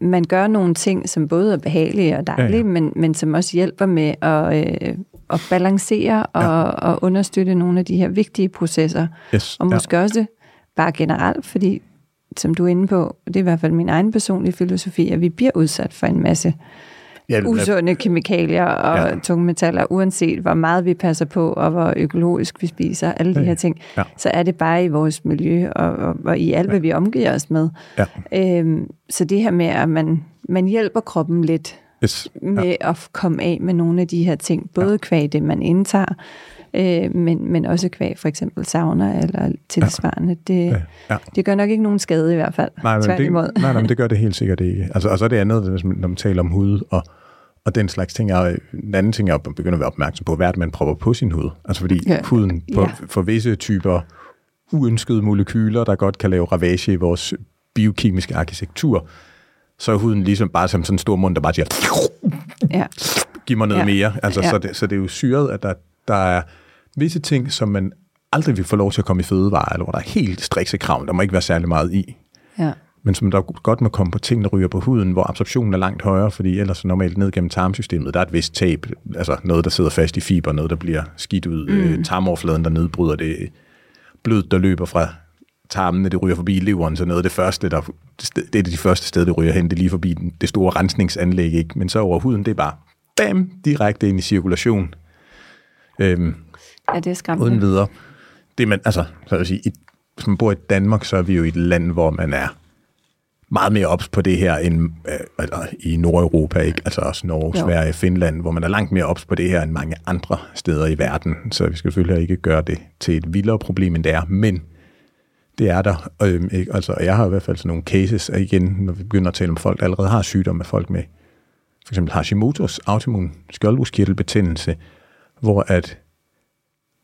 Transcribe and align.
man 0.00 0.24
gør 0.24 0.46
nogle 0.46 0.74
ting, 0.74 1.08
som 1.08 1.28
både 1.28 1.52
er 1.52 1.56
behagelige 1.56 2.16
og 2.18 2.26
dejlige, 2.26 2.50
Ja, 2.50 2.56
ja. 2.56 2.62
Men, 2.62 2.92
men 2.96 3.14
som 3.14 3.34
også 3.34 3.56
hjælper 3.56 3.86
med 3.86 4.14
at, 4.22 4.56
øh, 4.56 4.94
at 5.30 5.40
balancere 5.50 6.26
og, 6.26 6.42
ja. 6.42 6.48
og 6.68 7.02
understøtte 7.02 7.54
nogle 7.54 7.78
af 7.78 7.84
de 7.84 7.96
her 7.96 8.08
vigtige 8.08 8.48
processer. 8.48 9.06
Yes. 9.34 9.56
Og 9.60 9.66
måske 9.66 9.96
ja. 9.96 10.02
også 10.02 10.24
bare 10.76 10.92
generelt, 10.92 11.46
fordi 11.46 11.82
som 12.36 12.54
du 12.54 12.64
er 12.64 12.68
inde 12.68 12.86
på, 12.86 13.16
det 13.26 13.36
er 13.36 13.40
i 13.40 13.42
hvert 13.42 13.60
fald 13.60 13.72
min 13.72 13.88
egen 13.88 14.12
personlige 14.12 14.52
filosofi, 14.52 15.10
at 15.10 15.20
vi 15.20 15.28
bliver 15.28 15.50
udsat 15.54 15.92
for 15.92 16.06
en 16.06 16.22
masse 16.22 16.54
ja, 17.28 17.40
usunde 17.46 17.94
kemikalier 17.94 18.64
og 18.64 19.08
Ja. 19.08 19.18
tungmetaller, 19.22 19.84
uanset 19.92 20.38
hvor 20.38 20.54
meget 20.54 20.84
vi 20.84 20.94
passer 20.94 21.24
på, 21.24 21.52
og 21.52 21.70
hvor 21.70 21.92
økologisk 21.96 22.62
vi 22.62 22.66
spiser, 22.66 23.12
alle 23.12 23.34
de 23.34 23.44
her 23.44 23.54
ting, 23.54 23.80
Ja. 23.96 24.02
så 24.16 24.30
er 24.34 24.42
det 24.42 24.54
bare 24.56 24.84
i 24.84 24.88
vores 24.88 25.24
miljø 25.24 25.68
og, 25.76 25.90
og, 25.96 26.16
og 26.24 26.38
i 26.38 26.52
alt, 26.52 26.68
hvad 26.70 26.80
vi 26.80 26.92
omgiver 26.92 27.34
os 27.34 27.50
med. 27.50 27.68
Ja. 27.98 28.04
Øhm, 28.58 28.90
så 29.10 29.24
det 29.24 29.42
her 29.42 29.50
med, 29.50 29.66
at 29.66 29.88
man, 29.88 30.24
man 30.48 30.66
hjælper 30.66 31.00
kroppen 31.00 31.44
lidt 31.44 31.78
Yes. 32.04 32.28
med 32.42 32.64
ja. 32.64 32.74
at 32.90 33.08
komme 33.12 33.42
af 33.42 33.58
med 33.60 33.74
nogle 33.74 34.00
af 34.00 34.08
de 34.08 34.24
her 34.24 34.34
ting, 34.34 34.70
både 34.74 34.90
ja. 34.90 34.96
kvæg 34.96 35.32
det, 35.32 35.42
man 35.42 35.62
indtager, 35.62 36.14
øh, 36.74 37.14
men, 37.16 37.52
men 37.52 37.66
også 37.66 37.88
kvæg 37.88 38.18
for 38.18 38.28
eksempel 38.28 38.64
sauna 38.66 39.18
eller 39.22 39.52
tilsvarende. 39.68 40.36
Det, 40.46 40.66
Ja. 40.66 40.76
Ja. 41.10 41.16
det 41.34 41.44
gør 41.44 41.54
nok 41.54 41.70
ikke 41.70 41.82
nogen 41.82 41.98
skade 41.98 42.32
i 42.32 42.36
hvert 42.36 42.54
fald. 42.54 42.70
Nej, 42.82 42.94
men 42.98 43.02
det, 43.18 43.32
nej, 43.32 43.50
nej, 43.60 43.72
men 43.72 43.88
det 43.88 43.96
gør 44.00 44.06
det 44.06 44.18
helt 44.18 44.36
sikkert 44.36 44.60
ikke. 44.60 44.88
Altså, 44.94 45.08
og 45.08 45.18
så 45.18 45.24
er 45.24 45.28
det 45.28 45.36
andet, 45.36 45.84
når 45.84 46.08
man 46.08 46.16
taler 46.16 46.42
om 46.42 46.48
hud 46.48 46.80
og, 46.90 47.02
og 47.68 47.74
den 47.74 47.88
slags 47.88 48.14
ting. 48.14 48.30
Er, 48.30 48.56
en 48.84 48.94
anden 48.94 49.12
ting, 49.12 49.28
jeg 49.28 49.42
begynder 49.42 49.72
at 49.72 49.80
være 49.80 49.86
opmærksom 49.86 50.24
på, 50.24 50.36
hvad 50.36 50.46
er 50.46 50.50
det, 50.52 50.58
man 50.58 50.70
propper 50.70 50.94
på 50.94 51.14
sin 51.14 51.30
hud? 51.32 51.50
Altså 51.64 51.80
fordi 51.80 52.00
Ja. 52.06 52.22
huden 52.22 52.62
på, 52.74 52.80
ja. 52.80 52.88
for 53.06 53.22
visse 53.22 53.54
typer 53.56 54.00
uønskede 54.72 55.22
molekyler, 55.22 55.84
der 55.84 55.96
godt 55.96 56.18
kan 56.18 56.30
lave 56.30 56.44
ravage 56.44 56.92
i 56.92 56.96
vores 56.96 57.34
biokemiske 57.74 58.36
arkitektur, 58.36 59.06
så 59.78 59.92
er 59.92 59.96
huden 59.96 60.24
ligesom 60.24 60.48
bare 60.48 60.68
som 60.68 60.84
sådan 60.84 60.94
en 60.94 60.98
stor 60.98 61.16
mund, 61.16 61.34
der 61.34 61.40
bare 61.40 61.54
siger, 61.54 61.66
Ja. 62.70 62.86
giv 63.46 63.56
mig 63.58 63.68
noget 63.68 63.80
Ja. 63.80 63.84
mere. 63.86 64.12
Altså, 64.22 64.40
Ja. 64.40 64.50
så, 64.50 64.58
det, 64.58 64.76
så 64.76 64.86
det 64.86 64.96
er 64.96 65.00
jo 65.00 65.08
syret, 65.08 65.50
at 65.50 65.62
der, 65.62 65.74
der 66.08 66.14
er 66.14 66.42
visse 66.96 67.18
ting, 67.20 67.52
som 67.52 67.68
man 67.68 67.92
aldrig 68.32 68.56
vil 68.56 68.64
få 68.64 68.76
lov 68.76 68.92
til 68.92 69.00
at 69.00 69.04
komme 69.04 69.20
i 69.20 69.24
fødevarer, 69.24 69.72
eller 69.72 69.84
hvor 69.84 69.92
der 69.92 69.98
er 69.98 70.02
helt 70.02 70.40
strikse 70.40 70.78
krav, 70.78 71.04
der 71.06 71.12
må 71.12 71.22
ikke 71.22 71.32
være 71.32 71.42
særlig 71.42 71.68
meget 71.68 71.92
i 71.94 72.16
ja. 72.58 72.72
Men 73.02 73.14
som 73.14 73.30
der 73.30 73.40
godt 73.40 73.80
må 73.80 73.88
komme 73.88 74.10
på 74.10 74.18
ting, 74.18 74.44
der 74.44 74.50
ryger 74.50 74.68
på 74.68 74.80
huden, 74.80 75.12
hvor 75.12 75.30
absorptionen 75.30 75.74
er 75.74 75.78
langt 75.78 76.02
højere, 76.02 76.30
fordi 76.30 76.60
ellers 76.60 76.84
normalt 76.84 77.18
ned 77.18 77.30
gennem 77.30 77.50
tarmsystemet, 77.50 78.14
der 78.14 78.20
er 78.20 78.24
et 78.24 78.32
vist 78.32 78.54
tab, 78.54 78.86
altså 79.16 79.36
noget, 79.44 79.64
der 79.64 79.70
sidder 79.70 79.90
fast 79.90 80.16
i 80.16 80.20
fiber, 80.20 80.52
noget, 80.52 80.70
der 80.70 80.76
bliver 80.76 81.02
skidt 81.16 81.46
ud, 81.46 81.66
mm. 81.66 81.78
øh, 81.78 82.04
tarmoverfladen, 82.04 82.64
der 82.64 82.70
nedbryder 82.70 83.16
det, 83.16 83.52
blod, 84.22 84.42
der 84.42 84.58
løber 84.58 84.84
fra 84.84 85.08
tarmene, 85.70 86.08
det 86.08 86.22
ryger 86.22 86.36
forbi 86.36 86.58
leveren, 86.58 86.96
så 86.96 87.04
noget 87.04 87.18
af 87.18 87.22
det 87.22 87.32
første, 87.32 87.68
der, 87.68 87.90
det 88.52 88.54
er 88.54 88.62
de 88.62 88.76
første 88.76 89.06
steder, 89.06 89.26
det 89.26 89.38
ryger 89.38 89.52
hen, 89.52 89.64
det 89.64 89.72
er 89.72 89.76
lige 89.76 89.90
forbi 89.90 90.14
den, 90.14 90.32
det 90.40 90.48
store 90.48 90.70
rensningsanlæg, 90.70 91.54
ikke? 91.54 91.78
men 91.78 91.88
så 91.88 91.98
over 91.98 92.20
huden, 92.20 92.44
det 92.44 92.50
er 92.50 92.54
bare 92.54 92.72
bam, 93.16 93.50
direkte 93.64 94.08
ind 94.08 94.18
i 94.18 94.22
cirkulation, 94.22 94.94
øhm, 96.00 96.34
ja, 96.94 97.00
det 97.00 97.10
er 97.10 97.14
skræmmende. 97.14 97.50
uden 97.50 97.60
videre. 97.60 97.86
Det 98.58 98.68
man, 98.68 98.80
altså, 98.84 99.04
så 99.26 99.36
vil 99.36 99.46
sige, 99.46 99.60
i, 99.64 99.72
hvis 100.14 100.26
man 100.26 100.36
bor 100.36 100.52
i 100.52 100.54
Danmark, 100.54 101.04
så 101.04 101.16
er 101.16 101.22
vi 101.22 101.36
jo 101.36 101.44
i 101.44 101.48
et 101.48 101.56
land, 101.56 101.92
hvor 101.92 102.10
man 102.10 102.32
er 102.32 102.48
meget 103.50 103.72
mere 103.72 103.86
ops 103.86 104.08
på 104.08 104.22
det 104.22 104.36
her 104.36 104.56
end 104.56 104.90
øh, 105.08 105.48
i 105.80 105.96
Nordeuropa, 105.96 106.58
ikke? 106.58 106.82
Altså 106.84 107.00
også 107.00 107.26
Norge, 107.26 107.58
Jo. 107.58 107.64
Sverige, 107.64 107.92
Finland, 107.92 108.40
hvor 108.40 108.50
man 108.50 108.64
er 108.64 108.68
langt 108.68 108.92
mere 108.92 109.04
ops 109.04 109.24
på 109.24 109.34
det 109.34 109.50
her 109.50 109.62
end 109.62 109.70
mange 109.70 109.96
andre 110.06 110.38
steder 110.54 110.86
i 110.86 110.98
verden. 110.98 111.34
Så 111.50 111.66
vi 111.66 111.76
skal 111.76 111.92
selvfølgelig 111.92 112.22
ikke 112.22 112.36
gøre 112.36 112.62
det 112.62 112.78
til 113.00 113.16
et 113.16 113.34
vildere 113.34 113.58
problem, 113.58 113.94
end 113.94 114.04
det 114.04 114.12
er, 114.12 114.22
men 114.28 114.62
det 115.58 115.70
er 115.70 115.82
der. 115.82 116.10
Øhm, 116.22 116.48
ikke? 116.52 116.74
Altså, 116.74 116.94
jeg 117.00 117.16
har 117.16 117.26
i 117.26 117.28
hvert 117.28 117.42
fald 117.42 117.56
sådan 117.56 117.68
nogle 117.68 117.82
cases, 117.82 118.28
og 118.28 118.40
igen, 118.40 118.76
når 118.78 118.92
vi 118.92 119.02
begynder 119.02 119.28
at 119.28 119.34
tale 119.34 119.50
om 119.50 119.56
folk, 119.56 119.78
der 119.78 119.84
allerede 119.84 120.08
har 120.08 120.22
sygdomme 120.22 120.58
med 120.58 120.66
folk 120.66 120.90
med 120.90 121.02
for 121.86 121.92
eksempel 121.92 122.12
Hashimoto's 122.14 122.78
autoimmun 122.86 123.32
skjoldbruskkirtelbetændelse, 123.50 124.76
hvor 125.40 125.64
at 125.68 125.98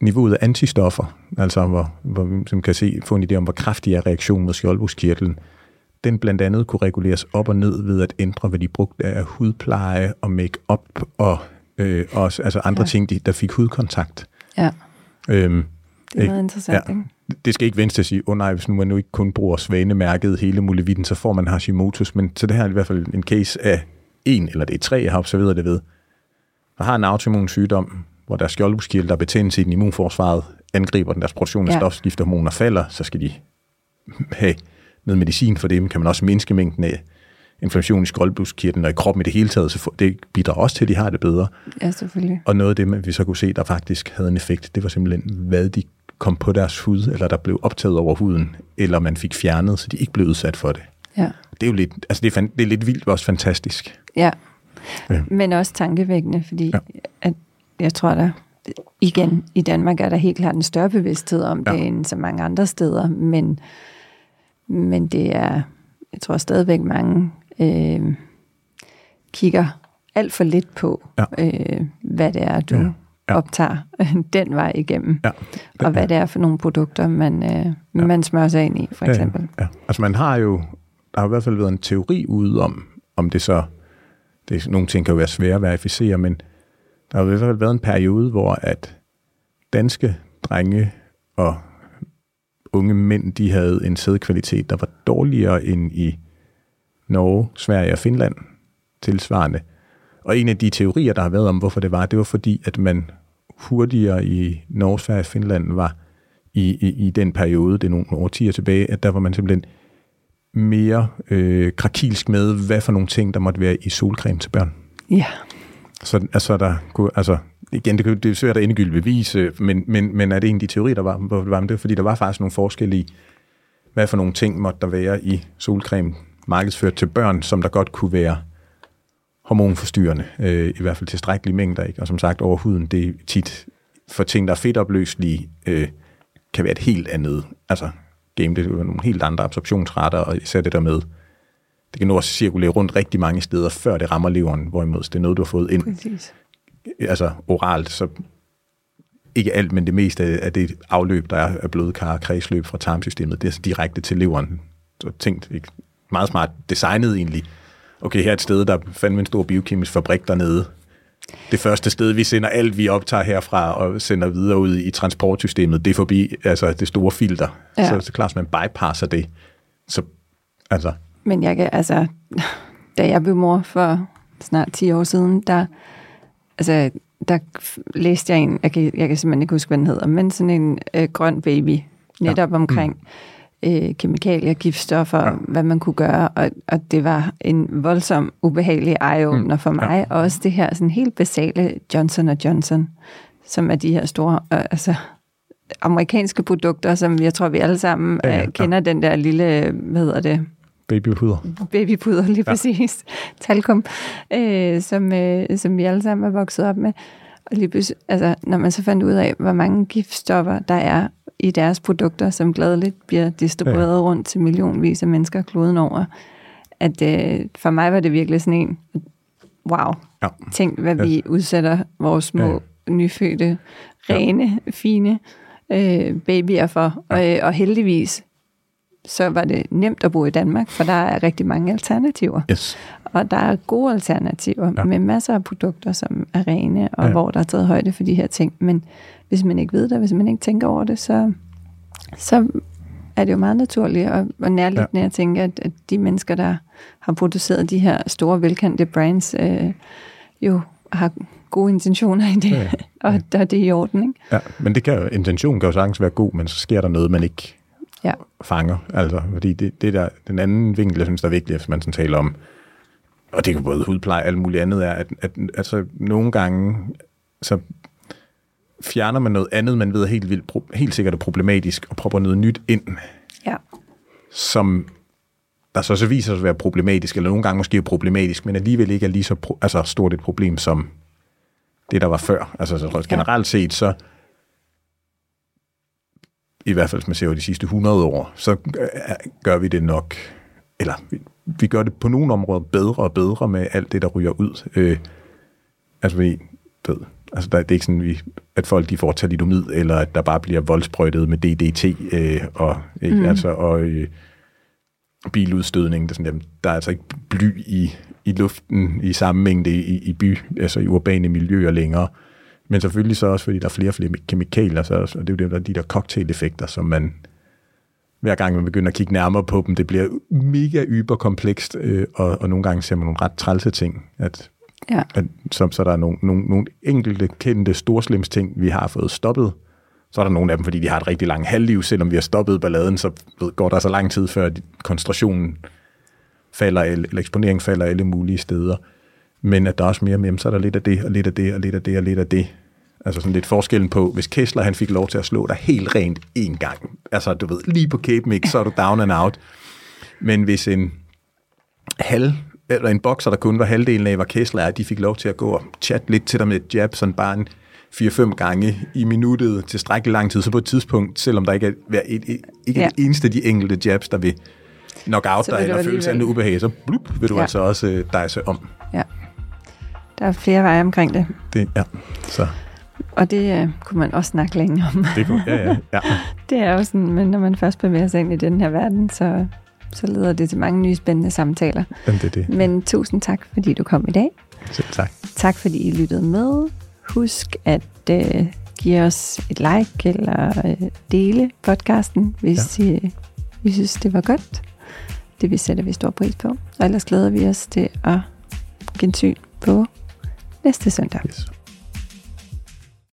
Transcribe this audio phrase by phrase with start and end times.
[0.03, 3.53] niveauet af antistoffer, altså hvor, hvor vi som kan se, få en idé om, hvor
[3.53, 5.39] kraftig er reaktionen mod skjoldbruskkirtlen,
[6.05, 9.25] den blandt andet kunne reguleres op og ned ved at ændre, hvad de brugte af
[9.25, 10.81] hudpleje og make-up
[11.19, 11.39] og
[11.79, 12.87] øh, også, altså andre Ja.
[12.87, 14.27] ting, de, der fik hudkontakt.
[14.59, 14.71] Ja,
[15.29, 15.65] Øhm,
[16.13, 16.83] det er meget interessant.
[16.89, 16.93] Ja.
[16.93, 17.05] Ikke?
[17.45, 19.09] det skal ikke vente til at sige, åh oh, nej, hvis nu man nu ikke
[19.13, 22.11] kun bruger svanemærket hele muligheden, så får man Hashimoto's.
[22.15, 23.85] Men så det her er i hvert fald en case af
[24.25, 25.81] en, eller det er tre, jeg har observeret det ved,
[26.79, 28.49] der har en autoimmun sygdom, hvor der er
[29.09, 30.45] der er betændelse i den immunforsvaret,
[30.75, 31.79] angriber den, deres produktion af Ja.
[31.79, 33.33] stofskiftehormoner falder, så skal de
[34.33, 34.55] have
[35.05, 37.03] noget medicin for det, men kan man også mindske mængden af
[37.63, 40.85] inflammation i skjoldbruskkirtlen og i kroppen i det hele taget, så det bidrager også til,
[40.85, 41.47] at de har det bedre.
[41.83, 42.43] Ja, selvfølgelig.
[42.45, 44.89] Og noget af det, vi så kunne se, der faktisk havde en effekt, det var
[44.89, 45.83] simpelthen, hvad de
[46.19, 49.89] kom på deres hud, eller der blev optaget over huden, eller man fik fjernet, så
[49.89, 50.83] de ikke blev udsat for det.
[51.17, 51.31] Ja.
[51.51, 53.99] Det er jo lidt, altså det er, det er lidt vildt, men også fantastisk.
[54.17, 54.31] Ja.
[55.11, 55.23] Ja.
[55.29, 56.71] Men også tankevækkende, fordi.
[56.75, 56.79] Ja.
[57.23, 57.35] at
[57.81, 58.31] jeg tror, der
[59.01, 61.73] igen, i Danmark er der helt klart en større bevidsthed om Ja.
[61.73, 63.59] det end så mange andre steder, men,
[64.69, 65.63] men det er,
[66.13, 68.15] jeg tror stadigvæk mange øh,
[69.33, 69.81] kigger
[70.15, 71.25] alt for lidt på, Ja.
[71.39, 72.83] øh, hvad det er, du Ja.
[73.29, 73.35] ja.
[73.37, 73.77] Optager
[74.33, 75.31] den vej igennem, Ja.
[75.81, 77.51] og hvad det er for nogle produkter, man, øh,
[77.95, 78.07] ja.
[78.07, 79.41] man smører sig ind i, for eksempel.
[79.59, 79.69] Ja, ja.
[79.89, 80.57] Altså man har jo,
[81.15, 82.85] der har i hvert fald været en teori ude om,
[83.17, 83.63] om det så,
[84.49, 86.41] det, nogle ting kan jo være svære at verificere, men
[87.13, 88.97] der har i hvert fald været en periode, hvor at
[89.73, 90.93] danske drenge
[91.37, 91.57] og
[92.75, 96.19] unge mænd, de havde en sædkvalitet, der var dårligere end i
[97.09, 98.35] Norge, Sverige og Finland
[99.03, 99.61] tilsvarende.
[100.25, 102.63] Og en af de teorier, der har været om, hvorfor det var, det var fordi,
[102.65, 103.11] at man
[103.59, 105.97] hurtigere i Norge, Sverige og Finland var
[106.55, 109.65] i, i, i den periode, det er nogle årtier tilbage, at der var man simpelthen
[110.55, 114.73] mere øh, krakilsk med, hvad for nogle ting, der måtte være i solcreme til børn.
[115.11, 115.27] Ja,
[116.03, 117.39] Så altså, der kunne, altså,
[117.75, 120.57] igen, det, det er svært at endegyldigt bevise, øh, men, men, men er det en
[120.57, 121.81] af de teorier, der var, var det var det?
[121.81, 123.15] Fordi der var faktisk nogle forskelle i,
[123.95, 126.15] hvad for nogle ting måtte der være i solcreme
[126.47, 128.37] markedsført til børn, som der godt kunne være
[129.45, 131.85] hormonforstyrrende, øh, i hvert fald tilstrækkelige mængder.
[131.85, 132.03] Ikke?
[132.03, 133.67] Og som sagt, over huden, det er tit
[134.11, 135.89] for ting, der er fedtopløselige, øh,
[136.55, 137.91] kan være et helt andet, altså
[138.35, 141.01] game, det er nogle helt andre absorptionsretter, og især det der med,
[141.93, 145.15] det kan nu også cirkulere rundt rigtig mange steder, før det rammer leveren, hvorimod det
[145.15, 146.35] er noget, du har fået ind, Præcis
[147.01, 148.09] altså oralt, så
[149.35, 152.79] ikke alt, men det meste af det afløb, der er af blodkar og kredsløb fra
[152.79, 154.61] tarmsystemet, det er direkte til leveren.
[155.01, 155.69] Så tænkt, ikke?
[156.13, 157.43] meget smart designet egentlig.
[158.01, 160.67] Okay, her er et sted, der er fandme en stor biokemisk fabrik dernede.
[161.51, 165.85] Det første sted, vi sender alt, vi optager herfra og sender videre ud i transportsystemet,
[165.85, 167.49] det er forbi altså det store filter.
[167.79, 167.89] Ja.
[167.89, 169.29] Så, så klart, man bypasser det.
[169.89, 170.03] Så,
[170.71, 170.93] altså,
[171.25, 172.07] Men jeg kan, altså,
[172.99, 174.07] da jeg blev mor for
[174.41, 175.67] snart 10 år siden, der,
[176.59, 176.91] altså,
[177.29, 177.39] der
[177.95, 180.51] læste jeg en, jeg kan, jeg kan simpelthen ikke huske, hvad den hedder, men sådan
[180.51, 181.79] en øh, grøn baby,
[182.21, 182.57] netop ja.
[182.57, 182.99] omkring
[183.63, 185.33] øh, kemikalier, giftstoffer, ja.
[185.49, 190.15] Hvad man kunne gøre, og, og det var en voldsom, ubehagelig eye-opener for mig, ja.
[190.15, 192.89] og også det her sådan helt basale Johnson Johnson,
[193.47, 194.95] som er de her store, øh, altså
[195.83, 198.51] amerikanske produkter, som jeg tror, vi alle sammen Ja, ja, ja, ja.
[198.51, 200.47] kender den der lille, hvad hedder det,
[200.89, 201.37] babypuder.
[201.73, 202.53] babypuder, lige ja.
[202.53, 203.05] præcis,
[203.41, 203.85] talkum,
[204.33, 206.93] øh, som, øh, som vi alle sammen er vokset op med.
[207.47, 211.09] Og lige pludselig, altså, når man så fandt ud af, hvor mange giftstoffer der er
[211.39, 214.01] i deres produkter, som gladeligt bliver distribueret ja.
[214.03, 216.05] rundt til millionvis af mennesker kloden over,
[216.81, 218.79] at øh, for mig var det virkelig sådan en,
[219.71, 220.29] wow, Ja.
[220.53, 221.03] tænk hvad Ja.
[221.05, 222.93] vi udsætter vores små, Ja.
[222.93, 223.59] nyfødte,
[224.11, 225.19] rene, fine
[225.73, 227.05] øh, babyer for.
[227.09, 228.25] Og, øh, og heldigvis,
[229.07, 232.41] så var det nemt at bo i Danmark, for der er rigtig mange alternativer.
[232.51, 232.77] Yes.
[233.05, 234.85] Og der er gode alternativer Ja.
[234.85, 237.11] med masser af produkter, som er rene, og Ja.
[237.13, 238.53] hvor der er taget højde for de her ting.
[238.59, 238.85] Men
[239.29, 241.33] hvis man ikke ved det, hvis man ikke tænker over det, så,
[242.17, 242.49] så
[243.17, 245.05] er det jo meget naturligt og, og nærliggende ja.
[245.07, 246.57] at tænke, at, at de mennesker, der
[247.01, 249.73] har produceret de her store, velkendte brands, øh,
[250.43, 250.61] jo
[250.93, 251.11] har
[251.51, 252.71] gode intentioner i det, Ja, ja.
[253.09, 254.03] og der er det i orden.
[254.03, 254.15] Ikke?
[254.33, 256.89] Ja, men det kan jo, intentionen kan jo sagtens være god, men så sker der
[256.89, 257.55] noget, man ikke
[258.05, 258.13] Ja.
[258.43, 258.77] fanger.
[258.95, 261.81] Altså, fordi det, det der, den anden vinkel, jeg synes, der er vigtig, hvis man
[261.81, 262.37] sådan taler om,
[263.33, 266.77] og det kan både hudpleje og alt muligt andet, er, at, at altså, nogle gange,
[267.43, 267.59] så
[268.83, 272.19] fjerner man noget andet, man ved er helt, vildt, helt sikkert er problematisk, og propper
[272.19, 272.83] noget nyt ind,
[273.47, 273.57] Ja.
[274.31, 274.89] som
[275.75, 278.57] der så, så viser sig at være problematisk, eller nogle gange måske er problematisk, men
[278.57, 280.89] alligevel ikke er lige så pro- altså, stort et problem som
[281.91, 282.57] det, der var før.
[282.59, 283.93] Altså så generelt set, så
[286.67, 288.89] i hvert fald, hvis man ser over de sidste 100 år, så øh,
[289.45, 290.15] gør vi det nok,
[290.81, 294.09] eller vi, vi gør det på nogle områder bedre og bedre med alt det, der
[294.09, 294.69] ryger ud.
[294.77, 294.99] Øh,
[296.03, 296.39] altså, vi,
[296.89, 296.97] ved,
[297.33, 298.21] altså der, det er ikke sådan, vi,
[298.57, 302.77] at folk de får talidomid, eller at der bare bliver voldsprøjtet med DDT, øh, og,
[303.03, 303.25] ikke, mm.
[303.25, 304.09] altså, og øh,
[305.33, 306.09] biludstødning.
[306.09, 309.71] Der, er sådan, jamen, der er altså ikke bly i, i luften i samme mængde
[309.71, 312.09] i, i by, altså i urbane miljøer længere.
[312.69, 315.33] Men selvfølgelig så også, fordi der er flere og flere kemikalier, så, og det er
[315.33, 317.15] jo det, der de der cocktail-effekter, som man
[318.21, 322.39] hver gang man begynder at kigge nærmere på dem, det bliver mega yberkomplekst, øh, og,
[322.41, 324.51] og nogle gange ser man nogle ret trælse ting, at,
[324.91, 325.03] Ja.
[325.15, 329.11] at så, så der er nogle, nogle, nogle enkelte kendte storslims ting, vi har fået
[329.11, 329.53] stoppet.
[330.11, 332.17] Så er der nogle af dem, fordi de har et rigtig langt halvliv, selvom vi
[332.17, 333.11] har stoppet balladen, så
[333.41, 334.51] ved, går der så lang tid, før
[334.85, 335.57] koncentrationen
[336.53, 338.77] falder, eller eller eksponeringen falder alle mulige steder.
[339.45, 341.27] Men at der er også mere med, så er der lidt af det, og lidt
[341.27, 342.47] af det, og lidt af det, og lidt af det.
[343.05, 345.95] Altså sådan lidt forskellen på, hvis Kessler han fik lov til at slå dig helt
[345.95, 346.79] rent en gang,
[347.13, 349.41] altså du ved, lige på Cape Mix, så er du down and out.
[350.21, 350.93] Men hvis en
[352.01, 352.33] halv,
[352.71, 355.29] eller en bokser, der kun var halvdelen af, hvad Kessler er, de fik lov til
[355.29, 357.49] at gå og chatte lidt til dig med et jab, sådan bare en
[357.95, 361.67] 4-5 gange i minuttet til strækkelig lang tid, så på et tidspunkt, selvom der ikke
[361.93, 362.89] er, et, et, ikke ja.
[362.97, 364.35] Det eneste af de enkelte jabs, der vil
[365.05, 367.35] knock out dig, eller føle sig alligevel- ubehag, så blup, vil du.
[367.37, 367.41] Ja.
[367.43, 368.59] altså også øh, dejse om.
[368.95, 369.03] ja.
[370.19, 371.83] Der er flere veje omkring det, Det, ja,
[372.29, 372.47] så
[373.13, 375.07] og det øh, kunne man også snakke længe om.
[375.17, 376.01] det kunne, ja, ja, ja.
[376.51, 379.11] Det er jo sådan, men når man først bevæger sig ind i den her verden,
[379.11, 379.47] så,
[379.93, 381.85] så leder det til mange nye spændende samtaler.
[382.07, 382.49] Men det er det.
[382.49, 384.29] Men tusind tak, fordi du kom i dag.
[384.71, 385.11] Selv tak.
[385.37, 386.69] Tak, fordi I lyttede med.
[387.09, 388.47] Husk at øh,
[388.79, 392.85] give os et like eller øh, dele podcasten, hvis ja.
[392.85, 393.13] I,
[393.63, 394.63] I synes, det var godt.
[395.41, 396.49] Det vi sætter vi stor pris på.
[396.79, 398.19] Og ellers glæder vi os til at
[398.99, 399.87] gensyn på
[400.65, 401.21] næste søndag.
[401.27, 401.64] Yes.